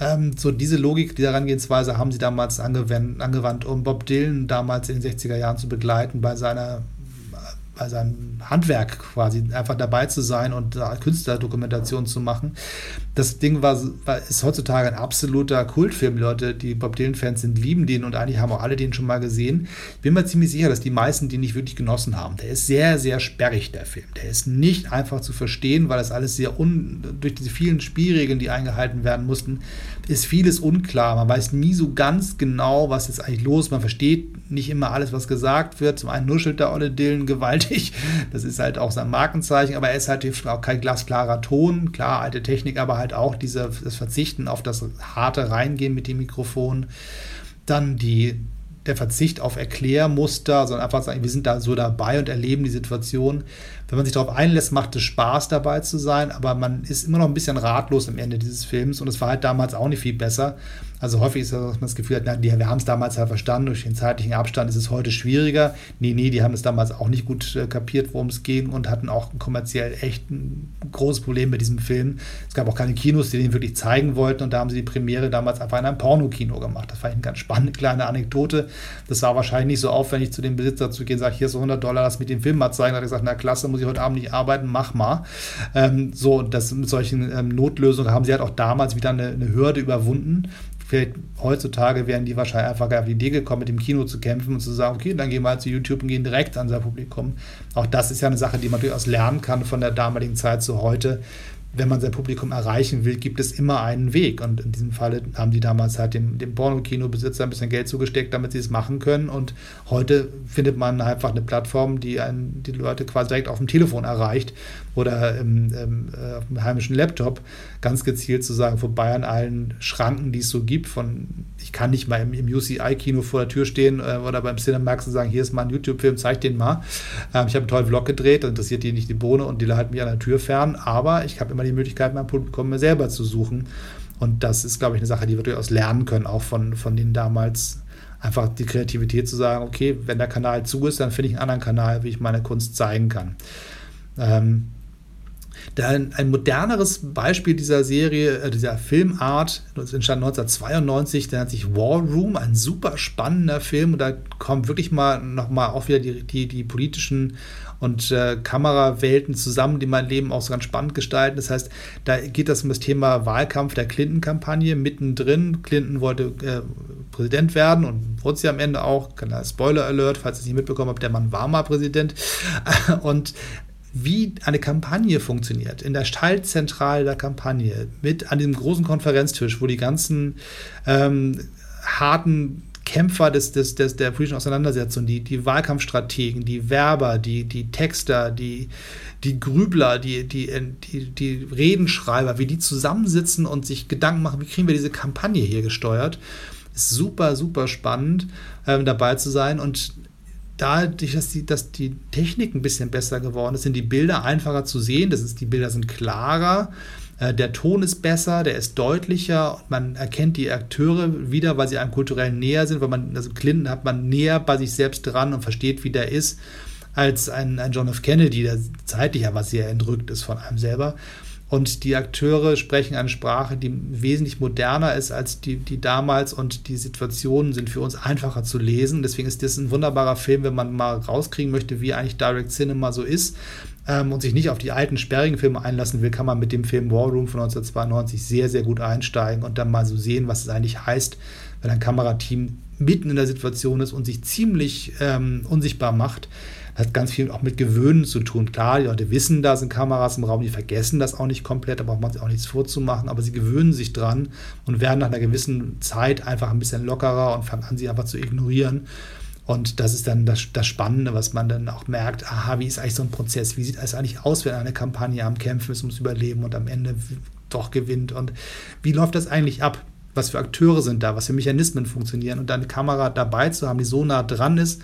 Ähm, 0.00 0.36
so 0.36 0.52
diese 0.52 0.76
Logik, 0.76 1.16
die 1.16 1.24
Herangehensweise 1.24 1.98
haben 1.98 2.12
sie 2.12 2.18
damals 2.18 2.60
angewandt, 2.60 3.64
um 3.64 3.82
Bob 3.82 4.06
Dylan 4.06 4.46
damals 4.46 4.88
in 4.88 5.00
den 5.00 5.12
60er 5.12 5.36
Jahren 5.36 5.58
zu 5.58 5.68
begleiten 5.68 6.20
bei 6.20 6.36
seiner 6.36 6.82
bei 7.78 7.88
seinem 7.88 8.38
Handwerk 8.42 8.98
quasi 8.98 9.44
einfach 9.52 9.76
dabei 9.76 10.06
zu 10.06 10.20
sein 10.20 10.52
und 10.52 10.76
da 10.76 10.96
Künstlerdokumentation 10.96 12.06
zu 12.06 12.20
machen. 12.20 12.52
Das 13.14 13.38
Ding 13.38 13.62
war, 13.62 13.80
war, 14.04 14.18
ist 14.18 14.42
heutzutage 14.42 14.88
ein 14.88 14.94
absoluter 14.94 15.64
Kultfilm. 15.64 16.18
Leute, 16.18 16.54
die 16.54 16.74
Bob 16.74 16.96
Dylan-Fans 16.96 17.40
sind, 17.40 17.58
lieben 17.58 17.86
den 17.86 18.04
und 18.04 18.16
eigentlich 18.16 18.38
haben 18.38 18.52
auch 18.52 18.62
alle 18.62 18.76
den 18.76 18.92
schon 18.92 19.06
mal 19.06 19.18
gesehen. 19.18 19.68
Ich 19.96 20.00
bin 20.00 20.14
mir 20.14 20.24
ziemlich 20.24 20.50
sicher, 20.50 20.68
dass 20.68 20.80
die 20.80 20.90
meisten 20.90 21.28
den 21.28 21.40
nicht 21.40 21.54
wirklich 21.54 21.76
genossen 21.76 22.16
haben. 22.16 22.36
Der 22.36 22.50
ist 22.50 22.66
sehr, 22.66 22.98
sehr 22.98 23.20
sperrig, 23.20 23.72
der 23.72 23.86
Film. 23.86 24.06
Der 24.16 24.28
ist 24.28 24.46
nicht 24.46 24.92
einfach 24.92 25.20
zu 25.20 25.32
verstehen, 25.32 25.88
weil 25.88 25.98
das 25.98 26.10
alles 26.10 26.36
sehr 26.36 26.58
un, 26.58 27.02
durch 27.20 27.34
diese 27.34 27.50
vielen 27.50 27.80
Spielregeln, 27.80 28.38
die 28.38 28.50
eingehalten 28.50 29.04
werden 29.04 29.26
mussten, 29.26 29.60
ist 30.08 30.24
vieles 30.24 30.58
unklar. 30.58 31.16
Man 31.16 31.28
weiß 31.28 31.52
nie 31.52 31.74
so 31.74 31.92
ganz 31.92 32.38
genau, 32.38 32.88
was 32.88 33.08
jetzt 33.08 33.22
eigentlich 33.24 33.44
los 33.44 33.66
ist. 33.66 33.70
Man 33.70 33.80
versteht 33.80 34.50
nicht 34.50 34.70
immer 34.70 34.90
alles, 34.90 35.12
was 35.12 35.28
gesagt 35.28 35.80
wird. 35.80 35.98
Zum 35.98 36.08
einen 36.08 36.26
nuschelt 36.26 36.60
der 36.60 36.72
Olle 36.72 36.90
Dylan 36.90 37.26
gewaltig. 37.26 37.92
Das 38.32 38.44
ist 38.44 38.58
halt 38.58 38.78
auch 38.78 38.90
sein 38.90 39.10
Markenzeichen, 39.10 39.76
aber 39.76 39.90
er 39.90 39.96
ist 39.96 40.08
halt 40.08 40.26
auch 40.46 40.60
kein 40.60 40.80
glasklarer 40.80 41.42
Ton. 41.42 41.92
Klar, 41.92 42.20
alte 42.20 42.42
Technik, 42.42 42.78
aber 42.78 42.96
halt 42.96 43.12
auch 43.12 43.36
diese, 43.36 43.70
das 43.84 43.96
Verzichten 43.96 44.48
auf 44.48 44.62
das 44.62 44.84
harte 45.14 45.50
Reingehen 45.50 45.94
mit 45.94 46.08
dem 46.08 46.16
Mikrofon. 46.16 46.86
Dann 47.66 47.96
die 47.96 48.40
der 48.88 48.96
Verzicht 48.96 49.40
auf 49.40 49.56
Erklärmuster, 49.56 50.66
sondern 50.66 50.84
einfach 50.84 51.02
sagen, 51.02 51.22
wir 51.22 51.30
sind 51.30 51.46
da 51.46 51.60
so 51.60 51.74
dabei 51.74 52.18
und 52.18 52.28
erleben 52.28 52.64
die 52.64 52.70
Situation. 52.70 53.44
Wenn 53.88 53.96
man 53.96 54.04
sich 54.04 54.14
darauf 54.14 54.34
einlässt, 54.34 54.72
macht 54.72 54.96
es 54.96 55.02
Spaß 55.02 55.48
dabei 55.48 55.80
zu 55.80 55.98
sein, 55.98 56.32
aber 56.32 56.54
man 56.54 56.82
ist 56.84 57.06
immer 57.06 57.18
noch 57.18 57.26
ein 57.26 57.34
bisschen 57.34 57.56
ratlos 57.56 58.08
am 58.08 58.18
Ende 58.18 58.38
dieses 58.38 58.64
Films 58.64 59.00
und 59.00 59.08
es 59.08 59.20
war 59.20 59.28
halt 59.28 59.44
damals 59.44 59.74
auch 59.74 59.88
nicht 59.88 60.00
viel 60.00 60.14
besser. 60.14 60.56
Also 61.00 61.20
häufig 61.20 61.42
ist 61.42 61.52
das, 61.52 61.60
dass 61.60 61.74
man 61.74 61.88
das 61.88 61.94
Gefühl 61.94 62.16
hat, 62.16 62.22
na, 62.26 62.36
die, 62.36 62.56
wir 62.56 62.68
haben 62.68 62.78
es 62.78 62.84
damals 62.84 63.18
halt 63.18 63.28
verstanden, 63.28 63.66
durch 63.66 63.84
den 63.84 63.94
zeitlichen 63.94 64.32
Abstand 64.32 64.68
ist 64.68 64.76
es 64.76 64.90
heute 64.90 65.10
schwieriger. 65.10 65.74
Nee, 66.00 66.14
nee, 66.14 66.30
die 66.30 66.42
haben 66.42 66.54
es 66.54 66.62
damals 66.62 66.92
auch 66.92 67.08
nicht 67.08 67.24
gut 67.24 67.54
äh, 67.56 67.66
kapiert, 67.66 68.12
worum 68.12 68.28
es 68.28 68.42
ging 68.42 68.70
und 68.70 68.88
hatten 68.88 69.08
auch 69.08 69.30
kommerziell 69.38 69.94
echt 70.00 70.30
ein 70.30 70.74
großes 70.90 71.22
Problem 71.22 71.50
mit 71.50 71.60
diesem 71.60 71.78
Film. 71.78 72.18
Es 72.48 72.54
gab 72.54 72.68
auch 72.68 72.74
keine 72.74 72.94
Kinos, 72.94 73.30
die 73.30 73.38
den 73.38 73.52
wirklich 73.52 73.76
zeigen 73.76 74.16
wollten 74.16 74.42
und 74.42 74.52
da 74.52 74.58
haben 74.58 74.70
sie 74.70 74.76
die 74.76 74.82
Premiere 74.82 75.30
damals 75.30 75.60
einfach 75.60 75.78
in 75.78 75.84
einem 75.84 75.98
Pornokino 75.98 76.58
gemacht. 76.58 76.90
Das 76.90 77.02
war 77.02 77.10
eine 77.10 77.20
ganz 77.20 77.38
spannende 77.38 77.72
kleine 77.72 78.06
Anekdote. 78.06 78.68
Das 79.06 79.22
war 79.22 79.36
wahrscheinlich 79.36 79.68
nicht 79.68 79.80
so 79.80 79.90
aufwendig, 79.90 80.32
zu 80.32 80.42
dem 80.42 80.56
Besitzer 80.56 80.90
zu 80.90 81.04
gehen, 81.04 81.18
sag 81.18 81.34
hier 81.34 81.48
so 81.48 81.58
100 81.58 81.82
Dollar, 81.82 82.02
lass 82.02 82.18
mit 82.18 82.28
dem 82.28 82.40
Film 82.40 82.58
mal 82.58 82.72
zeigen. 82.72 82.92
Da 82.92 82.96
hat 82.96 83.02
er 83.02 83.06
gesagt, 83.06 83.24
na 83.24 83.34
klasse, 83.34 83.68
muss 83.68 83.80
ich 83.80 83.86
heute 83.86 84.02
Abend 84.02 84.18
nicht 84.18 84.32
arbeiten, 84.32 84.66
mach 84.66 84.94
mal. 84.94 85.24
Ähm, 85.74 86.12
so, 86.12 86.42
das 86.42 86.72
mit 86.72 86.88
solchen 86.88 87.30
ähm, 87.30 87.48
Notlösungen 87.48 88.10
haben 88.12 88.24
sie 88.24 88.32
halt 88.32 88.42
auch 88.42 88.50
damals 88.50 88.96
wieder 88.96 89.10
eine, 89.10 89.28
eine 89.28 89.52
Hürde 89.52 89.80
überwunden 89.80 90.48
vielleicht 90.88 91.16
heutzutage 91.42 92.06
wären 92.06 92.24
die 92.24 92.34
wahrscheinlich 92.34 92.70
einfach 92.70 92.90
auf 92.90 93.04
die 93.04 93.12
Idee 93.12 93.28
gekommen, 93.28 93.60
mit 93.60 93.68
dem 93.68 93.78
Kino 93.78 94.04
zu 94.04 94.20
kämpfen 94.20 94.54
und 94.54 94.60
zu 94.60 94.72
sagen, 94.72 94.96
okay, 94.96 95.12
dann 95.12 95.28
gehen 95.28 95.42
wir 95.42 95.50
halt 95.50 95.60
zu 95.60 95.68
YouTube 95.68 96.00
und 96.00 96.08
gehen 96.08 96.24
direkt 96.24 96.56
an 96.56 96.66
unser 96.66 96.80
Publikum. 96.80 97.34
Auch 97.74 97.84
das 97.84 98.10
ist 98.10 98.22
ja 98.22 98.28
eine 98.28 98.38
Sache, 98.38 98.56
die 98.56 98.70
man 98.70 98.80
durchaus 98.80 99.04
lernen 99.04 99.42
kann 99.42 99.66
von 99.66 99.80
der 99.82 99.90
damaligen 99.90 100.34
Zeit 100.34 100.62
zu 100.62 100.80
heute 100.80 101.22
wenn 101.74 101.88
man 101.88 102.00
sein 102.00 102.10
Publikum 102.10 102.50
erreichen 102.50 103.04
will, 103.04 103.16
gibt 103.16 103.38
es 103.40 103.52
immer 103.52 103.82
einen 103.82 104.14
Weg. 104.14 104.40
Und 104.40 104.60
in 104.60 104.72
diesem 104.72 104.90
Fall 104.90 105.22
haben 105.34 105.50
die 105.50 105.60
damals 105.60 105.98
halt 105.98 106.14
dem, 106.14 106.38
dem 106.38 106.54
Porno-Kinobesitzer 106.54 107.44
ein 107.44 107.50
bisschen 107.50 107.68
Geld 107.68 107.88
zugesteckt, 107.88 108.32
damit 108.32 108.52
sie 108.52 108.58
es 108.58 108.70
machen 108.70 108.98
können. 108.98 109.28
Und 109.28 109.54
heute 109.90 110.28
findet 110.46 110.76
man 110.76 111.00
einfach 111.00 111.30
eine 111.30 111.42
Plattform, 111.42 112.00
die 112.00 112.20
einen, 112.20 112.62
die 112.62 112.72
Leute 112.72 113.04
quasi 113.04 113.28
direkt 113.28 113.48
auf 113.48 113.58
dem 113.58 113.66
Telefon 113.66 114.04
erreicht 114.04 114.54
oder 114.94 115.38
im, 115.38 115.72
im, 115.72 116.08
äh, 116.12 116.36
auf 116.36 116.46
dem 116.48 116.64
heimischen 116.64 116.96
Laptop, 116.96 117.40
ganz 117.80 118.02
gezielt 118.02 118.44
zu 118.44 118.52
sagen, 118.52 118.78
vorbei 118.78 119.14
an 119.14 119.22
allen 119.22 119.74
Schranken, 119.78 120.32
die 120.32 120.40
es 120.40 120.48
so 120.48 120.64
gibt, 120.64 120.88
von 120.88 121.28
ich 121.60 121.72
kann 121.72 121.90
nicht 121.90 122.08
mal 122.08 122.20
im, 122.20 122.32
im 122.32 122.46
UCI-Kino 122.46 123.22
vor 123.22 123.40
der 123.40 123.48
Tür 123.48 123.64
stehen 123.64 124.00
äh, 124.00 124.18
oder 124.26 124.42
beim 124.42 124.56
Cinemax 124.56 125.06
und 125.06 125.12
sagen, 125.12 125.30
hier 125.30 125.42
ist 125.42 125.52
mal 125.52 125.62
ein 125.62 125.70
YouTube-Film, 125.70 126.16
zeig 126.16 126.40
den 126.40 126.56
mal. 126.56 126.82
Ähm, 127.34 127.46
ich 127.46 127.54
habe 127.54 127.58
einen 127.58 127.68
tollen 127.68 127.86
Vlog 127.86 128.06
gedreht, 128.06 128.42
interessiert 128.42 128.82
die 128.82 128.92
nicht 128.92 129.08
die 129.08 129.14
Bohne 129.14 129.44
und 129.44 129.62
die 129.62 129.70
halten 129.70 129.92
mich 129.92 130.02
an 130.02 130.08
der 130.08 130.18
Tür 130.18 130.38
fern, 130.38 130.74
aber 130.74 131.24
ich 131.24 131.40
habe 131.40 131.52
immer 131.52 131.57
die 131.64 131.72
Möglichkeit, 131.72 132.14
mein 132.14 132.26
Publikum 132.26 132.68
mir 132.68 132.78
selber 132.78 133.08
zu 133.08 133.24
suchen. 133.24 133.66
Und 134.18 134.42
das 134.42 134.64
ist, 134.64 134.78
glaube 134.78 134.96
ich, 134.96 135.00
eine 135.00 135.06
Sache, 135.06 135.26
die 135.26 135.36
wir 135.36 135.44
durchaus 135.44 135.70
lernen 135.70 136.04
können, 136.04 136.26
auch 136.26 136.42
von, 136.42 136.74
von 136.74 136.96
denen 136.96 137.12
damals 137.12 137.80
einfach 138.20 138.48
die 138.48 138.66
Kreativität 138.66 139.28
zu 139.28 139.36
sagen, 139.36 139.64
okay, 139.64 139.96
wenn 140.06 140.18
der 140.18 140.26
Kanal 140.26 140.64
zu 140.64 140.86
ist, 140.86 140.98
dann 141.00 141.10
finde 141.10 141.28
ich 141.28 141.34
einen 141.34 141.42
anderen 141.42 141.60
Kanal, 141.60 142.02
wie 142.02 142.08
ich 142.08 142.20
meine 142.20 142.42
Kunst 142.42 142.76
zeigen 142.76 143.08
kann. 143.08 143.36
Ähm, 144.18 144.68
ein, 145.80 146.12
ein 146.14 146.30
moderneres 146.30 147.00
Beispiel 147.14 147.54
dieser 147.54 147.84
Serie, 147.84 148.38
äh, 148.38 148.50
dieser 148.50 148.76
Filmart, 148.78 149.62
das 149.74 149.92
entstand 149.92 150.22
1992, 150.22 151.28
der 151.28 151.40
nennt 151.40 151.50
sich 151.50 151.74
War 151.76 152.00
Room, 152.00 152.36
ein 152.36 152.54
super 152.54 152.98
spannender 152.98 153.60
Film. 153.60 153.92
Und 153.92 154.00
da 154.00 154.12
kommen 154.38 154.66
wirklich 154.66 154.90
mal 154.90 155.22
nochmal 155.22 155.70
auch 155.70 155.88
wieder 155.88 156.00
die, 156.00 156.24
die, 156.24 156.48
die 156.48 156.64
politischen 156.64 157.36
und 157.80 158.10
äh, 158.10 158.36
Kamerawelten 158.42 159.34
zusammen, 159.34 159.78
die 159.78 159.86
mein 159.86 160.08
Leben 160.08 160.32
auch 160.32 160.42
so 160.42 160.50
ganz 160.50 160.64
spannend 160.64 160.94
gestalten. 160.94 161.36
Das 161.36 161.50
heißt, 161.50 161.70
da 162.04 162.18
geht 162.20 162.48
es 162.48 162.62
um 162.62 162.68
das 162.68 162.80
Thema 162.80 163.24
Wahlkampf 163.24 163.74
der 163.74 163.86
Clinton-Kampagne 163.86 164.74
mittendrin. 164.74 165.62
Clinton 165.62 166.00
wollte 166.00 166.34
äh, 166.42 166.62
Präsident 167.12 167.54
werden 167.54 167.84
und 167.84 168.24
wurde 168.24 168.38
sie 168.38 168.48
am 168.48 168.58
Ende 168.58 168.82
auch. 168.82 169.10
Spoiler 169.44 169.84
Alert, 169.84 170.18
falls 170.18 170.38
ihr 170.38 170.40
es 170.40 170.46
nicht 170.46 170.56
mitbekommen 170.56 170.90
habt, 170.90 171.02
der 171.02 171.10
Mann 171.10 171.32
war 171.32 171.48
mal 171.48 171.62
Präsident. 171.62 172.14
Und 173.02 173.34
wie 173.92 174.34
eine 174.44 174.58
Kampagne 174.58 175.18
funktioniert, 175.18 175.82
in 175.82 175.94
der 175.94 176.04
Schaltzentrale 176.04 177.04
der 177.04 177.16
Kampagne, 177.16 177.88
mit 178.02 178.30
an 178.30 178.38
diesem 178.38 178.54
großen 178.54 178.84
Konferenztisch, 178.84 179.60
wo 179.60 179.66
die 179.66 179.78
ganzen 179.78 180.36
ähm, 180.86 181.40
harten 181.82 182.62
Kämpfer 182.88 183.30
des, 183.30 183.52
des, 183.52 183.74
des, 183.74 183.96
der 183.96 184.12
politischen 184.12 184.38
Auseinandersetzung, 184.38 185.04
die, 185.04 185.20
die 185.20 185.44
Wahlkampfstrategen, 185.44 186.46
die 186.46 186.70
Werber, 186.70 187.18
die, 187.18 187.44
die 187.44 187.70
Texter, 187.70 188.30
die, 188.30 188.70
die 189.24 189.38
Grübler, 189.38 189.98
die, 189.98 190.26
die, 190.26 190.50
die, 190.90 191.10
die 191.10 191.46
Redenschreiber, 191.54 192.38
wie 192.38 192.46
die 192.46 192.58
zusammensitzen 192.58 193.44
und 193.44 193.66
sich 193.66 193.88
Gedanken 193.88 194.22
machen, 194.22 194.40
wie 194.40 194.46
kriegen 194.46 194.68
wir 194.68 194.74
diese 194.74 194.88
Kampagne 194.88 195.42
hier 195.42 195.60
gesteuert. 195.60 196.18
Ist 196.74 196.88
super, 196.88 197.36
super 197.36 197.68
spannend, 197.68 198.26
ähm, 198.66 198.86
dabei 198.86 199.16
zu 199.16 199.28
sein. 199.28 199.60
Und 199.60 199.92
dadurch, 200.56 201.12
dass 201.12 201.28
die, 201.28 201.44
dass 201.44 201.70
die 201.70 201.94
Technik 202.10 202.54
ein 202.54 202.62
bisschen 202.62 202.90
besser 202.90 203.20
geworden 203.20 203.54
ist, 203.54 203.64
sind 203.64 203.76
die 203.76 203.82
Bilder 203.82 204.24
einfacher 204.24 204.64
zu 204.64 204.80
sehen. 204.80 205.10
Das 205.10 205.20
ist, 205.20 205.42
die 205.42 205.46
Bilder 205.46 205.68
sind 205.68 205.88
klarer. 205.88 206.72
Äh, 207.18 207.34
der 207.34 207.52
Ton 207.52 207.82
ist 207.82 207.96
besser, 208.02 208.42
der 208.42 208.56
ist 208.56 208.78
deutlicher 208.78 209.60
man 209.68 209.96
erkennt 209.96 210.36
die 210.36 210.50
Akteure 210.50 211.30
wieder, 211.30 211.56
weil 211.56 211.68
sie 211.68 211.78
einem 211.78 211.90
kulturell 211.90 212.32
näher 212.32 212.66
sind, 212.66 212.80
weil 212.80 212.88
man, 212.88 213.16
also 213.16 213.30
Clinton 213.30 213.68
hat 213.68 213.84
man 213.84 214.08
näher 214.08 214.40
bei 214.40 214.56
sich 214.56 214.72
selbst 214.72 215.02
dran 215.02 215.34
und 215.34 215.42
versteht, 215.42 215.84
wie 215.84 215.90
der 215.90 216.10
ist, 216.10 216.38
als 216.94 217.28
ein, 217.28 217.58
ein 217.58 217.72
John 217.72 217.88
F. 217.88 218.02
Kennedy, 218.02 218.42
der 218.42 218.58
zeitlich 218.84 219.26
aber 219.26 219.44
sehr 219.44 219.68
entrückt 219.68 220.10
ist 220.10 220.22
von 220.22 220.38
einem 220.38 220.58
selber. 220.58 220.96
Und 221.50 221.84
die 221.84 221.96
Akteure 221.96 222.56
sprechen 222.56 222.94
eine 222.94 223.08
Sprache, 223.08 223.56
die 223.56 223.72
wesentlich 223.72 224.38
moderner 224.38 224.94
ist 224.94 225.12
als 225.12 225.40
die, 225.40 225.56
die 225.56 225.80
damals 225.80 226.34
und 226.34 226.68
die 226.68 226.76
Situationen 226.76 227.54
sind 227.54 227.70
für 227.70 227.80
uns 227.80 227.94
einfacher 227.94 228.42
zu 228.42 228.58
lesen. 228.58 229.02
Deswegen 229.02 229.28
ist 229.28 229.42
das 229.42 229.56
ein 229.56 229.70
wunderbarer 229.70 230.16
Film, 230.16 230.42
wenn 230.42 230.54
man 230.54 230.74
mal 230.74 230.98
rauskriegen 230.98 231.50
möchte, 231.50 231.80
wie 231.80 231.94
eigentlich 231.94 232.18
Direct 232.18 232.50
Cinema 232.50 232.92
so 232.92 233.02
ist 233.02 233.34
ähm, 233.88 234.12
und 234.12 234.22
sich 234.22 234.34
nicht 234.34 234.50
auf 234.50 234.58
die 234.58 234.70
alten 234.70 234.96
sperrigen 234.96 235.38
Filme 235.38 235.64
einlassen 235.64 236.02
will, 236.02 236.10
kann 236.10 236.26
man 236.26 236.38
mit 236.38 236.52
dem 236.52 236.64
Film 236.64 236.90
War 236.90 237.08
Room 237.08 237.26
von 237.26 237.40
1992 237.40 238.22
sehr, 238.22 238.48
sehr 238.48 238.62
gut 238.62 238.80
einsteigen 238.80 239.42
und 239.42 239.58
dann 239.58 239.70
mal 239.70 239.86
so 239.86 239.96
sehen, 239.96 240.28
was 240.28 240.42
es 240.42 240.48
eigentlich 240.48 240.86
heißt, 240.86 241.16
wenn 241.62 241.70
ein 241.70 241.80
Kamerateam 241.80 242.58
mitten 242.78 243.10
in 243.10 243.16
der 243.16 243.26
Situation 243.26 243.80
ist 243.80 243.92
und 243.92 244.04
sich 244.04 244.22
ziemlich 244.22 244.92
ähm, 245.00 245.44
unsichtbar 245.48 245.90
macht 245.90 246.28
hat 246.78 246.94
ganz 246.94 247.10
viel 247.10 247.30
auch 247.32 247.42
mit 247.42 247.56
Gewöhnen 247.56 248.04
zu 248.04 248.20
tun. 248.20 248.52
Klar, 248.52 248.78
die 248.78 248.86
Leute 248.86 249.10
wissen, 249.10 249.42
da 249.42 249.56
sind 249.56 249.68
Kameras 249.68 250.16
im 250.16 250.24
Raum, 250.24 250.42
die 250.42 250.48
vergessen 250.48 251.00
das 251.00 251.14
auch 251.14 251.26
nicht 251.26 251.42
komplett, 251.42 251.80
da 251.80 251.84
braucht 251.84 252.00
man 252.00 252.12
sich 252.12 252.22
auch 252.22 252.28
nichts 252.28 252.46
vorzumachen, 252.46 253.08
aber 253.08 253.20
sie 253.20 253.32
gewöhnen 253.32 253.72
sich 253.72 253.92
dran 253.92 254.28
und 254.64 254.80
werden 254.80 255.00
nach 255.00 255.08
einer 255.08 255.18
gewissen 255.18 255.80
Zeit 255.80 256.24
einfach 256.24 256.50
ein 256.50 256.60
bisschen 256.60 256.84
lockerer 256.84 257.34
und 257.34 257.44
fangen 257.44 257.64
an, 257.64 257.76
sie 257.76 257.88
einfach 257.88 258.04
zu 258.04 258.16
ignorieren. 258.16 258.86
Und 259.48 259.80
das 259.80 259.94
ist 259.94 260.06
dann 260.06 260.26
das, 260.26 260.48
das 260.52 260.66
Spannende, 260.66 261.14
was 261.14 261.32
man 261.32 261.48
dann 261.48 261.70
auch 261.70 261.88
merkt, 261.88 262.30
aha, 262.30 262.58
wie 262.58 262.66
ist 262.66 262.78
eigentlich 262.78 262.96
so 262.96 263.02
ein 263.02 263.10
Prozess, 263.10 263.56
wie 263.56 263.64
sieht 263.64 263.78
es 263.82 263.94
eigentlich 263.94 264.22
aus, 264.22 264.44
wenn 264.44 264.52
eine 264.52 264.74
Kampagne 264.74 265.24
am 265.24 265.38
Kämpfen 265.38 265.72
ist 265.72 265.82
ums 265.82 266.00
Überleben 266.00 266.44
und 266.44 266.54
am 266.54 266.68
Ende 266.68 266.94
doch 267.48 267.70
gewinnt 267.70 268.12
und 268.12 268.34
wie 268.82 268.92
läuft 268.92 269.14
das 269.14 269.26
eigentlich 269.26 269.62
ab? 269.62 269.82
Was 270.14 270.28
für 270.30 270.38
Akteure 270.38 270.82
sind 270.82 271.02
da, 271.02 271.16
was 271.16 271.28
für 271.28 271.32
Mechanismen 271.32 271.86
funktionieren 271.86 272.38
und 272.38 272.50
dann 272.50 272.60
eine 272.60 272.68
Kamera 272.68 273.08
dabei 273.08 273.48
zu 273.48 273.66
haben, 273.66 273.78
die 273.78 273.86
so 273.86 274.04
nah 274.04 274.22
dran 274.22 274.58
ist, 274.58 274.82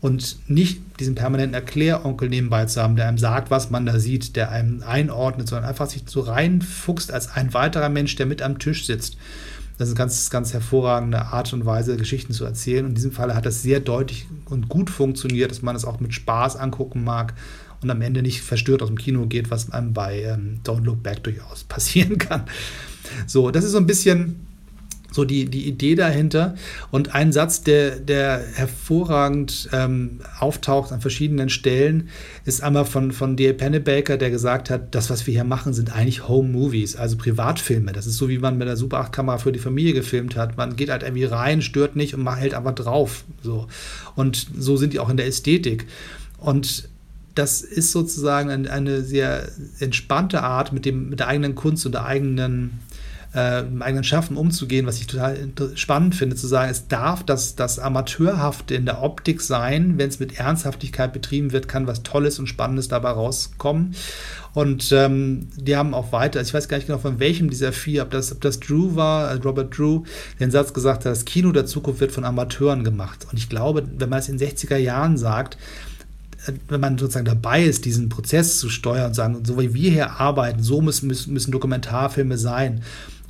und 0.00 0.38
nicht 0.48 1.00
diesen 1.00 1.16
permanenten 1.16 1.54
Erkläronkel 1.54 2.28
nebenbei 2.28 2.66
zu 2.66 2.80
haben, 2.80 2.94
der 2.94 3.08
einem 3.08 3.18
sagt, 3.18 3.50
was 3.50 3.70
man 3.70 3.86
da 3.86 3.98
sieht, 3.98 4.36
der 4.36 4.52
einem 4.52 4.84
einordnet, 4.86 5.48
sondern 5.48 5.68
einfach 5.68 5.88
sich 5.88 6.04
so 6.06 6.20
reinfuchst 6.20 7.10
als 7.10 7.32
ein 7.32 7.54
weiterer 7.54 7.88
Mensch, 7.88 8.14
der 8.14 8.26
mit 8.26 8.40
am 8.40 8.60
Tisch 8.60 8.86
sitzt. 8.86 9.16
Das 9.78 9.88
ist 9.88 9.94
eine 9.94 9.98
ganz, 9.98 10.30
ganz 10.30 10.52
hervorragende 10.52 11.20
Art 11.26 11.52
und 11.52 11.66
Weise, 11.66 11.96
Geschichten 11.96 12.32
zu 12.32 12.44
erzählen. 12.44 12.84
Und 12.84 12.92
in 12.92 12.94
diesem 12.94 13.12
Fall 13.12 13.34
hat 13.34 13.44
das 13.44 13.62
sehr 13.62 13.80
deutlich 13.80 14.26
und 14.46 14.68
gut 14.68 14.88
funktioniert, 14.88 15.50
dass 15.50 15.62
man 15.62 15.76
es 15.76 15.84
auch 15.84 16.00
mit 16.00 16.14
Spaß 16.14 16.56
angucken 16.56 17.04
mag 17.04 17.34
und 17.82 17.90
am 17.90 18.00
Ende 18.00 18.22
nicht 18.22 18.40
verstört 18.40 18.82
aus 18.82 18.88
dem 18.88 18.96
Kino 18.96 19.26
geht, 19.26 19.50
was 19.50 19.70
einem 19.72 19.92
bei 19.92 20.22
ähm, 20.22 20.60
Don't 20.64 20.84
Look 20.84 21.02
Back 21.02 21.22
durchaus 21.24 21.64
passieren 21.68 22.18
kann. 22.18 22.44
So, 23.26 23.50
das 23.50 23.64
ist 23.64 23.72
so 23.72 23.78
ein 23.78 23.86
bisschen 23.86 24.45
so 25.12 25.24
die, 25.24 25.46
die 25.46 25.66
Idee 25.66 25.94
dahinter. 25.94 26.54
Und 26.90 27.14
ein 27.14 27.32
Satz, 27.32 27.62
der, 27.62 27.98
der 27.98 28.42
hervorragend 28.54 29.68
ähm, 29.72 30.20
auftaucht 30.38 30.92
an 30.92 31.00
verschiedenen 31.00 31.48
Stellen, 31.48 32.08
ist 32.44 32.62
einmal 32.62 32.84
von, 32.84 33.12
von 33.12 33.36
D.A. 33.36 33.52
Pennebaker, 33.52 34.16
der 34.16 34.30
gesagt 34.30 34.70
hat, 34.70 34.94
das, 34.94 35.10
was 35.10 35.26
wir 35.26 35.34
hier 35.34 35.44
machen, 35.44 35.72
sind 35.72 35.94
eigentlich 35.94 36.28
Home 36.28 36.48
Movies, 36.48 36.96
also 36.96 37.16
Privatfilme. 37.16 37.92
Das 37.92 38.06
ist 38.06 38.16
so, 38.16 38.28
wie 38.28 38.38
man 38.38 38.58
mit 38.58 38.68
der 38.68 38.76
Super 38.76 39.00
8-Kamera 39.00 39.38
für 39.38 39.52
die 39.52 39.58
Familie 39.58 39.94
gefilmt 39.94 40.36
hat. 40.36 40.56
Man 40.56 40.76
geht 40.76 40.90
halt 40.90 41.02
irgendwie 41.02 41.24
rein, 41.24 41.62
stört 41.62 41.96
nicht 41.96 42.14
und 42.14 42.22
man 42.22 42.36
hält 42.36 42.54
einfach 42.54 42.74
drauf. 42.74 43.24
So. 43.42 43.66
Und 44.14 44.46
so 44.58 44.76
sind 44.76 44.92
die 44.92 45.00
auch 45.00 45.08
in 45.08 45.16
der 45.16 45.26
Ästhetik. 45.26 45.86
Und 46.38 46.88
das 47.36 47.60
ist 47.60 47.92
sozusagen 47.92 48.50
eine, 48.50 48.70
eine 48.70 49.02
sehr 49.02 49.48
entspannte 49.78 50.42
Art, 50.42 50.72
mit, 50.72 50.84
dem, 50.84 51.10
mit 51.10 51.20
der 51.20 51.28
eigenen 51.28 51.54
Kunst 51.54 51.84
und 51.84 51.92
der 51.92 52.06
eigenen 52.06 52.80
äh, 53.36 53.64
eigenen 53.80 54.02
Schaffen 54.02 54.38
umzugehen, 54.38 54.86
was 54.86 54.98
ich 54.98 55.08
total 55.08 55.36
spannend 55.74 56.14
finde, 56.14 56.36
zu 56.36 56.46
sagen, 56.46 56.70
es 56.70 56.88
darf 56.88 57.22
das, 57.22 57.54
das 57.54 57.78
Amateurhafte 57.78 58.74
in 58.74 58.86
der 58.86 59.02
Optik 59.02 59.42
sein, 59.42 59.98
wenn 59.98 60.08
es 60.08 60.18
mit 60.18 60.38
Ernsthaftigkeit 60.38 61.12
betrieben 61.12 61.52
wird, 61.52 61.68
kann 61.68 61.86
was 61.86 62.02
Tolles 62.02 62.38
und 62.38 62.46
Spannendes 62.46 62.88
dabei 62.88 63.10
rauskommen. 63.10 63.94
Und 64.54 64.90
ähm, 64.90 65.48
die 65.54 65.76
haben 65.76 65.92
auch 65.92 66.12
weiter, 66.12 66.40
ich 66.40 66.54
weiß 66.54 66.66
gar 66.66 66.78
nicht 66.78 66.86
genau 66.86 66.98
von 66.98 67.18
welchem 67.20 67.50
dieser 67.50 67.72
vier, 67.72 68.04
ob 68.04 68.10
das, 68.10 68.32
ob 68.32 68.40
das 68.40 68.58
Drew 68.58 68.96
war, 68.96 69.28
also 69.28 69.42
Robert 69.42 69.76
Drew, 69.76 70.04
den 70.40 70.50
Satz 70.50 70.72
gesagt 70.72 71.04
hat, 71.04 71.12
das 71.12 71.26
Kino 71.26 71.52
der 71.52 71.66
Zukunft 71.66 72.00
wird 72.00 72.12
von 72.12 72.24
Amateuren 72.24 72.84
gemacht. 72.84 73.26
Und 73.30 73.36
ich 73.36 73.50
glaube, 73.50 73.86
wenn 73.98 74.08
man 74.08 74.20
es 74.20 74.30
in 74.30 74.38
den 74.38 74.48
60er 74.48 74.78
Jahren 74.78 75.18
sagt, 75.18 75.58
äh, 76.46 76.52
wenn 76.68 76.80
man 76.80 76.96
sozusagen 76.96 77.26
dabei 77.26 77.64
ist, 77.64 77.84
diesen 77.84 78.08
Prozess 78.08 78.58
zu 78.58 78.70
steuern 78.70 79.08
und 79.08 79.14
sagen, 79.14 79.44
so 79.44 79.60
wie 79.60 79.74
wir 79.74 79.90
hier 79.90 80.12
arbeiten, 80.12 80.62
so 80.62 80.80
müssen, 80.80 81.08
müssen 81.08 81.52
Dokumentarfilme 81.52 82.38
sein 82.38 82.80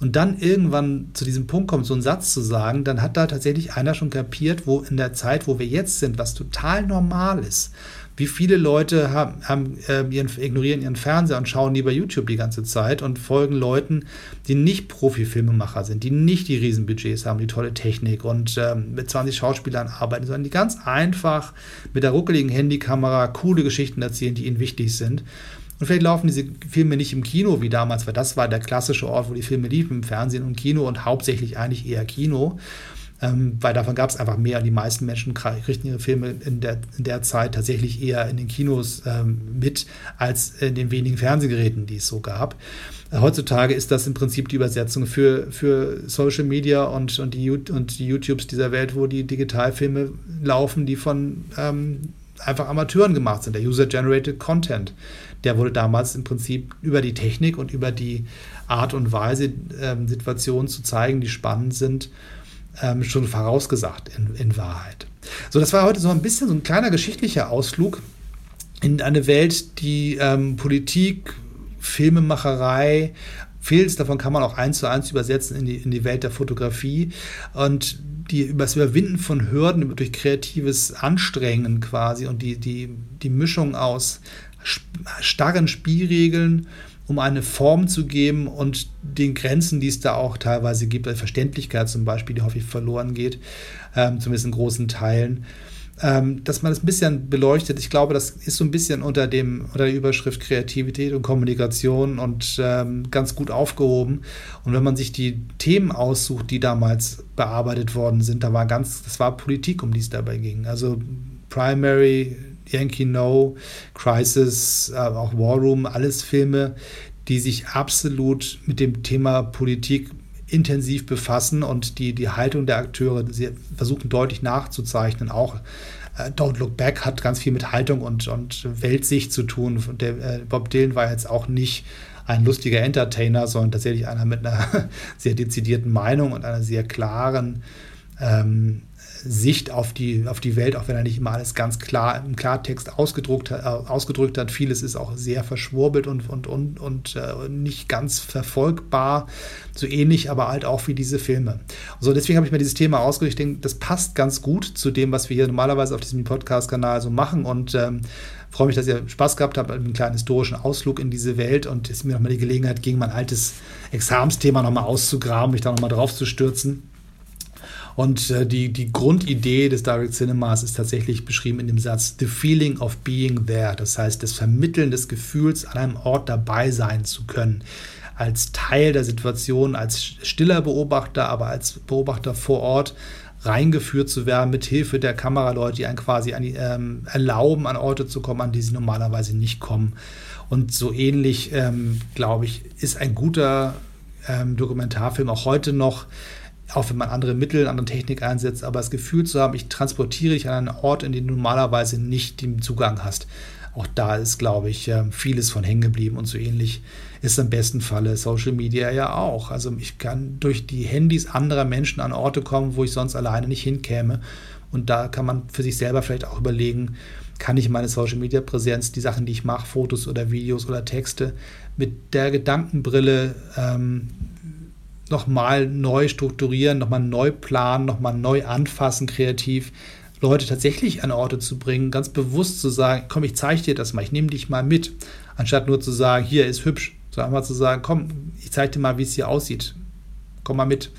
und 0.01 0.14
dann 0.14 0.38
irgendwann 0.38 1.09
zu 1.14 1.24
diesem 1.24 1.47
Punkt 1.47 1.68
kommt, 1.68 1.86
so 1.86 1.94
einen 1.94 2.03
Satz 2.03 2.34
zu 2.34 2.40
sagen, 2.40 2.84
dann 2.84 3.01
hat 3.01 3.16
da 3.16 3.26
tatsächlich 3.26 3.74
einer 3.74 3.94
schon 3.94 4.11
kapiert, 4.11 4.66
wo 4.66 4.80
in 4.80 4.97
der 4.97 5.14
Zeit, 5.14 5.47
wo 5.47 5.59
wir 5.59 5.66
jetzt 5.66 6.01
sind, 6.01 6.18
was 6.18 6.34
total 6.34 6.86
normal 6.86 7.38
ist. 7.38 7.72
Wie 8.18 8.26
viele 8.26 8.57
Leute 8.57 9.11
haben, 9.11 9.42
haben 9.44 9.78
äh, 9.88 10.03
ihren, 10.09 10.30
ignorieren 10.38 10.80
ihren 10.80 10.97
Fernseher 10.97 11.36
und 11.36 11.49
schauen 11.49 11.74
lieber 11.74 11.92
YouTube 11.92 12.26
die 12.26 12.36
ganze 12.36 12.62
Zeit 12.62 13.03
und 13.03 13.18
folgen 13.18 13.55
Leuten, 13.55 14.07
die 14.49 14.55
nicht 14.55 14.88
Profi-Filmemacher 14.88 15.84
sind, 15.84 16.03
die 16.03 16.11
nicht 16.11 16.49
die 16.49 16.57
Riesenbudgets 16.57 17.26
haben, 17.26 17.38
die 17.38 17.47
tolle 17.47 17.74
Technik 17.74 18.24
und 18.24 18.57
äh, 18.57 18.74
mit 18.74 19.11
20 19.11 19.36
Schauspielern 19.36 19.88
arbeiten, 19.88 20.24
sondern 20.24 20.44
die 20.44 20.51
ganz 20.51 20.78
einfach 20.86 21.53
mit 21.92 22.05
der 22.05 22.12
ruckeligen 22.12 22.51
Handykamera 22.51 23.26
coole 23.28 23.62
Geschichten 23.62 24.01
erzählen, 24.01 24.34
die 24.34 24.47
ihnen 24.47 24.61
wichtig 24.61 24.97
sind. 24.97 25.22
Und 25.79 25.87
vielleicht 25.87 26.03
laufen 26.03 26.27
diese 26.27 26.45
Filme 26.68 26.97
nicht 26.97 27.12
im 27.12 27.22
Kino 27.22 27.61
wie 27.61 27.68
damals, 27.68 28.07
weil 28.07 28.14
das 28.14 28.37
war 28.37 28.49
der 28.49 28.61
klassische 28.61 29.09
Ort, 29.09 29.29
wo 29.29 29.35
die 29.35 29.43
Filme 29.43 29.68
liefen, 29.68 29.99
im 29.99 30.03
Fernsehen 30.03 30.43
und 30.43 30.57
Kino 30.57 30.87
und 30.87 31.05
hauptsächlich 31.05 31.59
eigentlich 31.59 31.87
eher 31.87 32.05
Kino. 32.05 32.59
Ähm, 33.22 33.57
weil 33.61 33.72
davon 33.72 33.95
gab 33.95 34.11
es 34.11 34.16
einfach 34.16 34.37
mehr 34.37 34.59
und 34.59 34.64
die 34.64 34.70
meisten 34.70 35.07
Menschen 35.07 35.33
kriegten 35.33 35.89
ihre 35.89 35.99
Filme 35.99 36.35
in 36.45 36.61
der, 36.61 36.81
in 36.99 37.05
der 37.05 37.22
Zeit 37.22 37.55
tatsächlich 37.55 38.03
eher 38.03 38.29
in 38.29 38.37
den 38.37 38.47
Kinos 38.47 39.05
ähm, 39.07 39.41
mit 39.59 39.87
als 40.18 40.51
in 40.61 40.74
den 40.74 40.91
wenigen 40.91 41.16
Fernsehgeräten, 41.16 41.87
die 41.87 41.97
es 41.97 42.07
so 42.07 42.20
gab. 42.20 42.57
Äh, 43.11 43.18
heutzutage 43.20 43.72
ist 43.72 43.91
das 43.91 44.07
im 44.07 44.12
Prinzip 44.12 44.51
die 44.51 44.57
Übersetzung 44.57 45.07
für, 45.07 45.51
für 45.51 46.03
Social 46.09 46.45
Media 46.45 46.85
und, 46.85 47.18
und, 47.18 47.33
die, 47.33 47.51
und 47.51 47.99
die 47.99 48.07
YouTubes 48.07 48.49
dieser 48.49 48.70
Welt, 48.70 48.95
wo 48.95 49.07
die 49.07 49.24
Digitalfilme 49.24 50.12
laufen, 50.43 50.85
die 50.85 50.97
von 50.97 51.47
ähm, 51.57 52.01
einfach 52.45 52.68
Amateuren 52.68 53.14
gemacht 53.14 53.45
sind, 53.45 53.57
der 53.57 53.62
User-Generated 53.62 54.39
Content 54.39 54.93
der 55.45 55.59
wurde 55.59 55.72
damals 55.72 56.14
im 56.14 56.24
Prinzip 56.24 56.74
über 56.82 57.03
die 57.03 57.14
Technik 57.14 57.59
und 57.59 57.72
über 57.72 57.93
die 57.93 58.26
Art 58.66 58.95
und 58.95 59.12
Weise, 59.12 59.53
ähm, 59.80 60.09
Situationen 60.09 60.68
zu 60.68 60.82
zeigen, 60.82 61.20
die 61.20 61.28
spannend 61.28 61.74
sind, 61.74 62.11
ähm, 62.82 63.05
schon 63.05 63.26
vorausgesagt 63.26 64.11
in, 64.16 64.34
in 64.37 64.57
Wahrheit. 64.57 65.07
So, 65.51 65.61
das 65.61 65.72
war 65.72 65.84
heute 65.84 66.01
so 66.01 66.11
ein 66.11 66.22
bisschen 66.22 66.49
so 66.49 66.55
ein 66.55 66.62
kleiner 66.62 66.91
geschichtlicher 66.91 67.51
Ausflug 67.51 68.03
in 68.82 69.01
eine 69.01 69.26
Welt, 69.26 69.80
die 69.80 70.16
ähm, 70.20 70.57
Politik, 70.57 71.34
Filmemacherei, 71.78 73.12
vieles 73.61 73.97
davon 73.97 74.18
kann 74.18 74.32
man 74.32 74.43
auch 74.43 74.57
eins 74.57 74.78
zu 74.78 74.87
eins 74.89 75.11
übersetzen 75.11 75.57
in 75.57 75.64
die, 75.66 75.76
in 75.76 75.91
die 75.91 76.05
Welt 76.05 76.22
der 76.22 76.30
Fotografie 76.30 77.11
und 77.53 78.01
die, 78.30 78.43
über 78.43 78.64
das 78.64 78.76
Überwinden 78.76 79.18
von 79.18 79.51
Hürden 79.51 79.95
durch 79.95 80.12
kreatives 80.12 80.93
Anstrengen 80.93 81.80
quasi 81.80 82.26
und 82.26 82.43
die, 82.43 82.59
die, 82.59 82.91
die 83.22 83.30
Mischung 83.30 83.74
aus 83.74 84.20
starren 85.37 85.68
Spielregeln, 85.68 86.66
um 87.09 87.18
eine 87.18 87.43
Form 87.43 87.89
zu 87.89 88.07
geben 88.07 88.47
und 88.47 88.89
den 89.03 89.34
Grenzen, 89.34 89.80
die 89.80 89.89
es 89.89 90.01
da 90.01 90.14
auch 90.14 90.39
teilweise 90.39 90.87
gibt, 90.87 91.07
also 91.07 91.18
Verständlichkeit 91.18 91.91
zum 91.91 92.07
Beispiel, 92.07 92.34
die 92.34 92.41
häufig 92.41 92.64
verloren 92.64 93.12
geht, 93.12 93.39
ähm, 93.95 94.18
zumindest 94.18 94.47
in 94.47 94.53
großen 94.53 94.89
Teilen. 94.89 95.45
Ähm, 96.01 96.43
dass 96.45 96.62
man 96.62 96.72
das 96.72 96.82
ein 96.82 96.87
bisschen 96.87 97.28
beleuchtet. 97.28 97.78
Ich 97.78 97.91
glaube, 97.91 98.14
das 98.14 98.30
ist 98.30 98.57
so 98.57 98.64
ein 98.64 98.70
bisschen 98.70 99.03
unter, 99.03 99.26
dem, 99.26 99.66
unter 99.66 99.84
der 99.84 99.95
Überschrift 99.95 100.41
Kreativität 100.41 101.12
und 101.12 101.20
Kommunikation 101.20 102.18
und 102.18 102.59
ähm, 102.59 103.11
ganz 103.11 103.34
gut 103.34 103.51
aufgehoben. 103.51 104.22
Und 104.64 104.72
wenn 104.72 104.82
man 104.82 104.97
sich 104.97 105.12
die 105.12 105.43
Themen 105.59 105.93
aussucht, 105.93 106.51
die 106.51 106.61
damals 106.61 107.24
bearbeitet 107.34 107.95
worden 107.95 108.22
sind, 108.22 108.43
da 108.43 108.55
war 108.55 108.64
ganz, 108.64 109.03
das 109.03 109.20
war 109.20 109.37
Politik, 109.37 109.82
um 109.82 109.93
die 109.93 110.01
es 110.01 110.09
dabei 110.09 110.39
ging. 110.39 110.66
Also 110.66 110.99
Primary 111.51 112.37
Yankee 112.69 113.05
No, 113.05 113.57
Crisis, 113.95 114.93
auch 114.93 115.35
War 115.35 115.57
Room, 115.57 115.87
alles 115.87 116.23
Filme, 116.23 116.75
die 117.29 117.41
sich 117.41 117.69
absolut 117.69 118.59
mit 118.67 118.81
dem 118.81 119.03
Thema 119.03 119.43
Politik 119.43 120.11
intensiv 120.49 121.07
befassen 121.07 121.62
und 121.62 121.99
die, 121.99 122.14
die 122.14 122.29
Haltung 122.29 122.67
der 122.67 122.79
Akteure 122.79 123.25
sie 123.33 123.51
versuchen 123.77 124.09
deutlich 124.09 124.43
nachzuzeichnen. 124.43 125.31
Auch 125.31 125.57
äh, 126.17 126.31
Don't 126.31 126.59
Look 126.59 126.77
Back 126.77 127.05
hat 127.05 127.21
ganz 127.23 127.41
viel 127.41 127.53
mit 127.53 127.73
Haltung 127.73 128.01
und, 128.01 128.29
und 128.29 128.67
Weltsicht 128.81 129.33
zu 129.33 129.43
tun. 129.43 129.83
Der, 129.99 130.11
äh, 130.19 130.41
Bob 130.49 130.71
Dylan 130.71 130.95
war 130.95 131.11
jetzt 131.11 131.29
auch 131.29 131.49
nicht 131.49 131.85
ein 132.27 132.45
lustiger 132.45 132.81
Entertainer, 132.81 133.47
sondern 133.47 133.73
tatsächlich 133.73 134.07
einer 134.07 134.25
mit 134.25 134.47
einer 134.47 134.89
sehr 135.19 135.35
dezidierten 135.35 135.93
Meinung 135.93 136.33
und 136.33 136.45
einer 136.45 136.62
sehr 136.62 136.85
klaren 136.85 137.62
ähm, 138.21 138.83
Sicht 139.25 139.71
auf 139.71 139.93
die, 139.93 140.27
auf 140.27 140.41
die 140.41 140.57
Welt, 140.57 140.77
auch 140.77 140.89
wenn 140.89 140.97
er 140.97 141.03
nicht 141.03 141.19
immer 141.19 141.33
alles 141.33 141.55
ganz 141.55 141.79
klar 141.79 142.23
im 142.25 142.37
Klartext 142.37 142.99
ausgedruckt, 142.99 143.51
äh, 143.51 143.55
ausgedrückt 143.55 144.39
hat. 144.39 144.51
Vieles 144.51 144.83
ist 144.83 144.97
auch 144.97 145.17
sehr 145.17 145.45
verschwurbelt 145.45 146.07
und, 146.07 146.29
und, 146.29 146.47
und, 146.47 146.81
und 146.81 147.17
äh, 147.17 147.49
nicht 147.49 147.89
ganz 147.89 148.19
verfolgbar. 148.19 149.27
So 149.75 149.87
ähnlich, 149.87 150.31
aber 150.31 150.49
halt 150.49 150.64
auch 150.64 150.87
wie 150.87 150.95
diese 150.95 151.19
Filme. 151.19 151.61
So, 152.01 152.12
deswegen 152.12 152.37
habe 152.37 152.47
ich 152.47 152.53
mir 152.53 152.59
dieses 152.59 152.75
Thema 152.75 153.01
ausgesucht. 153.01 153.31
Ich 153.31 153.37
denke, 153.37 153.61
das 153.61 153.75
passt 153.75 154.14
ganz 154.14 154.43
gut 154.43 154.64
zu 154.64 154.91
dem, 154.91 155.12
was 155.12 155.29
wir 155.29 155.35
hier 155.35 155.47
normalerweise 155.47 155.95
auf 155.95 156.01
diesem 156.01 156.25
Podcast-Kanal 156.25 157.01
so 157.01 157.11
machen 157.11 157.45
und 157.45 157.75
ähm, 157.75 158.03
freue 158.51 158.69
mich, 158.69 158.77
dass 158.77 158.87
ihr 158.87 159.03
Spaß 159.07 159.37
gehabt 159.37 159.59
habt 159.59 159.71
mit 159.71 159.79
einem 159.79 159.93
kleinen 159.93 160.14
historischen 160.14 160.57
Ausflug 160.57 160.99
in 160.99 161.11
diese 161.11 161.37
Welt 161.37 161.67
und 161.67 161.91
es 161.91 162.05
mir 162.05 162.14
nochmal 162.14 162.33
die 162.33 162.39
Gelegenheit 162.39 162.83
ging, 162.83 162.99
mein 162.99 163.11
altes 163.11 163.55
Examensthema 163.93 164.62
nochmal 164.62 164.85
auszugraben, 164.85 165.53
mich 165.53 165.61
da 165.61 165.73
nochmal 165.73 165.91
drauf 165.91 166.14
zu 166.14 166.25
stürzen. 166.25 166.89
Und 167.97 168.30
äh, 168.30 168.47
die, 168.47 168.72
die 168.72 168.92
Grundidee 168.92 169.70
des 169.70 169.82
Direct 169.82 170.12
Cinemas 170.12 170.62
ist 170.62 170.76
tatsächlich 170.76 171.24
beschrieben 171.24 171.61
in 171.61 171.66
dem 171.66 171.78
Satz 171.78 172.14
The 172.20 172.26
feeling 172.26 172.78
of 172.78 172.99
being 172.99 173.47
there. 173.47 173.74
Das 173.74 173.97
heißt, 173.97 174.22
das 174.22 174.32
Vermitteln 174.32 174.90
des 174.90 175.09
Gefühls, 175.09 175.64
an 175.64 175.78
einem 175.78 175.97
Ort 175.97 176.28
dabei 176.28 176.70
sein 176.70 177.07
zu 177.07 177.24
können. 177.24 177.64
Als 178.14 178.53
Teil 178.53 178.92
der 178.92 179.05
Situation, 179.05 179.74
als 179.74 180.03
stiller 180.05 180.61
Beobachter, 180.61 181.28
aber 181.28 181.47
als 181.47 181.72
Beobachter 181.72 182.34
vor 182.34 182.61
Ort 182.61 182.94
reingeführt 183.42 184.11
zu 184.11 184.26
werden 184.26 184.51
mit 184.51 184.64
Hilfe 184.66 184.99
der 184.99 185.14
Kameraleute, 185.14 185.76
die 185.76 185.86
einen 185.86 185.97
quasi 185.97 186.34
an 186.34 186.42
die, 186.42 186.55
ähm, 186.55 187.07
erlauben, 187.11 187.66
an 187.66 187.76
Orte 187.76 188.07
zu 188.07 188.20
kommen, 188.20 188.40
an 188.42 188.53
die 188.53 188.62
sie 188.62 188.72
normalerweise 188.72 189.34
nicht 189.34 189.61
kommen. 189.61 189.94
Und 190.51 190.72
so 190.72 190.92
ähnlich, 190.92 191.53
ähm, 191.53 192.01
glaube 192.14 192.44
ich, 192.44 192.62
ist 192.78 192.99
ein 192.99 193.14
guter 193.14 193.74
ähm, 194.28 194.57
Dokumentarfilm 194.57 195.28
auch 195.30 195.44
heute 195.44 195.72
noch 195.72 196.07
auch 196.75 196.91
wenn 196.91 196.97
man 196.97 197.11
andere 197.11 197.35
Mittel, 197.35 197.69
andere 197.69 197.87
Technik 197.87 198.23
einsetzt, 198.23 198.64
aber 198.64 198.81
das 198.81 198.91
Gefühl 198.91 199.25
zu 199.25 199.41
haben, 199.41 199.55
ich 199.55 199.69
transportiere 199.69 200.35
dich 200.35 200.49
an 200.49 200.69
einen 200.69 200.77
Ort, 200.79 201.03
in 201.03 201.12
den 201.12 201.29
du 201.29 201.35
normalerweise 201.35 202.01
nicht 202.01 202.43
den 202.43 202.61
Zugang 202.61 203.05
hast. 203.05 203.27
Auch 203.75 203.87
da 203.95 204.17
ist, 204.17 204.39
glaube 204.39 204.71
ich, 204.71 204.89
ähm, 204.89 205.12
vieles 205.12 205.51
von 205.51 205.62
hängen 205.62 205.83
geblieben 205.83 206.17
und 206.17 206.25
so 206.25 206.39
ähnlich 206.39 206.83
ist 207.21 207.39
im 207.39 207.51
besten 207.51 207.81
Falle 207.81 208.17
Social 208.17 208.53
Media 208.53 208.91
ja 208.91 209.12
auch. 209.12 209.51
Also 209.51 209.75
ich 209.79 209.99
kann 209.99 210.41
durch 210.41 210.67
die 210.67 210.85
Handys 210.85 211.27
anderer 211.27 211.64
Menschen 211.64 212.01
an 212.01 212.12
Orte 212.12 212.41
kommen, 212.41 212.77
wo 212.77 212.85
ich 212.85 212.93
sonst 212.93 213.17
alleine 213.17 213.49
nicht 213.49 213.62
hinkäme. 213.62 214.21
Und 214.73 214.89
da 214.91 215.09
kann 215.09 215.27
man 215.27 215.43
für 215.51 215.62
sich 215.62 215.77
selber 215.77 216.03
vielleicht 216.03 216.25
auch 216.25 216.39
überlegen, 216.39 216.97
kann 217.39 217.59
ich 217.59 217.69
meine 217.69 217.89
Social 217.89 218.19
Media 218.19 218.41
Präsenz, 218.41 218.93
die 218.93 219.01
Sachen, 219.01 219.27
die 219.27 219.33
ich 219.33 219.45
mache, 219.45 219.67
Fotos 219.67 220.09
oder 220.09 220.31
Videos 220.31 220.67
oder 220.67 220.85
Texte, 220.85 221.35
mit 221.77 222.14
der 222.14 222.31
Gedankenbrille 222.31 223.35
ähm, 223.57 224.09
nochmal 225.11 225.66
neu 225.66 226.09
strukturieren, 226.09 226.78
nochmal 226.78 227.00
neu 227.00 227.30
planen, 227.30 227.84
nochmal 227.84 228.14
neu 228.14 228.44
anfassen, 228.44 229.07
kreativ. 229.07 229.72
Leute 230.20 230.46
tatsächlich 230.46 231.04
an 231.04 231.12
Orte 231.12 231.38
zu 231.38 231.59
bringen, 231.59 231.90
ganz 231.90 232.09
bewusst 232.09 232.61
zu 232.61 232.70
sagen, 232.70 233.04
komm, 233.09 233.24
ich 233.24 233.36
zeige 233.36 233.62
dir 233.62 233.74
das 233.74 233.92
mal, 233.92 234.02
ich 234.02 234.12
nehme 234.12 234.28
dich 234.28 234.48
mal 234.48 234.62
mit, 234.62 234.92
anstatt 235.36 235.66
nur 235.66 235.80
zu 235.80 235.92
sagen, 235.92 236.24
hier 236.24 236.46
ist 236.46 236.64
hübsch, 236.64 236.96
sondern 237.11 237.32
mal 237.32 237.42
zu 237.42 237.54
sagen, 237.54 237.82
komm, 237.82 238.09
ich 238.42 238.50
zeige 238.50 238.72
dir 238.72 238.78
mal, 238.78 238.98
wie 238.98 239.02
es 239.02 239.14
hier 239.14 239.28
aussieht. 239.28 239.74
Komm 240.42 240.59
mal 240.59 240.64
mit. 240.64 240.90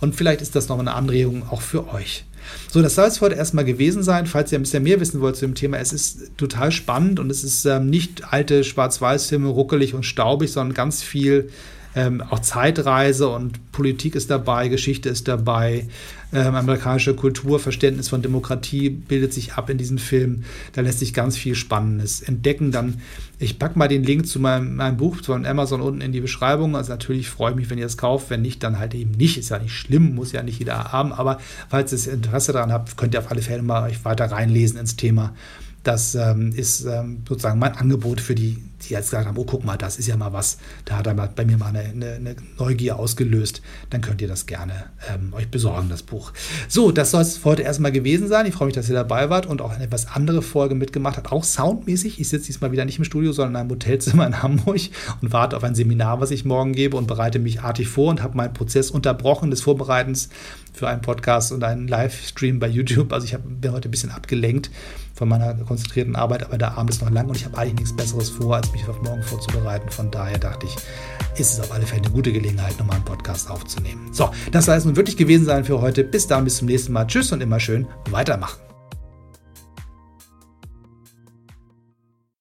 Und 0.00 0.14
vielleicht 0.14 0.40
ist 0.40 0.56
das 0.56 0.68
noch 0.68 0.78
eine 0.78 0.94
Anregung 0.94 1.44
auch 1.50 1.60
für 1.60 1.92
euch. 1.92 2.24
So, 2.70 2.82
das 2.82 2.94
soll 2.94 3.06
es 3.06 3.20
heute 3.20 3.36
erstmal 3.36 3.64
gewesen 3.64 4.02
sein. 4.02 4.26
Falls 4.26 4.50
ihr 4.52 4.58
ein 4.58 4.62
bisschen 4.62 4.82
mehr 4.82 5.00
wissen 5.00 5.20
wollt 5.20 5.36
zu 5.36 5.46
dem 5.46 5.54
Thema, 5.54 5.78
es 5.78 5.92
ist 5.92 6.36
total 6.36 6.72
spannend 6.72 7.20
und 7.20 7.30
es 7.30 7.44
ist 7.44 7.64
ähm, 7.64 7.88
nicht 7.88 8.32
alte 8.32 8.64
Schwarz-Weiß-Filme 8.64 9.48
ruckelig 9.48 9.94
und 9.94 10.04
staubig, 10.04 10.52
sondern 10.52 10.74
ganz 10.74 11.02
viel 11.02 11.50
ähm, 11.96 12.22
auch 12.22 12.40
Zeitreise 12.40 13.28
und 13.28 13.72
Politik 13.72 14.14
ist 14.14 14.30
dabei, 14.30 14.68
Geschichte 14.68 15.08
ist 15.08 15.28
dabei, 15.28 15.86
ähm, 16.32 16.56
amerikanische 16.56 17.14
Kultur, 17.14 17.60
Verständnis 17.60 18.08
von 18.08 18.20
Demokratie 18.20 18.90
bildet 18.90 19.32
sich 19.32 19.52
ab 19.52 19.70
in 19.70 19.78
diesen 19.78 19.98
Filmen. 19.98 20.44
Da 20.72 20.80
lässt 20.80 20.98
sich 20.98 21.14
ganz 21.14 21.36
viel 21.36 21.54
Spannendes 21.54 22.22
entdecken. 22.22 22.72
Dann, 22.72 23.00
ich 23.38 23.58
packe 23.60 23.78
mal 23.78 23.86
den 23.86 24.02
Link 24.02 24.26
zu 24.26 24.40
meinem, 24.40 24.74
meinem 24.76 24.96
Buch 24.96 25.18
von 25.22 25.46
Amazon 25.46 25.80
unten 25.80 26.00
in 26.00 26.10
die 26.10 26.20
Beschreibung. 26.20 26.74
Also 26.74 26.90
natürlich 26.90 27.28
freue 27.28 27.52
ich 27.52 27.56
mich, 27.56 27.70
wenn 27.70 27.78
ihr 27.78 27.86
es 27.86 27.96
kauft. 27.96 28.30
Wenn 28.30 28.42
nicht, 28.42 28.64
dann 28.64 28.80
halt 28.80 28.94
eben 28.94 29.12
nicht. 29.12 29.38
Ist 29.38 29.50
ja 29.50 29.60
nicht 29.60 29.74
schlimm, 29.74 30.16
muss 30.16 30.32
ja 30.32 30.42
nicht 30.42 30.58
jeder 30.58 30.92
haben. 30.92 31.12
Aber 31.12 31.38
falls 31.68 31.92
ihr 31.92 32.12
Interesse 32.12 32.52
daran 32.52 32.72
habt, 32.72 32.96
könnt 32.96 33.14
ihr 33.14 33.20
auf 33.20 33.30
alle 33.30 33.42
Fälle 33.42 33.62
mal 33.62 33.88
euch 33.88 34.04
weiter 34.04 34.26
reinlesen 34.26 34.80
ins 34.80 34.96
Thema. 34.96 35.34
Das 35.84 36.14
ähm, 36.14 36.50
ist 36.56 36.84
ähm, 36.86 37.18
sozusagen 37.28 37.58
mein 37.58 37.76
Angebot 37.76 38.18
für 38.18 38.34
die, 38.34 38.56
die 38.82 38.94
jetzt 38.94 39.10
gesagt 39.10 39.28
haben, 39.28 39.36
oh, 39.36 39.44
guck 39.44 39.64
mal, 39.64 39.76
das 39.76 39.98
ist 39.98 40.06
ja 40.06 40.16
mal 40.16 40.32
was. 40.32 40.56
Da 40.86 40.96
hat 40.96 41.06
er 41.06 41.14
bei 41.14 41.44
mir 41.44 41.58
mal 41.58 41.66
eine, 41.66 41.80
eine, 41.80 42.12
eine 42.14 42.36
Neugier 42.58 42.98
ausgelöst. 42.98 43.60
Dann 43.90 44.00
könnt 44.00 44.22
ihr 44.22 44.28
das 44.28 44.46
gerne 44.46 44.84
ähm, 45.12 45.34
euch 45.34 45.48
besorgen, 45.48 45.90
das 45.90 46.02
Buch. 46.02 46.32
So, 46.68 46.90
das 46.90 47.10
soll 47.10 47.20
es 47.20 47.44
heute 47.44 47.62
erstmal 47.62 47.92
gewesen 47.92 48.28
sein. 48.28 48.46
Ich 48.46 48.54
freue 48.54 48.66
mich, 48.66 48.74
dass 48.74 48.88
ihr 48.88 48.94
dabei 48.94 49.28
wart 49.28 49.44
und 49.44 49.60
auch 49.60 49.72
eine 49.72 49.84
etwas 49.84 50.06
andere 50.06 50.40
Folge 50.40 50.74
mitgemacht 50.74 51.18
habt, 51.18 51.30
auch 51.30 51.44
soundmäßig. 51.44 52.18
Ich 52.18 52.30
sitze 52.30 52.46
diesmal 52.46 52.72
wieder 52.72 52.86
nicht 52.86 52.96
im 52.96 53.04
Studio, 53.04 53.32
sondern 53.32 53.52
in 53.52 53.60
einem 53.60 53.70
Hotelzimmer 53.70 54.26
in 54.26 54.42
Hamburg 54.42 54.80
und 55.20 55.32
warte 55.32 55.54
auf 55.54 55.64
ein 55.64 55.74
Seminar, 55.74 56.18
was 56.20 56.30
ich 56.30 56.46
morgen 56.46 56.72
gebe 56.72 56.96
und 56.96 57.06
bereite 57.06 57.38
mich 57.38 57.60
artig 57.60 57.88
vor 57.88 58.08
und 58.08 58.22
habe 58.22 58.38
meinen 58.38 58.54
Prozess 58.54 58.90
unterbrochen 58.90 59.50
des 59.50 59.60
Vorbereitens 59.60 60.30
für 60.72 60.88
einen 60.88 61.02
Podcast 61.02 61.52
und 61.52 61.62
einen 61.62 61.88
Livestream 61.88 62.58
bei 62.58 62.68
YouTube. 62.68 63.12
Also 63.12 63.26
ich 63.26 63.34
hab, 63.34 63.42
bin 63.44 63.70
heute 63.72 63.88
ein 63.88 63.90
bisschen 63.90 64.10
abgelenkt 64.10 64.70
von 65.14 65.28
meiner 65.28 65.54
konzentrierten 65.54 66.16
Arbeit, 66.16 66.44
aber 66.44 66.58
der 66.58 66.76
Abend 66.76 66.90
ist 66.90 67.02
noch 67.02 67.10
lang 67.10 67.28
und 67.28 67.36
ich 67.36 67.44
habe 67.44 67.56
eigentlich 67.56 67.74
nichts 67.74 67.96
Besseres 67.96 68.30
vor, 68.30 68.56
als 68.56 68.72
mich 68.72 68.86
auf 68.88 69.00
morgen 69.02 69.22
vorzubereiten. 69.22 69.88
Von 69.90 70.10
daher 70.10 70.38
dachte 70.38 70.66
ich, 70.66 70.76
ist 71.38 71.52
es 71.52 71.60
auf 71.60 71.72
alle 71.72 71.86
Fälle 71.86 72.02
eine 72.02 72.10
gute 72.10 72.32
Gelegenheit, 72.32 72.78
nochmal 72.78 72.96
einen 72.96 73.04
Podcast 73.04 73.50
aufzunehmen. 73.50 74.08
So, 74.12 74.30
das 74.50 74.66
soll 74.66 74.76
es 74.76 74.84
nun 74.84 74.96
wirklich 74.96 75.16
gewesen 75.16 75.46
sein 75.46 75.64
für 75.64 75.80
heute. 75.80 76.04
Bis 76.04 76.26
dann, 76.26 76.44
bis 76.44 76.56
zum 76.56 76.66
nächsten 76.66 76.92
Mal. 76.92 77.06
Tschüss 77.06 77.32
und 77.32 77.40
immer 77.40 77.60
schön 77.60 77.86
weitermachen. 78.10 78.73